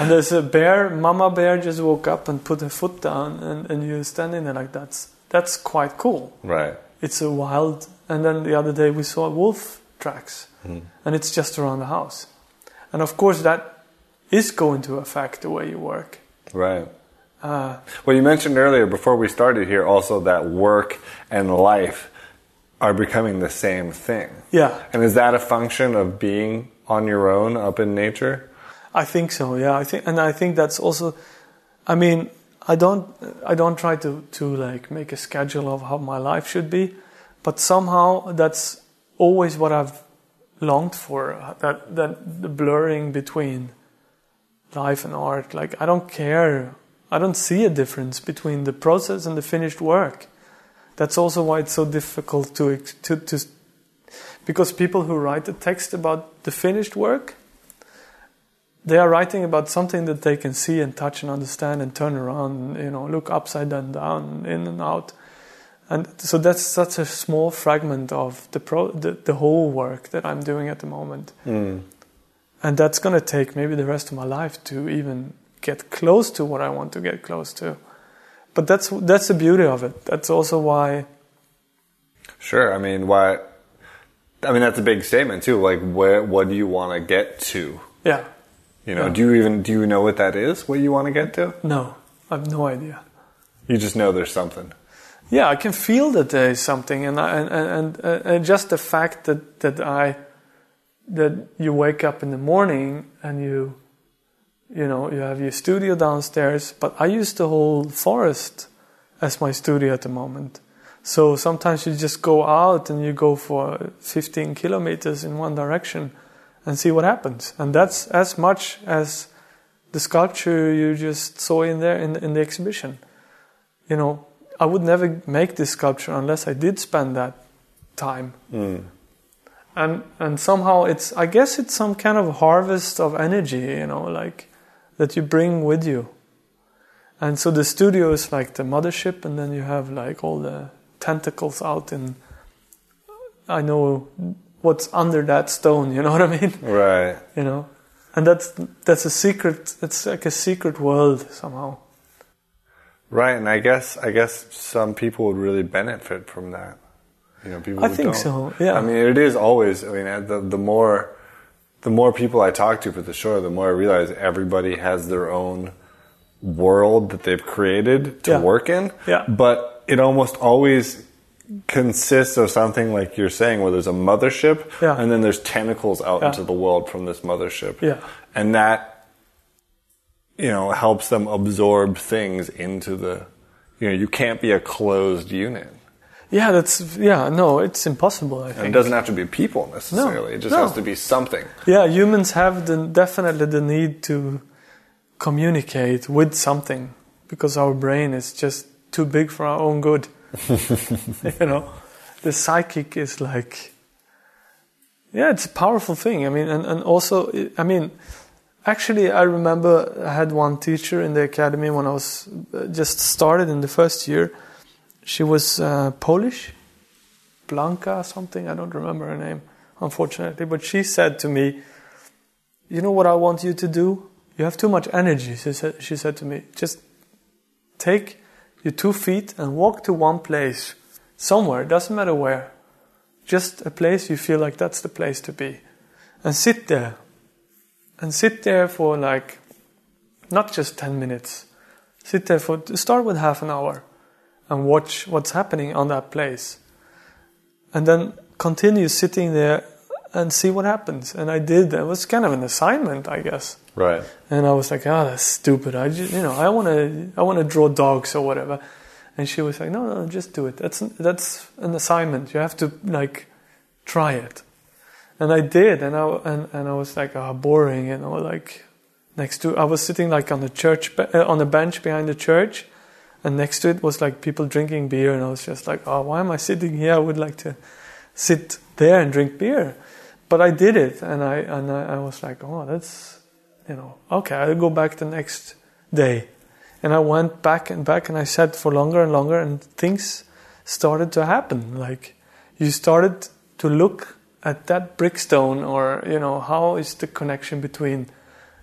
and 0.00 0.10
there's 0.10 0.32
a 0.32 0.40
bear, 0.40 0.88
mama 0.88 1.30
bear 1.30 1.58
just 1.60 1.82
woke 1.82 2.08
up 2.08 2.28
and 2.28 2.42
put 2.42 2.62
her 2.62 2.70
foot 2.70 3.02
down, 3.02 3.40
and, 3.42 3.70
and 3.70 3.86
you're 3.86 4.02
standing 4.04 4.44
there 4.44 4.54
like 4.54 4.72
that's, 4.72 5.10
that's 5.28 5.58
quite 5.58 5.98
cool. 5.98 6.32
Right. 6.42 6.76
It's 7.02 7.20
a 7.20 7.30
wild, 7.30 7.88
and 8.08 8.24
then 8.24 8.42
the 8.44 8.54
other 8.54 8.72
day 8.72 8.88
we 8.88 9.02
saw 9.02 9.28
wolf 9.28 9.82
tracks, 9.98 10.48
and 11.04 11.14
it's 11.14 11.30
just 11.30 11.58
around 11.58 11.80
the 11.80 11.86
house. 11.86 12.28
And 12.90 13.02
of 13.02 13.18
course, 13.18 13.42
that 13.42 13.84
is 14.30 14.50
going 14.50 14.80
to 14.82 14.94
affect 14.94 15.42
the 15.42 15.50
way 15.50 15.68
you 15.68 15.78
work. 15.78 16.20
Right. 16.52 16.88
Uh, 17.42 17.76
Well, 18.04 18.16
you 18.16 18.22
mentioned 18.22 18.56
earlier 18.58 18.86
before 18.86 19.16
we 19.16 19.28
started 19.28 19.68
here 19.68 19.84
also 19.84 20.20
that 20.20 20.46
work 20.46 20.98
and 21.30 21.54
life 21.54 22.10
are 22.80 22.94
becoming 22.94 23.40
the 23.40 23.50
same 23.50 23.92
thing. 23.92 24.28
yeah, 24.50 24.82
And 24.92 25.02
is 25.02 25.14
that 25.14 25.34
a 25.34 25.38
function 25.38 25.94
of 25.94 26.18
being 26.18 26.70
on 26.86 27.06
your 27.06 27.28
own 27.28 27.56
up 27.56 27.78
in 27.80 27.94
nature? 27.94 28.50
I 28.94 29.04
think 29.04 29.32
so. 29.32 29.56
Yeah, 29.56 29.76
I 29.80 29.84
think, 29.84 30.06
and 30.06 30.18
I 30.18 30.32
think 30.32 30.56
that's 30.56 30.78
also. 30.80 31.14
I 31.86 31.94
mean, 31.94 32.30
I 32.66 32.76
don't, 32.76 33.06
I 33.46 33.54
don't 33.54 33.76
try 33.78 33.96
to 33.96 34.22
to 34.32 34.56
like 34.56 34.90
make 34.90 35.12
a 35.12 35.16
schedule 35.16 35.68
of 35.68 35.82
how 35.82 35.98
my 35.98 36.16
life 36.18 36.48
should 36.48 36.70
be, 36.70 36.94
but 37.42 37.58
somehow 37.60 38.32
that's 38.32 38.80
always 39.18 39.56
what 39.58 39.72
I've 39.72 40.02
longed 40.60 40.94
for. 40.94 41.36
That 41.60 41.94
that 41.96 42.42
the 42.42 42.48
blurring 42.48 43.12
between 43.12 43.68
life 44.76 45.04
and 45.04 45.14
art. 45.14 45.54
Like 45.54 45.80
I 45.80 45.86
don't 45.86 46.08
care. 46.08 46.74
I 47.10 47.18
don't 47.18 47.36
see 47.36 47.64
a 47.64 47.70
difference 47.70 48.20
between 48.20 48.64
the 48.64 48.72
process 48.72 49.26
and 49.26 49.36
the 49.36 49.42
finished 49.42 49.80
work. 49.80 50.26
That's 50.96 51.18
also 51.18 51.42
why 51.42 51.60
it's 51.60 51.72
so 51.72 51.84
difficult 51.84 52.54
to 52.56 52.76
to 53.02 53.16
to 53.16 53.38
because 54.44 54.72
people 54.72 55.02
who 55.02 55.16
write 55.16 55.44
the 55.44 55.52
text 55.52 55.94
about 55.94 56.42
the 56.44 56.52
finished 56.52 56.94
work 56.94 57.34
they 58.86 58.98
are 58.98 59.08
writing 59.08 59.42
about 59.42 59.68
something 59.68 60.04
that 60.04 60.22
they 60.22 60.36
can 60.36 60.54
see 60.54 60.80
and 60.80 60.96
touch 60.96 61.22
and 61.22 61.30
understand 61.30 61.82
and 61.82 61.92
turn 61.92 62.14
around, 62.14 62.76
you 62.76 62.90
know, 62.90 63.04
look 63.04 63.28
upside 63.28 63.68
down, 63.68 64.46
in 64.46 64.66
and 64.68 64.80
out. 64.80 65.12
And 65.90 66.08
so 66.20 66.38
that's 66.38 66.62
such 66.62 66.98
a 66.98 67.04
small 67.04 67.50
fragment 67.50 68.12
of 68.12 68.48
the, 68.52 68.60
pro, 68.60 68.92
the, 68.92 69.12
the 69.12 69.34
whole 69.34 69.70
work 69.70 70.10
that 70.10 70.24
I'm 70.24 70.40
doing 70.40 70.68
at 70.68 70.78
the 70.78 70.86
moment. 70.86 71.32
Hmm. 71.42 71.78
And 72.62 72.76
that's 72.76 72.98
going 72.98 73.14
to 73.18 73.24
take 73.24 73.54
maybe 73.54 73.74
the 73.74 73.84
rest 73.86 74.10
of 74.10 74.16
my 74.16 74.24
life 74.24 74.62
to 74.64 74.88
even 74.88 75.34
get 75.60 75.90
close 75.90 76.30
to 76.32 76.44
what 76.44 76.60
I 76.60 76.68
want 76.68 76.92
to 76.94 77.00
get 77.00 77.22
close 77.22 77.52
to. 77.54 77.76
But 78.54 78.66
that's, 78.66 78.88
that's 78.88 79.28
the 79.28 79.34
beauty 79.34 79.64
of 79.64 79.82
it. 79.82 80.04
That's 80.06 80.30
also 80.30 80.58
why, 80.58 81.06
Sure. 82.38 82.74
I 82.74 82.78
mean, 82.78 83.06
why? 83.06 83.38
I 84.42 84.52
mean, 84.52 84.60
that's 84.60 84.78
a 84.78 84.82
big 84.82 85.02
statement 85.04 85.42
too. 85.42 85.60
Like, 85.60 85.80
where? 85.80 86.22
What 86.22 86.48
do 86.48 86.54
you 86.54 86.66
want 86.66 86.92
to 86.92 87.00
get 87.00 87.40
to? 87.52 87.80
yeah, 88.04 88.24
You 88.84 88.94
know, 88.94 89.06
Yeah. 89.06 89.12
do 89.12 89.20
you 89.22 89.34
even 89.34 89.62
do 89.62 89.72
you 89.72 89.86
know 89.86 90.02
what 90.02 90.16
that 90.18 90.36
is? 90.36 90.68
What 90.68 90.78
you 90.80 90.92
want 90.92 91.06
to 91.06 91.12
get 91.12 91.34
to? 91.34 91.54
no, 91.62 91.94
I 92.30 92.36
have 92.36 92.46
no 92.50 92.66
idea. 92.66 93.00
You 93.68 93.78
just 93.78 93.96
know 93.96 94.12
there's 94.12 94.32
something. 94.32 94.72
Yeah, 95.30 95.48
I 95.48 95.56
can 95.56 95.72
feel 95.72 96.10
that 96.12 96.28
there 96.30 96.50
is 96.50 96.60
something, 96.60 97.04
and 97.04 97.18
I, 97.18 97.40
and 97.40 97.48
and, 97.50 98.00
and, 98.04 98.26
and 98.26 98.44
just 98.44 98.68
the 98.70 98.78
fact 98.78 99.24
that 99.24 99.60
that 99.60 99.80
I 99.80 100.16
that 101.08 101.48
you 101.58 101.72
wake 101.72 102.04
up 102.04 102.22
in 102.22 102.30
the 102.30 102.38
morning 102.38 103.06
and 103.22 103.42
you 103.42 103.74
you 104.74 104.88
know 104.88 105.10
you 105.10 105.18
have 105.18 105.40
your 105.40 105.52
studio 105.52 105.94
downstairs, 105.94 106.74
but 106.80 106.94
I 106.98 107.06
use 107.06 107.32
the 107.34 107.48
whole 107.48 107.88
forest 107.88 108.68
as 109.20 109.40
my 109.40 109.52
studio 109.52 109.94
at 109.94 110.02
the 110.02 110.08
moment. 110.08 110.60
So 111.02 111.36
sometimes 111.36 111.86
you 111.86 111.94
just 111.94 112.20
go 112.20 112.44
out 112.44 112.90
and 112.90 113.04
you 113.04 113.12
go 113.12 113.36
for 113.36 113.92
15 114.00 114.56
kilometers 114.56 115.22
in 115.22 115.38
one 115.38 115.54
direction 115.54 116.10
and 116.64 116.76
see 116.76 116.90
what 116.90 117.04
happens, 117.04 117.54
and 117.58 117.72
that's 117.72 118.08
as 118.08 118.36
much 118.36 118.78
as 118.84 119.28
the 119.92 120.00
sculpture 120.00 120.74
you 120.74 120.96
just 120.96 121.40
saw 121.40 121.62
in 121.62 121.78
there 121.78 121.96
in, 121.96 122.16
in 122.16 122.34
the 122.34 122.40
exhibition. 122.40 122.98
You 123.88 123.96
know, 123.96 124.26
I 124.58 124.66
would 124.66 124.82
never 124.82 125.22
make 125.26 125.54
this 125.54 125.70
sculpture 125.70 126.12
unless 126.12 126.48
I 126.48 126.54
did 126.54 126.80
spend 126.80 127.14
that 127.14 127.34
time. 127.94 128.34
Hmm. 128.50 128.78
And 129.76 130.02
and 130.18 130.40
somehow 130.40 130.84
it's 130.84 131.12
I 131.12 131.26
guess 131.26 131.58
it's 131.58 131.74
some 131.74 131.94
kind 131.94 132.16
of 132.16 132.36
harvest 132.36 132.98
of 132.98 133.14
energy, 133.14 133.58
you 133.58 133.86
know, 133.86 134.04
like 134.04 134.50
that 134.96 135.16
you 135.16 135.22
bring 135.22 135.64
with 135.64 135.86
you. 135.86 136.08
And 137.20 137.38
so 137.38 137.50
the 137.50 137.64
studio 137.64 138.12
is 138.12 138.32
like 138.32 138.54
the 138.54 138.62
mothership, 138.62 139.24
and 139.24 139.38
then 139.38 139.52
you 139.52 139.62
have 139.62 139.90
like 139.90 140.24
all 140.24 140.38
the 140.40 140.70
tentacles 140.98 141.60
out 141.62 141.92
in. 141.92 142.16
I 143.48 143.62
know 143.62 144.08
what's 144.62 144.88
under 144.92 145.22
that 145.22 145.50
stone. 145.50 145.92
You 145.92 146.02
know 146.02 146.12
what 146.12 146.22
I 146.22 146.40
mean? 146.40 146.54
Right. 146.62 147.18
You 147.36 147.44
know, 147.44 147.68
and 148.14 148.26
that's 148.26 148.52
that's 148.84 149.04
a 149.04 149.10
secret. 149.10 149.76
It's 149.82 150.06
like 150.06 150.24
a 150.24 150.30
secret 150.30 150.80
world 150.80 151.30
somehow. 151.30 151.78
Right. 153.10 153.36
And 153.36 153.48
I 153.48 153.60
guess 153.60 153.98
I 153.98 154.10
guess 154.10 154.46
some 154.54 154.94
people 154.94 155.26
would 155.26 155.36
really 155.36 155.62
benefit 155.62 156.28
from 156.28 156.50
that. 156.52 156.78
You 157.46 157.52
know, 157.52 157.60
people. 157.60 157.84
I 157.84 157.88
think 157.88 158.12
don't. 158.12 158.22
so, 158.22 158.54
yeah. 158.58 158.72
I 158.74 158.80
mean, 158.80 158.96
it 158.96 159.16
is 159.18 159.36
always. 159.36 159.84
I 159.84 159.88
mean, 159.92 160.26
the 160.26 160.40
the 160.40 160.58
more 160.58 161.10
the 161.82 161.90
more 161.90 162.12
people 162.12 162.40
I 162.40 162.50
talk 162.50 162.80
to 162.82 162.92
for 162.92 163.02
the 163.02 163.12
show, 163.12 163.40
the 163.40 163.50
more 163.50 163.68
I 163.68 163.70
realize 163.70 164.10
everybody 164.10 164.76
has 164.76 165.08
their 165.08 165.30
own 165.30 165.70
world 166.42 167.10
that 167.10 167.22
they've 167.22 167.44
created 167.44 168.22
to 168.24 168.32
Yeah. 168.32 168.40
work 168.40 168.68
in. 168.68 168.90
Yeah. 169.06 169.24
But 169.28 169.84
it 169.86 170.00
almost 170.00 170.36
always 170.36 171.04
consists 171.68 172.36
of 172.36 172.50
something 172.50 172.92
like 172.92 173.16
you're 173.16 173.30
saying, 173.30 173.60
where 173.62 173.70
there's 173.70 173.86
a 173.86 173.92
mothership, 173.92 174.64
Yeah. 174.82 175.00
and 175.00 175.12
then 175.12 175.20
there's 175.20 175.38
tentacles 175.40 176.02
out 176.02 176.22
Yeah. 176.22 176.28
into 176.28 176.42
the 176.42 176.52
world 176.52 176.90
from 176.90 177.04
this 177.04 177.20
mothership. 177.20 177.80
Yeah. 177.80 177.98
And 178.34 178.52
that, 178.56 179.06
you 180.36 180.48
know, 180.48 180.72
helps 180.72 181.08
them 181.08 181.28
absorb 181.28 181.96
things 181.98 182.48
into 182.48 182.96
the, 182.96 183.26
you 183.78 183.88
know, 183.88 183.94
you 183.94 184.08
can't 184.08 184.40
be 184.40 184.50
a 184.50 184.58
closed 184.60 185.30
unit. 185.30 185.68
Yeah, 186.30 186.50
that's 186.52 186.96
yeah. 186.96 187.28
No, 187.28 187.60
it's 187.60 187.86
impossible. 187.86 188.42
I 188.42 188.46
And 188.48 188.54
think 188.56 188.68
it 188.68 188.72
doesn't 188.72 188.92
have 188.92 189.06
to 189.06 189.12
be 189.12 189.24
people 189.26 189.70
necessarily. 189.72 190.34
it 190.34 190.38
just 190.42 190.52
no. 190.52 190.62
has 190.62 190.72
to 190.72 190.82
be 190.82 190.94
something. 190.96 191.44
Yeah, 191.66 191.86
humans 191.86 192.32
have 192.32 192.66
the, 192.66 192.86
definitely 192.86 193.46
the 193.46 193.60
need 193.60 194.02
to 194.04 194.40
communicate 195.18 196.08
with 196.08 196.34
something 196.34 196.94
because 197.28 197.56
our 197.56 197.74
brain 197.74 198.12
is 198.12 198.32
just 198.32 198.66
too 198.90 199.04
big 199.04 199.30
for 199.30 199.46
our 199.46 199.60
own 199.60 199.80
good. 199.80 200.08
you 200.48 201.46
know, 201.46 201.70
the 202.22 202.32
psychic 202.32 202.96
is 202.96 203.20
like, 203.20 203.72
yeah, 205.12 205.30
it's 205.30 205.46
a 205.46 205.48
powerful 205.48 205.94
thing. 205.94 206.26
I 206.26 206.28
mean, 206.28 206.48
and, 206.48 206.66
and 206.66 206.82
also, 206.82 207.30
I 207.56 207.62
mean, 207.62 207.90
actually, 208.66 209.10
I 209.10 209.22
remember 209.22 210.02
I 210.04 210.12
had 210.12 210.32
one 210.32 210.58
teacher 210.58 211.00
in 211.00 211.14
the 211.14 211.22
academy 211.22 211.70
when 211.70 211.86
I 211.86 211.92
was 211.92 212.28
uh, 212.52 212.66
just 212.66 212.98
started 212.98 213.48
in 213.48 213.60
the 213.60 213.68
first 213.68 214.08
year. 214.08 214.32
She 215.06 215.22
was 215.22 215.60
uh, 215.60 215.92
Polish, 216.00 216.50
Blanca 217.46 217.98
or 217.98 218.02
something, 218.02 218.48
I 218.48 218.54
don't 218.54 218.74
remember 218.74 219.06
her 219.06 219.16
name, 219.16 219.40
unfortunately, 219.80 220.46
but 220.46 220.64
she 220.64 220.82
said 220.82 221.20
to 221.20 221.28
me, 221.28 221.62
You 222.68 222.82
know 222.82 222.90
what 222.90 223.06
I 223.06 223.14
want 223.14 223.44
you 223.44 223.54
to 223.54 223.68
do? 223.68 224.10
You 224.36 224.44
have 224.44 224.56
too 224.56 224.68
much 224.68 224.88
energy, 224.92 225.36
she 225.36 225.52
said, 225.52 225.80
she 225.80 225.94
said 225.94 226.16
to 226.16 226.24
me. 226.24 226.42
Just 226.56 226.80
take 227.78 228.20
your 228.64 228.72
two 228.72 228.92
feet 228.92 229.32
and 229.38 229.54
walk 229.54 229.84
to 229.84 229.92
one 229.92 230.18
place, 230.18 230.74
somewhere, 231.16 231.64
doesn't 231.64 231.94
matter 231.94 232.12
where. 232.12 232.50
Just 233.24 233.64
a 233.64 233.70
place 233.70 234.10
you 234.10 234.16
feel 234.16 234.40
like 234.40 234.56
that's 234.56 234.80
the 234.80 234.88
place 234.88 235.20
to 235.20 235.32
be. 235.32 235.60
And 236.24 236.34
sit 236.34 236.66
there. 236.66 236.96
And 238.00 238.12
sit 238.12 238.42
there 238.42 238.66
for 238.66 238.98
like 238.98 239.38
not 240.32 240.52
just 240.52 240.76
10 240.76 240.98
minutes. 240.98 241.46
Sit 242.02 242.26
there 242.26 242.40
for, 242.40 242.60
start 242.74 243.04
with 243.04 243.18
half 243.18 243.40
an 243.40 243.50
hour 243.50 243.84
and 244.48 244.66
watch 244.66 245.06
what's 245.06 245.32
happening 245.32 245.74
on 245.74 245.88
that 245.88 246.10
place. 246.10 246.58
And 247.74 247.86
then 247.86 248.12
continue 248.38 248.88
sitting 248.88 249.34
there 249.34 249.64
and 250.14 250.32
see 250.32 250.50
what 250.50 250.64
happens. 250.64 251.14
And 251.14 251.30
I 251.30 251.38
did. 251.38 251.72
It 251.74 251.84
was 251.84 252.06
kind 252.06 252.24
of 252.24 252.32
an 252.32 252.42
assignment, 252.42 253.08
I 253.08 253.20
guess. 253.20 253.58
Right. 253.74 254.02
And 254.30 254.46
I 254.46 254.52
was 254.52 254.70
like, 254.70 254.86
oh, 254.86 255.04
that's 255.04 255.22
stupid. 255.22 255.74
I 255.74 255.88
just, 255.88 256.12
you 256.12 256.22
know, 256.22 256.32
I 256.32 256.48
want 256.48 256.68
to, 256.68 257.12
I 257.16 257.22
want 257.22 257.38
to 257.38 257.44
draw 257.44 257.68
dogs 257.68 258.14
or 258.14 258.24
whatever. 258.24 258.60
And 259.18 259.28
she 259.28 259.42
was 259.42 259.60
like, 259.60 259.70
no, 259.70 259.86
no, 259.86 260.08
just 260.08 260.32
do 260.32 260.46
it. 260.46 260.56
That's, 260.56 260.80
that's 260.80 261.48
an 261.58 261.74
assignment. 261.74 262.32
You 262.34 262.40
have 262.40 262.56
to 262.58 262.72
like 262.84 263.26
try 263.84 264.12
it. 264.12 264.42
And 265.18 265.32
I 265.32 265.40
did. 265.40 265.82
And 265.82 265.96
I, 265.96 266.20
and, 266.24 266.48
and 266.52 266.68
I 266.68 266.72
was 266.72 266.96
like, 266.96 267.16
oh, 267.16 267.34
boring. 267.34 267.88
You 267.88 267.98
know, 267.98 268.12
like 268.12 268.64
next 269.16 269.38
to, 269.38 269.56
I 269.56 269.64
was 269.64 269.84
sitting 269.84 270.08
like 270.08 270.30
on 270.30 270.40
the 270.40 270.50
church, 270.50 270.98
uh, 270.98 271.24
on 271.26 271.40
a 271.40 271.46
bench 271.46 271.82
behind 271.82 272.08
the 272.08 272.14
church. 272.14 272.66
And 273.24 273.36
next 273.36 273.60
to 273.60 273.68
it 273.68 273.82
was 273.82 274.00
like 274.00 274.20
people 274.20 274.46
drinking 274.46 274.88
beer. 274.88 275.14
And 275.14 275.22
I 275.24 275.28
was 275.28 275.44
just 275.44 275.66
like, 275.66 275.86
oh, 275.86 276.02
why 276.02 276.20
am 276.20 276.30
I 276.30 276.36
sitting 276.36 276.76
here? 276.76 276.94
I 276.94 276.98
would 276.98 277.18
like 277.18 277.36
to 277.38 277.56
sit 278.14 278.58
there 278.76 279.00
and 279.00 279.12
drink 279.12 279.38
beer. 279.38 279.76
But 280.28 280.40
I 280.40 280.50
did 280.50 280.76
it. 280.76 281.02
And 281.02 281.22
I, 281.22 281.36
and 281.36 281.70
I, 281.70 281.94
I 281.94 281.98
was 281.98 282.22
like, 282.22 282.42
oh, 282.44 282.66
that's, 282.66 283.20
you 283.68 283.76
know, 283.76 283.96
okay, 284.10 284.34
I'll 284.34 284.54
go 284.54 284.70
back 284.70 284.96
the 284.96 285.04
next 285.04 285.54
day. 285.92 286.28
And 286.82 286.92
I 286.92 286.98
went 286.98 287.42
back 287.42 287.70
and 287.70 287.84
back 287.84 288.08
and 288.08 288.18
I 288.18 288.24
sat 288.24 288.54
for 288.54 288.70
longer 288.72 289.02
and 289.02 289.12
longer 289.12 289.40
and 289.40 289.60
things 289.60 290.24
started 290.64 291.10
to 291.12 291.26
happen. 291.26 291.76
Like 291.76 292.14
you 292.58 292.70
started 292.70 293.28
to 293.58 293.68
look 293.68 294.18
at 294.42 294.66
that 294.68 294.96
brickstone 294.96 295.66
or, 295.66 296.04
you 296.06 296.20
know, 296.20 296.40
how 296.40 296.76
is 296.76 296.94
the 296.94 297.06
connection 297.06 297.60
between 297.60 298.06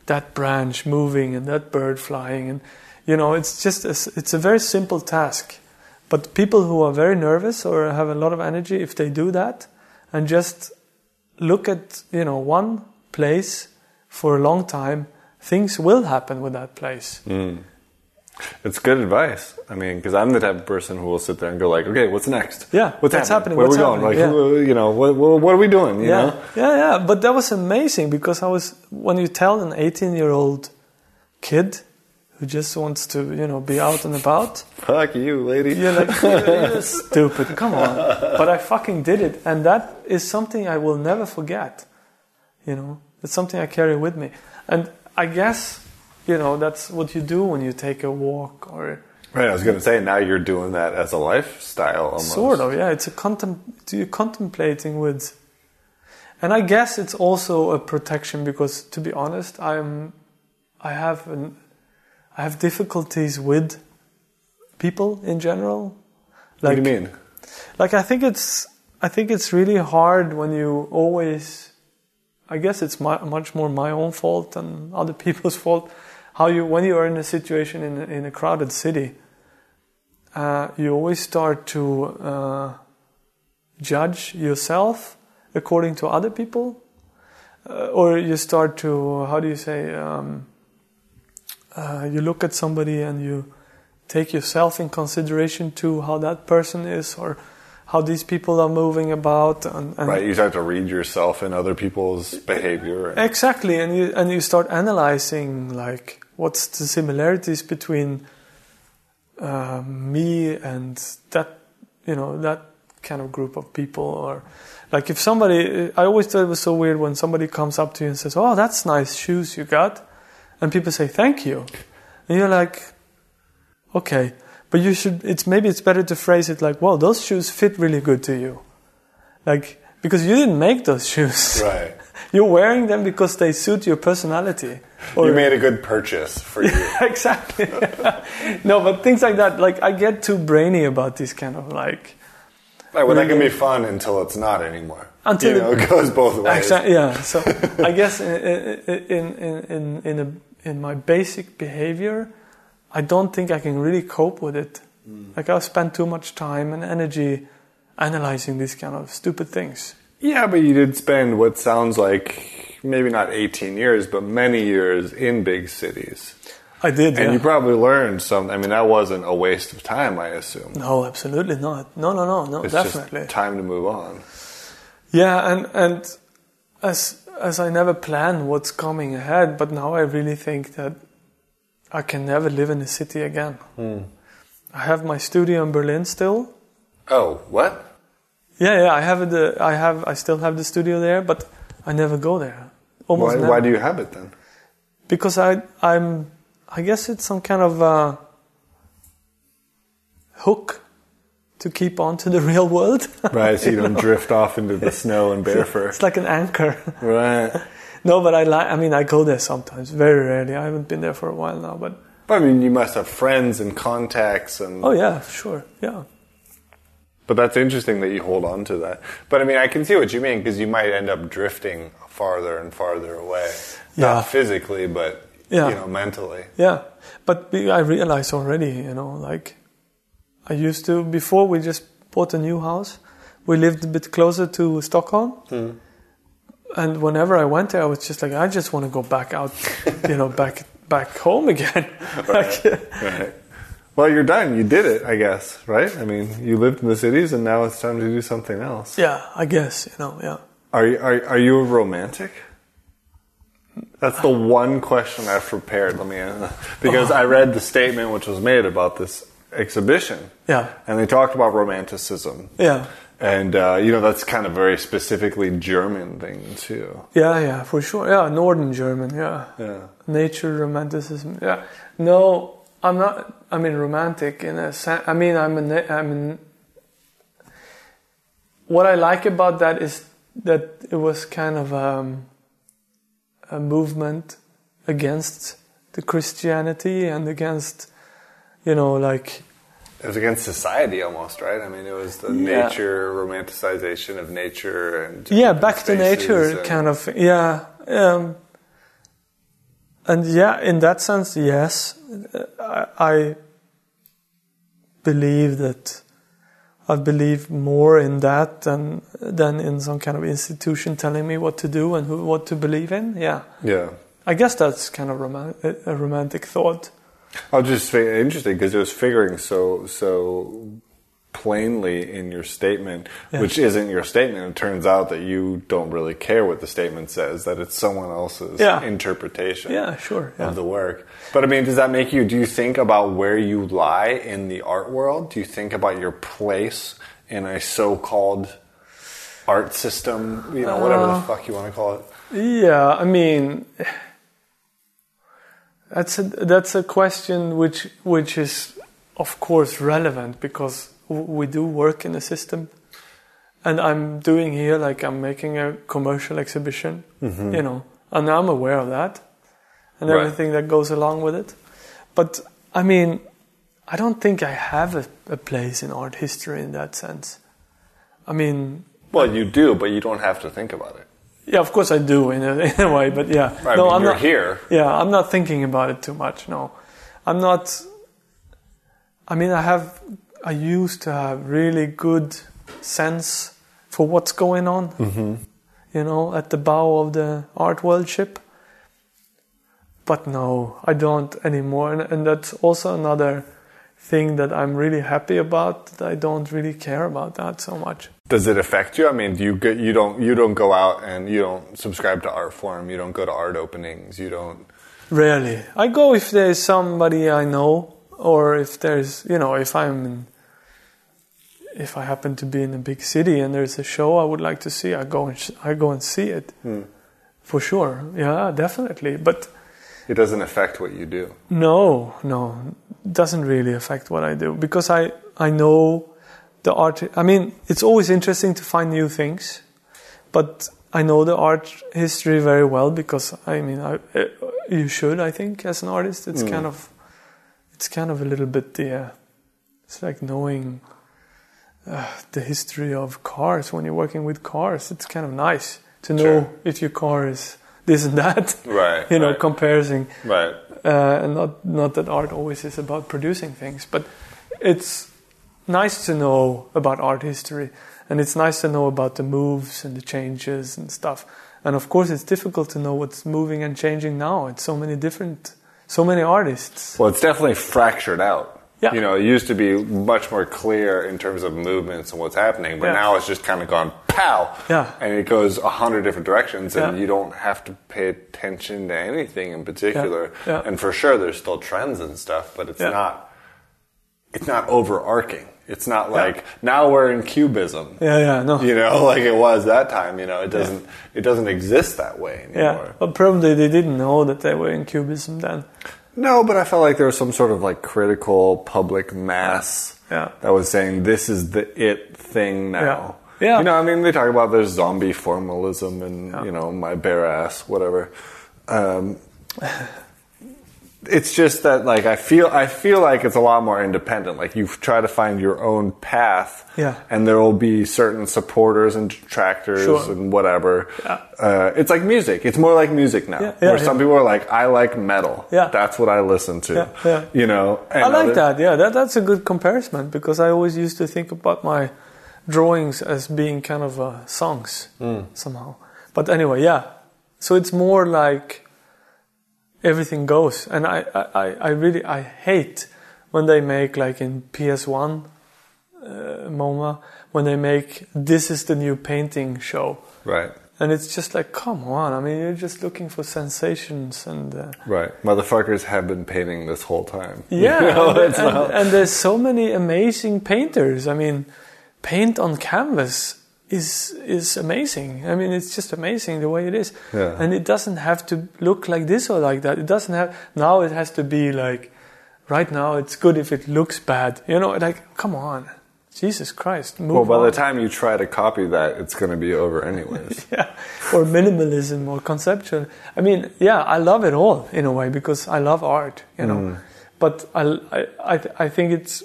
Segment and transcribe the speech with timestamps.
[0.06, 2.62] that branch moving and that bird flying and
[3.06, 5.60] you know, it's just a, it's a very simple task.
[6.10, 9.32] But people who are very nervous or have a lot of energy, if they do
[9.32, 9.68] that
[10.12, 10.72] and just
[11.40, 13.70] look at, you know, one place
[14.10, 15.08] for a long time,
[15.40, 17.22] things will happen with that place.
[17.28, 17.64] Mm.
[18.64, 19.58] It's good advice.
[19.70, 21.86] I mean, because I'm the type of person who will sit there and go like,
[21.86, 22.68] "Okay, what's next?
[22.72, 23.58] Yeah, what's what's happening?
[23.58, 24.02] Where What's are we going?
[24.02, 24.68] Like, Yeah.
[24.68, 26.00] you know, what, what, what are we doing?
[26.00, 26.98] You yeah, know, yeah, yeah.
[27.06, 30.72] But that was amazing because I was when you tell an 18 year old
[31.42, 31.82] kid
[32.40, 35.76] who just wants to, you know, be out and about, fuck you, lady.
[35.76, 37.56] you're like, you're, stupid.
[37.56, 37.96] Come on.
[37.96, 41.86] But I fucking did it, and that is something I will never forget.
[42.66, 44.32] You know, it's something I carry with me,
[44.68, 45.86] and I guess,
[46.28, 49.04] you know, that's what you do when you take a walk or.
[49.34, 49.48] Right.
[49.48, 52.34] I was going to say now you're doing that as a lifestyle almost.
[52.34, 52.92] Sort of, yeah.
[52.92, 53.60] It's a contem-
[53.92, 55.40] you're contemplating with,
[56.42, 60.14] and I guess it's also a protection because, to be honest, I'm,
[60.82, 61.58] I have an,
[62.36, 63.84] I have difficulties with
[64.80, 65.96] people in general.
[66.62, 67.10] What do you mean?
[67.78, 68.66] Like I think it's,
[69.02, 71.74] I think it's really hard when you always,
[72.50, 75.92] I guess it's my, much more my own fault than other people's fault.
[76.36, 79.14] How you, when you are in a situation in a, in a crowded city,
[80.34, 82.74] uh, you always start to uh,
[83.80, 85.16] judge yourself
[85.54, 86.82] according to other people,
[87.70, 89.94] uh, or you start to how do you say?
[89.94, 90.48] Um,
[91.76, 93.54] uh, you look at somebody and you
[94.08, 97.38] take yourself in consideration to how that person is, or
[97.88, 100.26] how these people are moving about, and, and Right.
[100.26, 103.14] You start to read yourself in other people's behavior.
[103.18, 108.26] Exactly, and you and you start analyzing like what's the similarities between
[109.40, 110.98] uh, me and
[111.32, 111.60] that
[112.06, 112.66] you know that
[113.02, 114.44] kind of group of people, or
[114.92, 115.92] like if somebody.
[115.96, 118.36] I always thought it was so weird when somebody comes up to you and says,
[118.38, 120.08] "Oh, that's nice shoes you got,"
[120.64, 121.66] and people say thank you,
[122.30, 122.82] and you're like,
[123.94, 124.32] okay,
[124.70, 125.24] but you should.
[125.24, 128.34] It's maybe it's better to phrase it like, "Well, those shoes fit really good to
[128.40, 128.62] you,"
[129.46, 131.62] like because you didn't make those shoes.
[131.64, 131.94] Right.
[132.32, 134.80] You're wearing them because they suit your personality.
[135.16, 136.72] Or you made a good purchase for you.
[137.02, 137.68] exactly.
[138.64, 139.60] no, but things like that.
[139.60, 142.16] Like I get too brainy about these kind of like.
[142.94, 145.08] Right, well, that can be fun until it's not anymore.
[145.26, 146.58] Until you know, it- it goes both ways.
[146.58, 146.94] Exactly.
[146.94, 147.14] Yeah.
[147.22, 147.42] So
[147.84, 148.36] I guess in
[148.88, 150.28] in in in in, a,
[150.64, 152.32] in my basic behavior,
[152.92, 154.82] I don't think I can really cope with it.
[155.10, 155.36] Mm.
[155.36, 157.48] Like I've spent too much time and energy
[157.98, 159.96] analyzing these kind of stupid things.
[160.20, 165.12] Yeah, but you did spend what sounds like maybe not 18 years, but many years
[165.12, 166.36] in big cities.
[166.82, 167.18] I did.
[167.18, 167.32] And yeah.
[167.34, 168.50] you probably learned some.
[168.50, 170.74] I mean, that wasn't a waste of time, I assume.
[170.76, 171.96] no, absolutely not.
[171.96, 172.64] No, no, no, no.
[172.64, 173.22] It's definitely.
[173.22, 174.22] just time to move on.
[175.12, 176.18] Yeah, and and
[176.84, 180.94] as as I never plan what's coming ahead, but now I really think that
[181.92, 183.58] I can never live in a city again.
[184.74, 186.54] I have my studio in Berlin still.
[187.10, 187.98] Oh, what?
[188.60, 191.48] Yeah, yeah, I have the I have I still have the studio there, but
[191.86, 192.72] I never go there.
[193.08, 193.50] Almost Why, never.
[193.50, 194.32] why do you have it then?
[195.08, 196.32] Because I I'm
[196.70, 198.16] I guess it's some kind of uh,
[200.34, 200.82] hook
[201.64, 203.08] to keep on to the real world.
[203.34, 205.88] Right, so you don't drift off into the snow and bear fur.
[205.90, 206.76] it's like an anchor.
[207.02, 207.52] Right.
[208.04, 208.68] no, but I like.
[208.68, 210.56] I mean, I go there sometimes, very rarely.
[210.56, 211.94] I haven't been there for a while now, but
[212.28, 216.04] But I mean, you must have friends and contacts, and oh yeah, sure, yeah.
[217.28, 219.02] but that's interesting that you hold on to that.
[219.30, 221.92] But I mean, I can see what you mean because you might end up drifting
[222.10, 223.50] farther and farther away,
[223.98, 224.14] Yeah.
[224.16, 225.12] not physically, but
[225.50, 225.70] Yeah.
[225.70, 226.44] you know, mentally.
[226.58, 226.78] Yeah,
[227.26, 229.56] but I realize already, you know, like
[230.48, 233.00] I used to before we just bought a new house.
[233.46, 235.72] We lived a bit closer to Stockholm, hmm.
[236.78, 239.34] and whenever I went there, I was just like, I just want to go back
[239.34, 239.52] out,
[240.10, 241.90] you know, back back home again.
[242.28, 243.34] like, Right.
[243.96, 244.58] Well, you're done.
[244.58, 245.96] You did it, I guess, right?
[245.98, 248.98] I mean, you lived in the cities, and now it's time to do something else.
[248.98, 250.20] yeah, I guess you know.
[250.22, 250.38] Yeah.
[250.72, 252.32] Are you are, are you a romantic?
[254.00, 255.98] That's the one question I've prepared.
[255.98, 256.50] Let me uh,
[256.82, 257.16] because oh.
[257.16, 259.26] I read the statement which was made about this
[259.56, 260.20] exhibition.
[260.48, 260.74] Yeah.
[260.88, 262.50] and they talked about romanticism.
[262.58, 262.86] Yeah.
[263.20, 267.06] and uh, you know that's kind of very specifically German thing too.
[267.14, 268.08] Yeah, yeah, for sure.
[268.10, 269.14] Yeah, Northern German.
[269.16, 269.46] Yeah.
[269.60, 269.88] Yeah.
[270.08, 271.64] nature romanticism yeah
[271.98, 273.16] no i'm not
[273.52, 276.38] i mean romantic in a sense i mean i'm a na- i mean
[278.68, 282.26] what i like about that is that it was kind of um,
[283.52, 284.36] a movement
[284.88, 285.58] against
[285.94, 287.90] the christianity and against
[288.66, 289.42] you know like
[290.04, 291.62] It was against society almost, right?
[291.62, 292.68] I mean, it was the Yeah.
[292.68, 298.36] nature romanticization of nature and yeah back to nature kind of yeah um,
[300.06, 301.98] and yeah in that sense yes
[302.60, 303.36] I, I
[305.04, 306.02] believe that
[306.88, 311.58] I believe more in that than than in some kind of institution telling me what
[311.60, 313.90] to do and who, what to believe in yeah Yeah.
[314.26, 315.56] I guess that's kind of roman-
[315.86, 316.92] a romantic thought
[317.52, 320.70] I was just interesting because it was figuring so so
[321.34, 323.42] plainly in your statement, Yeah.
[323.42, 324.52] which isn't your statement.
[324.52, 328.12] It turns out that you don't really care what the statement says; that it's someone
[328.12, 328.82] else's Yeah.
[328.84, 330.48] interpretation yeah sure yeah.
[330.50, 331.08] of the work.
[331.34, 332.24] But I mean, does that make you?
[332.24, 335.32] Do you think about where you lie in the art world?
[335.32, 336.96] Do you think about your place
[337.30, 338.48] in a so-called
[339.48, 340.52] art system?
[340.54, 342.02] You know, whatever Uh, the fuck you want to call it.
[342.32, 343.66] Yeah, I mean,
[345.94, 348.74] that's a that's a question which which is
[349.16, 352.70] of course relevant because we do work in a system,
[353.64, 357.54] and I'm doing here like I'm making a commercial exhibition, mm-hmm.
[357.54, 359.22] you know, and I'm aware of that,
[360.00, 360.22] and Right.
[360.22, 361.54] everything that goes along with it.
[362.16, 362.40] But
[362.74, 363.20] I mean,
[363.88, 367.40] I don't think I have a, a place in art history in that sense.
[368.26, 371.03] I mean, Well, you do, but you don't have to think about it.
[371.46, 373.94] Yeah, of course I do in a, in a way, but yeah, I no, mean,
[373.94, 374.60] I'm not here.
[374.70, 376.48] Yeah, I'm not thinking about it too much.
[376.48, 376.72] No,
[377.26, 377.82] I'm not.
[379.28, 380.02] I mean, I have.
[380.44, 382.38] I used to have really good
[382.82, 383.58] sense
[383.90, 384.90] for what's going on.
[384.94, 385.36] Mm-hmm.
[385.94, 388.40] You know, at the bow of the art world ship.
[390.06, 393.46] But no, I don't anymore, and, and that's also another
[394.12, 395.86] thing that I'm really happy about.
[395.98, 398.10] That I don't really care about that so much.
[398.28, 399.08] Does it affect you?
[399.08, 402.22] I mean, do you get, you don't you don't go out and you don't subscribe
[402.24, 402.90] to Artforum.
[402.92, 404.20] You don't go to art openings.
[404.20, 404.66] You don't.
[405.10, 405.60] Rarely.
[405.76, 410.26] I go if there's somebody I know, or if there's, you know, if I'm in,
[411.76, 414.42] if I happen to be in a big city and there's a show I would
[414.42, 416.84] like to see, I go and sh- I go and see it, hmm.
[417.42, 418.04] for sure.
[418.16, 419.18] Yeah, definitely.
[419.18, 419.48] But
[420.08, 421.34] It doesn't affect what you do.
[421.50, 422.76] no, no,
[423.12, 426.10] doesn't really affect what I do because I I know
[426.64, 427.04] the art.
[427.16, 429.62] I mean, it's always interesting to find new things,
[430.32, 434.26] but I know the art history very well because I mean, I, uh,
[434.70, 435.20] you should.
[435.20, 436.90] I think as an artist, it's kind of
[437.74, 439.12] it's kind of a little bit the.
[439.86, 440.80] It's like knowing
[441.86, 444.92] uh, the history of cars when you're working with cars.
[444.92, 446.50] It's kind of nice to know Sure.
[446.64, 448.56] if your car is this and that.
[448.66, 449.40] Right, You know, right.
[449.40, 450.56] comparing Right.
[450.84, 454.06] Uh, and not not that art always is about producing things, but
[454.62, 455.12] it's
[455.68, 457.70] nice to know about art history,
[458.10, 461.26] and it's nice to know about the moves and the changes and stuff.
[461.64, 464.48] And of course, it's difficult to know what's moving and changing now.
[464.48, 465.56] It's so many different,
[465.88, 467.00] so many artists.
[467.00, 468.53] Well, it's definitely fractured out.
[468.84, 468.94] Yeah.
[468.94, 472.36] You know, it used to be much more clear in terms of movements and what's
[472.36, 472.94] happening, but Yeah.
[472.94, 474.54] now it's just kind of gone pow.
[474.70, 474.92] Yeah.
[475.00, 477.02] And it goes a hundred different directions, and Yeah.
[477.02, 480.32] you don't have to pay attention to anything in particular.
[480.46, 480.62] Yeah.
[480.66, 482.90] And for sure, there's still trends and stuff, but it's Yeah.
[482.90, 483.30] not.
[484.34, 485.48] It's not overarching.
[485.68, 487.98] It's not like now we're in cubism.
[488.02, 490.20] Yeah, yeah, no, You know, like it was that time.
[490.20, 490.86] You know, it doesn't.
[491.14, 492.84] It doesn't exist that way anymore.
[492.88, 492.92] yeah.
[493.00, 495.64] But probably they didn't know that they were in cubism then.
[496.16, 500.32] No, but I felt like there was some sort of like critical public mass Yeah.
[500.42, 502.80] that was saying this is the it thing now.
[502.82, 503.48] Yeah.
[503.48, 503.58] Yeah.
[503.58, 506.44] You know, I mean, they talk about there's zombie formalism and, Yeah.
[506.46, 508.10] you know, my bare ass, whatever.
[508.68, 509.18] Um,
[511.10, 514.38] it's just that like I feel I feel like it's a lot more independent.
[514.38, 516.96] Like you try to find your own path, Yeah.
[517.10, 520.12] and there will be certain supporters and detractors Sure.
[520.12, 520.88] and whatever.
[521.04, 521.22] Yeah.
[521.40, 522.46] Uh, it's like music.
[522.46, 523.42] It's more like music now.
[523.42, 525.46] Yeah, yeah, where some people are like, I like metal.
[525.52, 525.68] Yeah.
[525.68, 526.74] That's what I listen to.
[527.06, 527.26] Yeah.
[527.34, 528.60] You know, and I like other- that.
[528.60, 531.90] Yeah, that, that's a good comparison because I always used to think about my
[532.48, 535.22] drawings as being kind of uh, songs Hmm.
[535.34, 535.76] somehow.
[536.14, 536.84] But anyway, yeah.
[537.40, 538.63] So it's more like
[539.84, 540.68] everything goes.
[540.68, 542.88] And I, I, I- really I hate
[543.32, 545.26] when they make like in PS1
[546.04, 546.08] uh,
[546.50, 549.98] MoMA when they make this is the new painting show.
[550.26, 550.52] Right.
[550.80, 552.14] And it's just like, come on!
[552.14, 555.12] I mean, you're just looking for sensations, and uh, Right.
[555.24, 557.44] Motherfuckers have been painting this whole time.
[557.50, 561.08] yeah, You know, and, and- and there's so many amazing painters.
[561.08, 561.46] I mean,
[562.02, 563.40] paint on canvas
[563.78, 565.12] is is amazing.
[565.32, 567.42] I mean, it's just amazing the way it is, Yeah.
[567.42, 569.78] and it doesn't have to look like this or like that.
[569.80, 570.82] It doesn't have now.
[570.86, 571.92] It has to be like
[572.50, 572.98] right now.
[572.98, 574.42] It's good if it looks bad.
[574.48, 575.70] You know, like come on,
[576.16, 577.46] Jesus Christ, well, by on.
[577.46, 580.46] the time you try to copy that, it's going to be over anyways.
[580.52, 580.70] yeah,
[581.14, 582.86] or minimalism or conceptual.
[583.18, 586.46] I mean, yeah, I love it all in a way because I love art, you
[586.46, 586.58] know.
[586.58, 586.78] Mm.
[587.20, 587.62] But I,
[587.92, 589.24] I, I, I think it's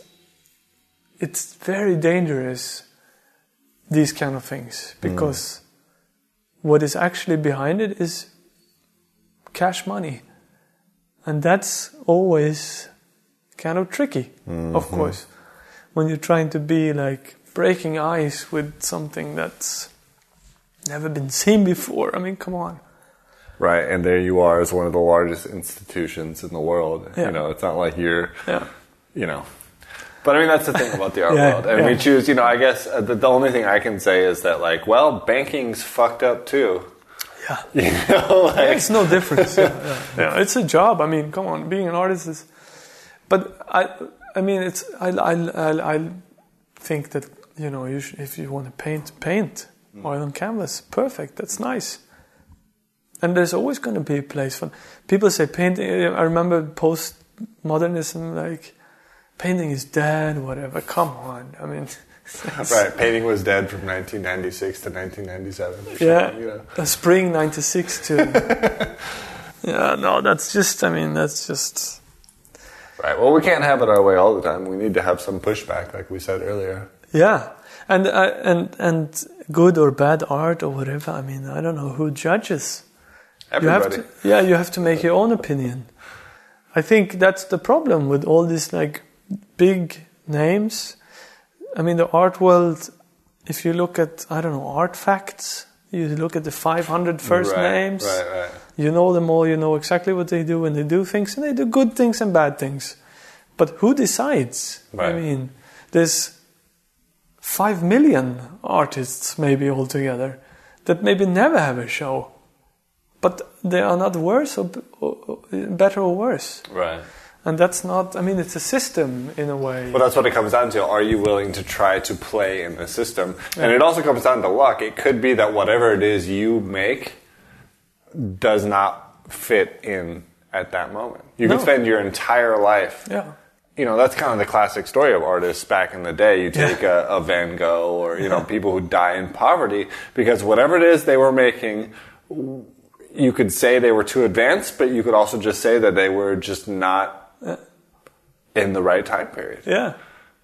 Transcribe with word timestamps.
it's 1.21 1.55
very 1.67 1.97
dangerous 1.97 2.88
these 3.91 4.13
kind 4.13 4.37
of 4.37 4.45
things 4.45 4.93
hmm. 4.93 5.09
because 5.09 5.61
what 6.63 6.83
is 6.83 6.97
actually 6.97 7.37
behind 7.37 7.81
it 7.81 8.01
is 8.01 8.27
cash 9.53 9.87
money, 9.87 10.23
and 11.25 11.43
that's 11.43 11.95
always 12.07 12.89
kind 13.57 13.79
of 13.79 13.91
tricky, 13.91 14.31
of 14.47 14.53
mm-hmm. 14.53 14.97
course, 14.97 15.27
when 15.95 16.09
you're 16.09 16.17
trying 16.17 16.51
to 16.51 16.59
be 16.59 16.93
like 16.93 17.37
breaking 17.55 17.99
ice 17.99 18.53
with 18.53 18.83
something 18.83 19.35
that's 19.35 19.89
never 20.89 21.09
been 21.09 21.31
seen 21.31 21.65
before. 21.65 22.15
I 22.15 22.19
mean, 22.19 22.37
come 22.37 22.55
on. 22.55 22.81
Right, 23.59 23.89
and 23.91 24.05
there 24.05 24.21
you 24.21 24.39
are 24.39 24.61
as 24.61 24.73
one 24.73 24.87
of 24.87 24.93
the 24.93 25.01
largest 25.01 25.47
institutions 25.47 26.45
in 26.45 26.51
the 26.51 26.61
world. 26.61 27.11
Yeah. 27.17 27.27
You 27.27 27.33
know, 27.33 27.51
it's 27.51 27.63
not 27.63 27.77
like 27.77 27.97
you're, 27.97 28.33
Yeah. 28.47 28.69
you 29.15 29.27
know. 29.27 29.45
But 30.25 30.37
I 30.37 30.41
mean, 30.41 30.49
that's 30.49 30.67
the 30.67 30.73
thing 30.73 30.93
about 30.93 31.15
the 31.15 31.23
art 31.27 31.35
Yeah, 31.35 31.53
world. 31.55 31.67
And 31.67 31.81
yeah. 31.81 31.87
we 31.87 31.97
choose, 31.97 32.29
you 32.29 32.35
know, 32.35 32.45
I 32.45 32.57
guess 32.57 32.87
uh, 32.87 33.01
the, 33.01 33.15
the 33.15 33.29
only 33.29 33.51
thing 33.51 33.65
I 33.65 33.79
can 33.79 34.01
say 34.01 34.25
is 34.25 34.43
that, 34.43 34.61
like, 34.61 34.87
well, 34.87 35.21
banking's 35.21 35.83
fucked 35.83 36.23
up 36.23 36.47
too. 36.47 36.85
Yeah. 37.49 37.63
You 37.75 37.93
know, 38.09 38.53
like, 38.55 38.77
It's 38.77 38.91
no 38.91 39.07
difference. 39.07 39.57
yeah, 39.59 40.03
yeah. 40.17 40.41
It's 40.41 40.57
a 40.57 40.63
job. 40.65 41.01
I 41.01 41.07
mean, 41.07 41.33
come 41.33 41.47
on, 41.47 41.69
being 41.69 41.89
an 41.89 41.95
artist 41.95 42.27
is. 42.27 42.45
But 43.29 43.57
I, 43.69 43.89
I 44.37 44.41
mean, 44.41 44.63
it's. 44.63 44.85
I, 45.01 45.09
I, 45.11 45.33
I, 45.33 45.95
I 45.95 46.11
think 46.77 47.11
that 47.11 47.27
you 47.59 47.71
know, 47.71 47.87
you 47.87 48.01
should, 48.01 48.21
if 48.21 48.39
you 48.39 48.51
want 48.51 48.67
to 48.67 48.73
paint, 48.73 49.13
paint 49.21 49.67
oil 50.05 50.23
on 50.23 50.31
canvas. 50.33 50.81
Perfect. 50.81 51.37
That's 51.37 51.59
nice. 51.59 51.99
And 53.21 53.37
there's 53.37 53.53
always 53.53 53.79
going 53.79 53.95
to 53.95 54.01
be 54.01 54.19
a 54.19 54.23
place 54.23 54.57
for 54.57 54.71
people 55.09 55.31
say 55.31 55.47
painting. 55.47 55.91
I 55.91 56.23
remember 56.23 56.63
post-modernism, 56.63 58.37
like 58.37 58.75
painting 59.39 59.71
is 59.71 59.85
dead. 59.85 60.39
Whatever. 60.39 60.81
Come 60.81 61.09
on. 61.09 61.55
I 61.61 61.67
mean, 61.67 61.87
right, 62.71 62.97
painting 62.97 63.25
was 63.25 63.43
dead 63.43 63.71
from 63.71 63.87
1996 63.87 64.81
to 64.83 64.91
1997. 64.91 65.87
or 65.87 65.97
Yeah, 66.05 66.37
you 66.39 66.47
know. 66.47 66.63
uh, 66.77 66.85
spring 66.85 67.33
'96 67.33 68.07
to. 68.09 68.15
yeah, 69.63 69.97
no, 69.99 70.21
that's 70.21 70.53
just. 70.53 70.85
I 70.85 70.91
mean, 70.91 71.15
that's 71.15 71.47
just. 71.47 72.01
Right, 73.03 73.19
well, 73.19 73.33
we 73.33 73.41
can't 73.41 73.63
have 73.63 73.81
it 73.81 73.89
our 73.89 74.03
way 74.03 74.17
all 74.17 74.35
the 74.35 74.43
time. 74.43 74.65
We 74.67 74.77
need 74.77 74.95
to 74.95 75.03
have 75.03 75.21
some 75.21 75.39
pushback, 75.41 75.95
like 75.95 76.11
we 76.11 76.19
said 76.19 76.43
earlier. 76.43 76.91
Yeah, 77.13 77.51
and 77.89 78.07
uh, 78.07 78.35
and 78.43 78.75
and 78.79 79.25
good 79.53 79.79
or 79.79 79.91
bad 79.93 80.25
art 80.29 80.63
or 80.63 80.71
whatever. 80.71 81.13
I 81.13 81.23
mean, 81.23 81.47
I 81.47 81.61
don't 81.61 81.77
know 81.77 81.91
who 81.91 82.11
judges. 82.11 82.83
You 83.51 83.57
Everybody. 83.71 83.97
to, 83.99 84.05
yeah, 84.29 84.41
you 84.43 84.55
have 84.57 84.71
to 84.73 84.81
make 84.81 85.03
your 85.03 85.15
own 85.15 85.33
opinion. 85.33 85.87
I 86.75 86.83
think 86.83 87.13
that's 87.19 87.45
the 87.45 87.57
problem 87.57 88.09
with 88.11 88.25
all 88.25 88.45
these 88.45 88.73
like 88.75 89.01
big 89.57 90.07
names. 90.27 90.97
I 91.77 91.83
mean, 91.83 91.97
the 91.97 92.09
art 92.11 92.41
world. 92.41 92.91
If 93.47 93.65
you 93.65 93.73
look 93.73 93.99
at, 93.99 94.27
I 94.29 94.41
don't 94.41 94.53
know, 94.53 94.61
Artfacts. 94.61 95.65
You 95.91 96.09
look 96.17 96.37
at 96.37 96.45
the 96.45 96.51
500 96.51 97.23
first 97.23 97.55
Right, 97.55 97.63
names. 97.63 98.05
Right, 98.05 98.31
right. 98.31 98.51
You 98.77 98.93
know 98.93 99.15
them 99.15 99.31
all, 99.31 99.47
you 99.47 99.57
know 99.57 99.75
exactly 99.75 100.13
what 100.13 100.29
they 100.29 100.45
do, 100.45 100.67
and 100.67 100.77
they 100.77 100.83
do 100.83 101.05
things, 101.05 101.37
and 101.37 101.47
they 101.47 101.55
do 101.55 101.65
good 101.65 101.95
things 101.95 102.21
and 102.21 102.33
bad 102.33 102.59
things. 102.59 102.97
But 103.57 103.71
who 103.79 103.95
decides? 103.95 104.85
I 104.99 105.13
mean, 105.15 105.51
there's 105.91 106.39
five 107.41 107.83
million 107.83 108.41
artists, 108.63 109.39
maybe 109.39 109.71
altogether, 109.71 110.39
that 110.85 111.03
maybe 111.03 111.25
never 111.25 111.59
have 111.59 111.79
a 111.79 111.89
show. 111.89 112.33
But 113.21 113.41
they 113.65 113.81
are 113.81 113.97
not 113.97 114.15
worse 114.15 114.59
or, 114.59 114.71
or, 115.01 115.17
or 115.27 115.67
better 115.71 116.03
or 116.03 116.15
worse. 116.15 116.63
Right. 116.71 117.01
And 117.45 117.57
that's 117.57 117.83
not, 117.85 118.15
I 118.17 118.21
mean, 118.21 118.39
it's 118.39 118.57
a 118.57 118.61
system 118.61 119.31
in 119.37 119.49
a 119.49 119.57
way. 119.57 119.91
Well, 119.91 120.03
that's 120.03 120.17
what 120.17 120.27
it 120.27 120.33
comes 120.35 120.53
down 120.53 120.71
to. 120.71 120.85
Are 120.85 121.01
you 121.03 121.19
willing 121.19 121.53
to 121.53 121.63
try 121.63 121.99
to 122.01 122.15
play 122.15 122.63
in 122.65 122.77
the 122.77 122.87
system? 122.89 123.37
And 123.57 123.73
it 123.73 123.81
also 123.81 124.03
comes 124.03 124.25
down 124.25 124.43
to 124.43 124.49
luck. 124.49 124.83
It 124.83 124.97
could 124.97 125.21
be 125.23 125.35
that 125.35 125.55
whatever 125.55 125.93
it 125.95 126.03
is 126.03 126.29
you 126.29 126.61
make 126.61 127.15
does 128.39 128.65
not 128.65 129.33
fit 129.33 129.81
in 129.83 130.25
at 130.53 130.73
that 130.73 130.93
moment. 130.93 131.25
You 131.37 131.49
No. 131.49 131.55
could 131.57 131.63
spend 131.63 131.87
your 131.87 132.01
entire 132.01 132.59
life. 132.59 133.07
yeah. 133.11 133.33
You 133.77 133.85
know, 133.85 133.97
that's 133.97 134.17
kind 134.17 134.33
of 134.33 134.39
the 134.39 134.45
classic 134.45 134.89
story 134.89 135.15
of 135.15 135.23
artists 135.23 135.63
back 135.63 135.95
in 135.95 136.03
the 136.03 136.13
day. 136.13 136.43
You 136.43 136.51
take 136.51 136.83
a, 136.83 137.07
a 137.09 137.21
Van 137.21 137.55
Gogh 137.55 137.95
or, 137.95 138.19
you 138.19 138.29
know, 138.29 138.41
people 138.41 138.73
who 138.73 138.81
die 138.81 139.15
in 139.17 139.29
poverty 139.29 139.87
because 140.15 140.43
whatever 140.43 140.77
it 140.77 140.83
is 140.83 141.05
they 141.05 141.17
were 141.17 141.31
making, 141.31 141.93
you 143.15 143.33
could 143.33 143.53
say 143.53 143.79
they 143.79 143.93
were 143.93 144.03
too 144.03 144.25
advanced, 144.25 144.79
but 144.79 144.91
you 144.91 145.05
could 145.05 145.15
also 145.15 145.39
just 145.41 145.61
say 145.61 145.79
that 145.79 145.95
they 145.95 146.09
were 146.09 146.35
just 146.35 146.67
not 146.67 147.28
in 148.55 148.73
the 148.73 148.83
right 148.83 149.05
time 149.05 149.29
period. 149.29 149.63
Yeah. 149.67 149.95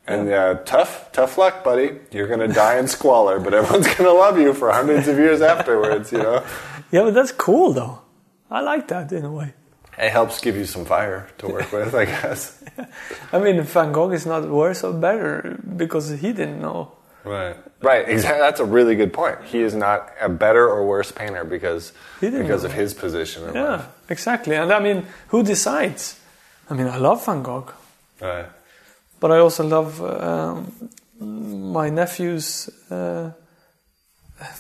And 0.07 0.31
uh, 0.31 0.55
tough, 0.67 1.11
tough 1.13 1.39
luck, 1.39 1.65
buddy. 1.65 1.99
You're 2.11 2.29
gonna 2.29 2.49
die 2.49 2.79
in 2.79 2.89
squalor, 2.89 3.41
but 3.41 3.55
everyone's 3.55 3.93
gonna 3.95 4.13
love 4.13 4.39
you 4.39 4.53
for 4.53 4.71
hundreds 4.71 5.09
of 5.09 5.17
years 5.19 5.41
afterwards. 5.41 6.13
You 6.13 6.19
know, 6.19 6.45
Yeah, 6.93 7.03
but 7.05 7.15
that's 7.15 7.33
cool 7.33 7.73
though. 7.73 8.01
I 8.51 8.61
like 8.61 8.89
that 8.89 9.11
in 9.13 9.25
a 9.25 9.33
way. 9.33 9.55
it 9.99 10.11
helps 10.11 10.41
give 10.41 10.57
you 10.57 10.67
some 10.67 10.85
fire 10.85 11.29
to 11.39 11.49
work 11.49 11.73
with, 11.73 11.95
I 11.95 12.05
guess. 12.05 12.63
I 13.33 13.39
mean, 13.39 13.63
Van 13.63 13.93
Gogh 13.93 14.11
is 14.11 14.27
not 14.27 14.47
worse 14.49 14.85
or 14.85 14.93
better 14.93 15.59
because 15.77 16.11
he 16.11 16.33
didn't 16.33 16.61
know. 16.61 16.93
Right, 17.25 17.57
right. 17.81 18.07
Exactly. 18.07 18.41
That's 18.41 18.61
a 18.61 18.67
really 18.67 18.97
good 18.97 19.15
point. 19.15 19.39
He 19.45 19.61
is 19.61 19.75
not 19.75 20.11
a 20.21 20.29
better 20.29 20.69
or 20.69 20.87
worse 20.87 21.11
painter 21.11 21.45
because 21.45 21.93
because 22.21 22.63
know. 22.63 22.69
of 22.69 22.75
his 22.75 22.93
position 22.93 23.43
Yeah, 23.55 23.63
life. 23.77 23.87
exactly. 24.11 24.55
And 24.57 24.71
I 24.71 24.81
mean, 24.81 25.07
who 25.29 25.43
decides? 25.43 26.21
I 26.71 26.75
mean, 26.75 26.87
I 26.87 26.97
love 26.99 27.25
Van 27.27 27.43
Gogh, 27.43 27.73
Right. 28.21 28.47
but 29.21 29.31
I 29.31 29.39
also 29.39 29.65
love 29.65 30.01
um, 30.03 30.73
my 31.21 31.91
nephew's. 31.91 32.69
Uh, 32.91 33.33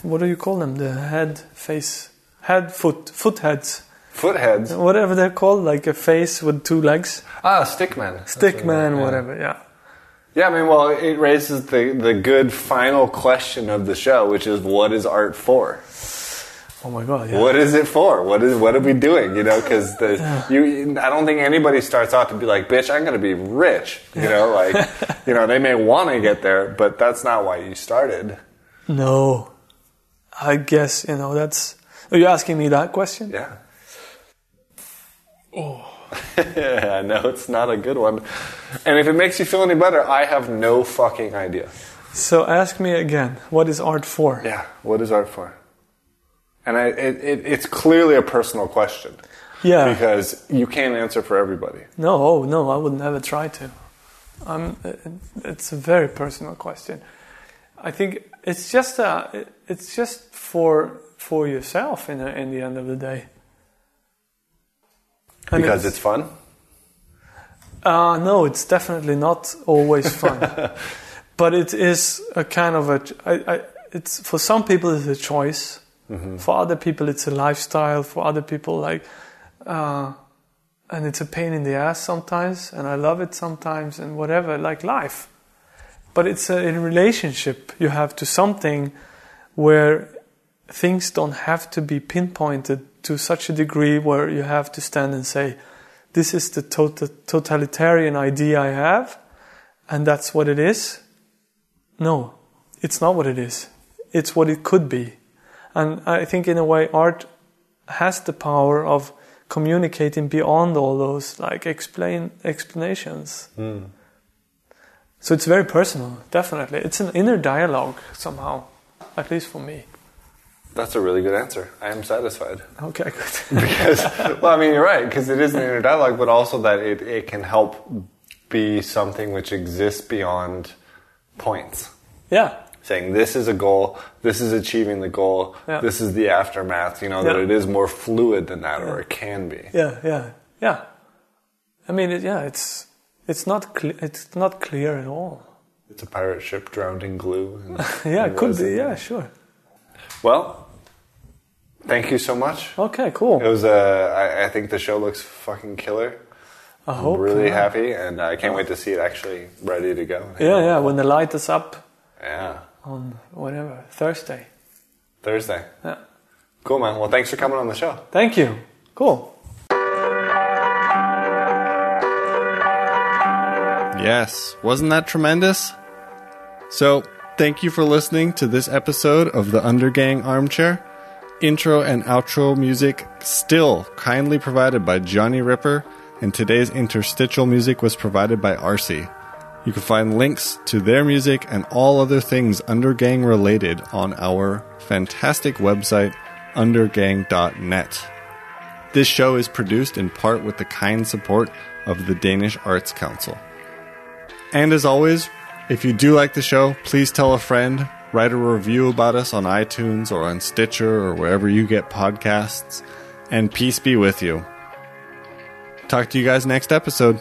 what 0.02 0.18
do 0.20 0.26
you 0.26 0.36
call 0.36 0.58
them? 0.58 0.76
The 0.76 0.92
head, 0.92 1.38
face, 1.54 2.10
head, 2.42 2.72
foot, 2.72 3.10
foot 3.10 3.38
heads, 3.40 3.82
Foot 4.12 4.36
heads. 4.36 4.72
whatever 4.74 5.14
they're 5.14 5.30
called, 5.30 5.64
like 5.64 5.86
a 5.86 5.94
face 5.94 6.42
with 6.42 6.62
two 6.64 6.80
legs, 6.80 7.22
Ah, 7.42 7.64
stickman. 7.64 8.16
That's 8.18 8.32
stick 8.32 8.56
what- 8.56 8.66
man, 8.66 8.96
yeah. 8.96 9.02
whatever. 9.02 9.36
Yeah, 9.36 9.56
Yeah, 10.34 10.48
I 10.48 10.50
mean, 10.50 10.66
well, 10.68 10.88
it 10.88 11.18
raises 11.18 11.66
the 11.66 11.92
the 11.92 12.14
good 12.14 12.52
final 12.52 13.08
question 13.08 13.70
of 13.70 13.86
the 13.86 13.94
show, 13.94 14.28
which 14.28 14.46
is, 14.46 14.60
what 14.60 14.92
is 14.92 15.06
art 15.06 15.34
for? 15.36 15.78
Oh 16.84 16.90
my 16.90 17.02
god. 17.04 17.30
Yeah. 17.30 17.40
What 17.40 17.56
is 17.56 17.72
it 17.72 17.88
for? 17.88 18.22
What 18.22 18.42
is 18.42 18.56
what 18.56 18.76
are 18.76 18.80
we 18.80 18.92
doing? 18.92 19.34
You 19.34 19.42
know, 19.42 19.60
because 19.60 19.96
the 19.96 20.46
you 20.50 20.98
I 21.00 21.08
don't 21.08 21.24
think 21.24 21.40
anybody 21.40 21.80
starts 21.80 22.12
out 22.12 22.28
to 22.28 22.36
be 22.36 22.44
like, 22.44 22.68
bitch, 22.68 22.94
I'm 22.94 23.04
gonna 23.04 23.18
be 23.18 23.32
rich. 23.32 24.00
You 24.14 24.22
know, 24.22 24.52
like 24.52 24.74
you 25.26 25.32
know, 25.32 25.46
they 25.46 25.58
may 25.58 25.74
want 25.74 26.10
to 26.10 26.20
get 26.20 26.42
there, 26.42 26.68
but 26.68 26.98
that's 26.98 27.24
not 27.24 27.44
why 27.44 27.56
you 27.56 27.74
started. 27.74 28.36
No, 28.86 29.52
I 30.38 30.56
guess 30.56 31.06
you 31.08 31.16
know 31.16 31.34
that's. 31.34 31.76
Are 32.10 32.18
you 32.18 32.26
asking 32.26 32.58
me 32.58 32.68
that 32.68 32.92
question? 32.92 33.30
Yeah. 33.30 33.56
Oh. 35.56 35.90
I 36.36 37.02
know 37.02 37.22
it's 37.24 37.48
not 37.48 37.70
a 37.70 37.76
good 37.76 37.96
one. 37.96 38.22
And 38.84 38.98
if 38.98 39.06
it 39.06 39.14
makes 39.14 39.38
you 39.38 39.46
feel 39.46 39.62
any 39.62 39.74
better, 39.74 40.06
I 40.06 40.26
have 40.26 40.48
no 40.48 40.84
fucking 40.84 41.34
idea. 41.34 41.68
So 42.12 42.46
ask 42.46 42.78
me 42.78 42.92
again. 42.92 43.38
What 43.50 43.68
is 43.68 43.80
art 43.80 44.04
for? 44.04 44.42
Yeah. 44.44 44.66
What 44.82 45.00
is 45.00 45.10
art 45.10 45.28
for? 45.28 45.54
And 46.66 46.76
I, 46.76 46.86
it, 46.88 47.24
it, 47.24 47.46
it's 47.46 47.66
clearly 47.66 48.14
a 48.14 48.22
personal 48.22 48.68
question. 48.68 49.14
Yeah. 49.62 49.92
Because 49.92 50.44
you 50.50 50.66
can't 50.66 50.94
answer 50.94 51.22
for 51.22 51.36
everybody. 51.36 51.80
No, 51.96 52.22
oh, 52.22 52.42
no, 52.44 52.70
I 52.70 52.76
would 52.76 52.92
never 52.92 53.20
try 53.20 53.48
to. 53.48 53.70
Um, 54.46 54.76
it's 55.44 55.72
a 55.72 55.76
very 55.76 56.08
personal 56.08 56.54
question. 56.54 57.00
I 57.78 57.90
think 57.90 58.30
it's 58.42 58.70
just 58.70 58.98
a, 58.98 59.46
it's 59.68 59.94
just 59.94 60.32
for 60.34 61.00
for 61.16 61.48
yourself 61.48 62.10
in 62.10 62.18
the, 62.18 62.38
in 62.38 62.50
the 62.50 62.60
end 62.60 62.76
of 62.76 62.86
the 62.86 62.96
day. 62.96 63.24
And 65.50 65.62
Because 65.62 65.84
it's 65.86 65.98
fun? 65.98 66.28
Uh, 67.82 68.18
no, 68.18 68.44
it's 68.44 68.64
definitely 68.64 69.16
not 69.16 69.54
always 69.66 70.14
fun. 70.14 70.38
but 71.36 71.54
it 71.54 71.74
is 71.74 72.22
a 72.34 72.44
kind 72.44 72.76
of 72.76 72.90
a. 72.90 73.00
I, 73.24 73.54
I, 73.54 73.60
it's 73.92 74.20
for 74.20 74.38
some 74.38 74.64
people 74.64 74.90
it's 74.90 75.06
a 75.06 75.16
choice. 75.16 75.80
For 76.38 76.56
other 76.56 76.76
people 76.76 77.08
it's 77.08 77.26
a 77.26 77.30
lifestyle. 77.30 78.02
For 78.02 78.24
other 78.24 78.42
people 78.42 78.78
like, 78.78 79.04
uh, 79.66 80.12
and 80.90 81.06
it's 81.06 81.20
a 81.20 81.26
pain 81.26 81.52
in 81.52 81.64
the 81.64 81.74
ass 81.74 82.00
sometimes, 82.00 82.72
and 82.72 82.86
I 82.86 82.94
love 82.96 83.20
it 83.20 83.34
sometimes, 83.34 83.98
and 83.98 84.16
whatever, 84.16 84.58
like 84.58 84.84
life. 84.84 85.28
But 86.12 86.26
it's 86.26 86.50
a 86.50 86.58
in 86.58 86.82
relationship 86.82 87.72
you 87.78 87.88
have 87.88 88.14
to 88.16 88.26
something 88.26 88.92
where 89.54 90.08
things 90.68 91.10
don't 91.10 91.32
have 91.32 91.70
to 91.70 91.82
be 91.82 92.00
pinpointed 92.00 92.80
to 93.04 93.18
such 93.18 93.50
a 93.50 93.52
degree 93.52 93.98
where 93.98 94.28
you 94.28 94.42
have 94.42 94.72
to 94.72 94.80
stand 94.80 95.14
and 95.14 95.26
say, 95.26 95.56
this 96.12 96.32
is 96.32 96.50
the 96.50 96.62
tota- 96.62 97.10
totalitarian 97.26 98.16
idea 98.16 98.60
I 98.60 98.68
have, 98.68 99.18
and 99.90 100.06
that's 100.06 100.32
what 100.32 100.48
it 100.48 100.58
is. 100.58 101.02
No, 101.98 102.34
it's 102.80 103.00
not 103.00 103.14
what 103.14 103.26
it 103.26 103.38
is. 103.38 103.68
It's 104.12 104.36
what 104.36 104.48
it 104.48 104.62
could 104.62 104.88
be. 104.88 105.14
And 105.74 106.00
I 106.06 106.24
think, 106.24 106.48
in 106.48 106.58
a 106.58 106.64
way, 106.64 106.88
art 106.92 107.26
has 107.88 108.20
the 108.20 108.32
power 108.32 108.84
of 108.84 109.12
communicating 109.48 110.28
beyond 110.28 110.76
all 110.76 110.98
those 110.98 111.38
like 111.38 111.66
explain 111.66 112.30
explanations. 112.42 113.48
Hmm. 113.56 113.84
So 115.20 115.34
it's 115.34 115.46
very 115.46 115.64
personal, 115.64 116.18
definitely. 116.30 116.80
It's 116.80 117.00
an 117.00 117.10
inner 117.14 117.36
dialogue 117.36 117.96
somehow, 118.12 118.64
at 119.16 119.30
least 119.30 119.48
for 119.48 119.60
me. 119.60 119.84
That's 120.74 120.94
a 120.96 121.00
really 121.00 121.22
good 121.22 121.34
answer. 121.34 121.70
I 121.80 121.90
am 121.90 122.02
satisfied. 122.02 122.62
Okay, 122.82 123.04
good. 123.04 123.34
because 123.60 124.02
well, 124.42 124.52
I 124.52 124.56
mean, 124.56 124.74
you're 124.74 124.84
right 124.84 125.04
because 125.04 125.28
it 125.28 125.40
is 125.40 125.54
an 125.54 125.62
inner 125.62 125.80
dialogue, 125.80 126.18
but 126.18 126.28
also 126.28 126.60
that 126.62 126.80
it, 126.80 127.00
it 127.00 127.26
can 127.26 127.42
help 127.42 127.88
be 128.48 128.82
something 128.82 129.32
which 129.32 129.52
exists 129.52 130.00
beyond 130.00 130.72
points. 131.38 131.90
yeah, 132.30 132.63
Saying 132.84 133.14
this 133.14 133.34
is 133.34 133.48
a 133.48 133.54
goal, 133.54 133.98
this 134.22 134.40
is 134.40 134.52
achieving 134.52 135.00
the 135.00 135.08
goal, 135.08 135.56
Yeah. 135.66 135.80
this 135.80 136.00
is 136.00 136.12
the 136.14 136.28
aftermath. 136.28 137.02
You 137.02 137.08
know 137.08 137.22
that 137.24 137.36
it 137.36 137.50
is 137.50 137.66
more 137.66 137.88
fluid 137.88 138.46
than 138.46 138.60
that, 138.60 138.82
or 138.82 139.00
it 139.00 139.08
can 139.08 139.48
be. 139.48 139.62
yeah, 139.72 139.92
yeah, 140.04 140.24
yeah. 140.60 140.78
I 141.88 141.92
mean, 141.92 142.10
it, 142.10 142.22
yeah, 142.22 142.40
it's 142.50 142.86
it's 143.26 143.46
not 143.46 143.74
cle 143.74 143.92
it's 144.06 144.36
not 144.36 144.60
clear 144.60 144.98
at 145.02 145.06
all. 145.06 145.42
It's 145.90 146.02
a 146.02 146.06
pirate 146.06 146.42
ship 146.42 146.70
drowned 146.72 147.02
in 147.02 147.16
glue. 147.16 147.48
And, 147.64 147.78
Yeah, 148.04 148.24
and 148.24 148.32
it 148.32 148.36
could 148.38 148.48
resin. 148.50 148.66
be. 148.66 148.76
Yeah, 148.76 148.94
sure. 148.96 149.30
Well, 150.22 150.66
thank 151.86 152.10
you 152.10 152.18
so 152.18 152.34
much. 152.34 152.78
Okay, 152.78 153.10
cool. 153.14 153.40
It 153.40 153.48
was. 153.48 153.64
Uh, 153.64 154.14
I, 154.22 154.44
I 154.44 154.48
think 154.50 154.70
the 154.70 154.78
show 154.78 154.98
looks 154.98 155.20
fucking 155.22 155.76
killer. 155.76 156.10
I 156.86 156.92
I'm 156.92 156.98
hope. 156.98 157.18
really 157.18 157.46
yeah. 157.48 157.62
happy, 157.62 157.92
and 157.92 158.20
I 158.20 158.36
can't 158.36 158.54
wait 158.54 158.66
to 158.68 158.76
see 158.76 158.92
it 158.92 158.98
actually 159.00 159.48
ready 159.62 159.94
to 159.94 160.04
go. 160.04 160.20
Yeah, 160.38 160.58
yeah. 160.68 160.78
When 160.80 160.96
the 160.96 161.04
light 161.04 161.34
is 161.34 161.48
up 161.48 161.76
Yeah. 162.20 162.58
On 162.84 163.18
whatever 163.32 163.84
Thursday. 163.90 164.46
Thursday. 165.22 165.64
Yeah. 165.84 165.98
Cool, 166.64 166.78
man. 166.78 166.98
Well, 166.98 167.10
thanks 167.10 167.30
for 167.30 167.36
coming 167.36 167.58
on 167.58 167.68
the 167.68 167.74
show. 167.74 167.98
Thank 168.10 168.36
you. 168.36 168.56
Cool. 168.94 169.30
Yes, 174.00 174.56
wasn't 174.62 174.90
that 174.90 175.06
tremendous? 175.06 175.72
So, 176.68 177.02
thank 177.38 177.62
you 177.62 177.70
for 177.70 177.84
listening 177.84 178.34
to 178.34 178.46
this 178.46 178.68
episode 178.68 179.28
of 179.28 179.50
the 179.50 179.60
Undergang 179.60 180.24
Armchair. 180.24 180.84
Intro 181.40 181.80
and 181.80 182.04
outro 182.04 182.56
music 182.56 183.06
still 183.20 183.84
kindly 183.96 184.38
provided 184.38 184.84
by 184.84 184.98
Johnny 184.98 185.40
Ripper, 185.40 185.84
and 186.20 186.34
today's 186.34 186.70
interstitial 186.70 187.46
music 187.46 187.82
was 187.82 187.96
provided 187.96 188.40
by 188.40 188.56
Arcee. 188.56 189.10
You 189.64 189.72
can 189.72 189.82
find 189.82 190.18
links 190.18 190.58
to 190.66 190.80
their 190.80 191.04
music 191.04 191.46
and 191.48 191.64
all 191.70 192.00
other 192.00 192.20
things 192.20 192.60
Undergang 192.62 193.24
related 193.24 193.80
on 193.92 194.12
our 194.14 194.64
fantastic 194.78 195.56
website, 195.56 196.14
undergang.net. 196.54 198.10
This 198.92 199.08
show 199.08 199.36
is 199.36 199.48
produced 199.48 199.96
in 199.96 200.10
part 200.10 200.44
with 200.44 200.58
the 200.58 200.66
kind 200.66 201.06
support 201.06 201.50
of 201.86 202.06
the 202.06 202.14
Danish 202.14 202.58
Arts 202.64 202.92
Council. 202.92 203.38
And 204.52 204.72
as 204.72 204.84
always, 204.84 205.30
if 205.68 205.84
you 205.84 205.92
do 205.92 206.14
like 206.14 206.34
the 206.34 206.42
show, 206.42 206.76
please 206.84 207.10
tell 207.10 207.32
a 207.32 207.38
friend, 207.38 207.88
write 208.12 208.32
a 208.32 208.36
review 208.36 208.90
about 208.90 209.16
us 209.16 209.32
on 209.32 209.44
iTunes 209.44 210.12
or 210.12 210.22
on 210.22 210.40
Stitcher 210.40 211.02
or 211.02 211.14
wherever 211.14 211.48
you 211.48 211.66
get 211.66 211.90
podcasts, 211.90 212.82
and 213.30 213.52
peace 213.52 213.78
be 213.78 213.96
with 213.96 214.22
you. 214.22 214.44
Talk 215.88 216.10
to 216.10 216.18
you 216.18 216.24
guys 216.24 216.46
next 216.46 216.70
episode. 216.70 217.20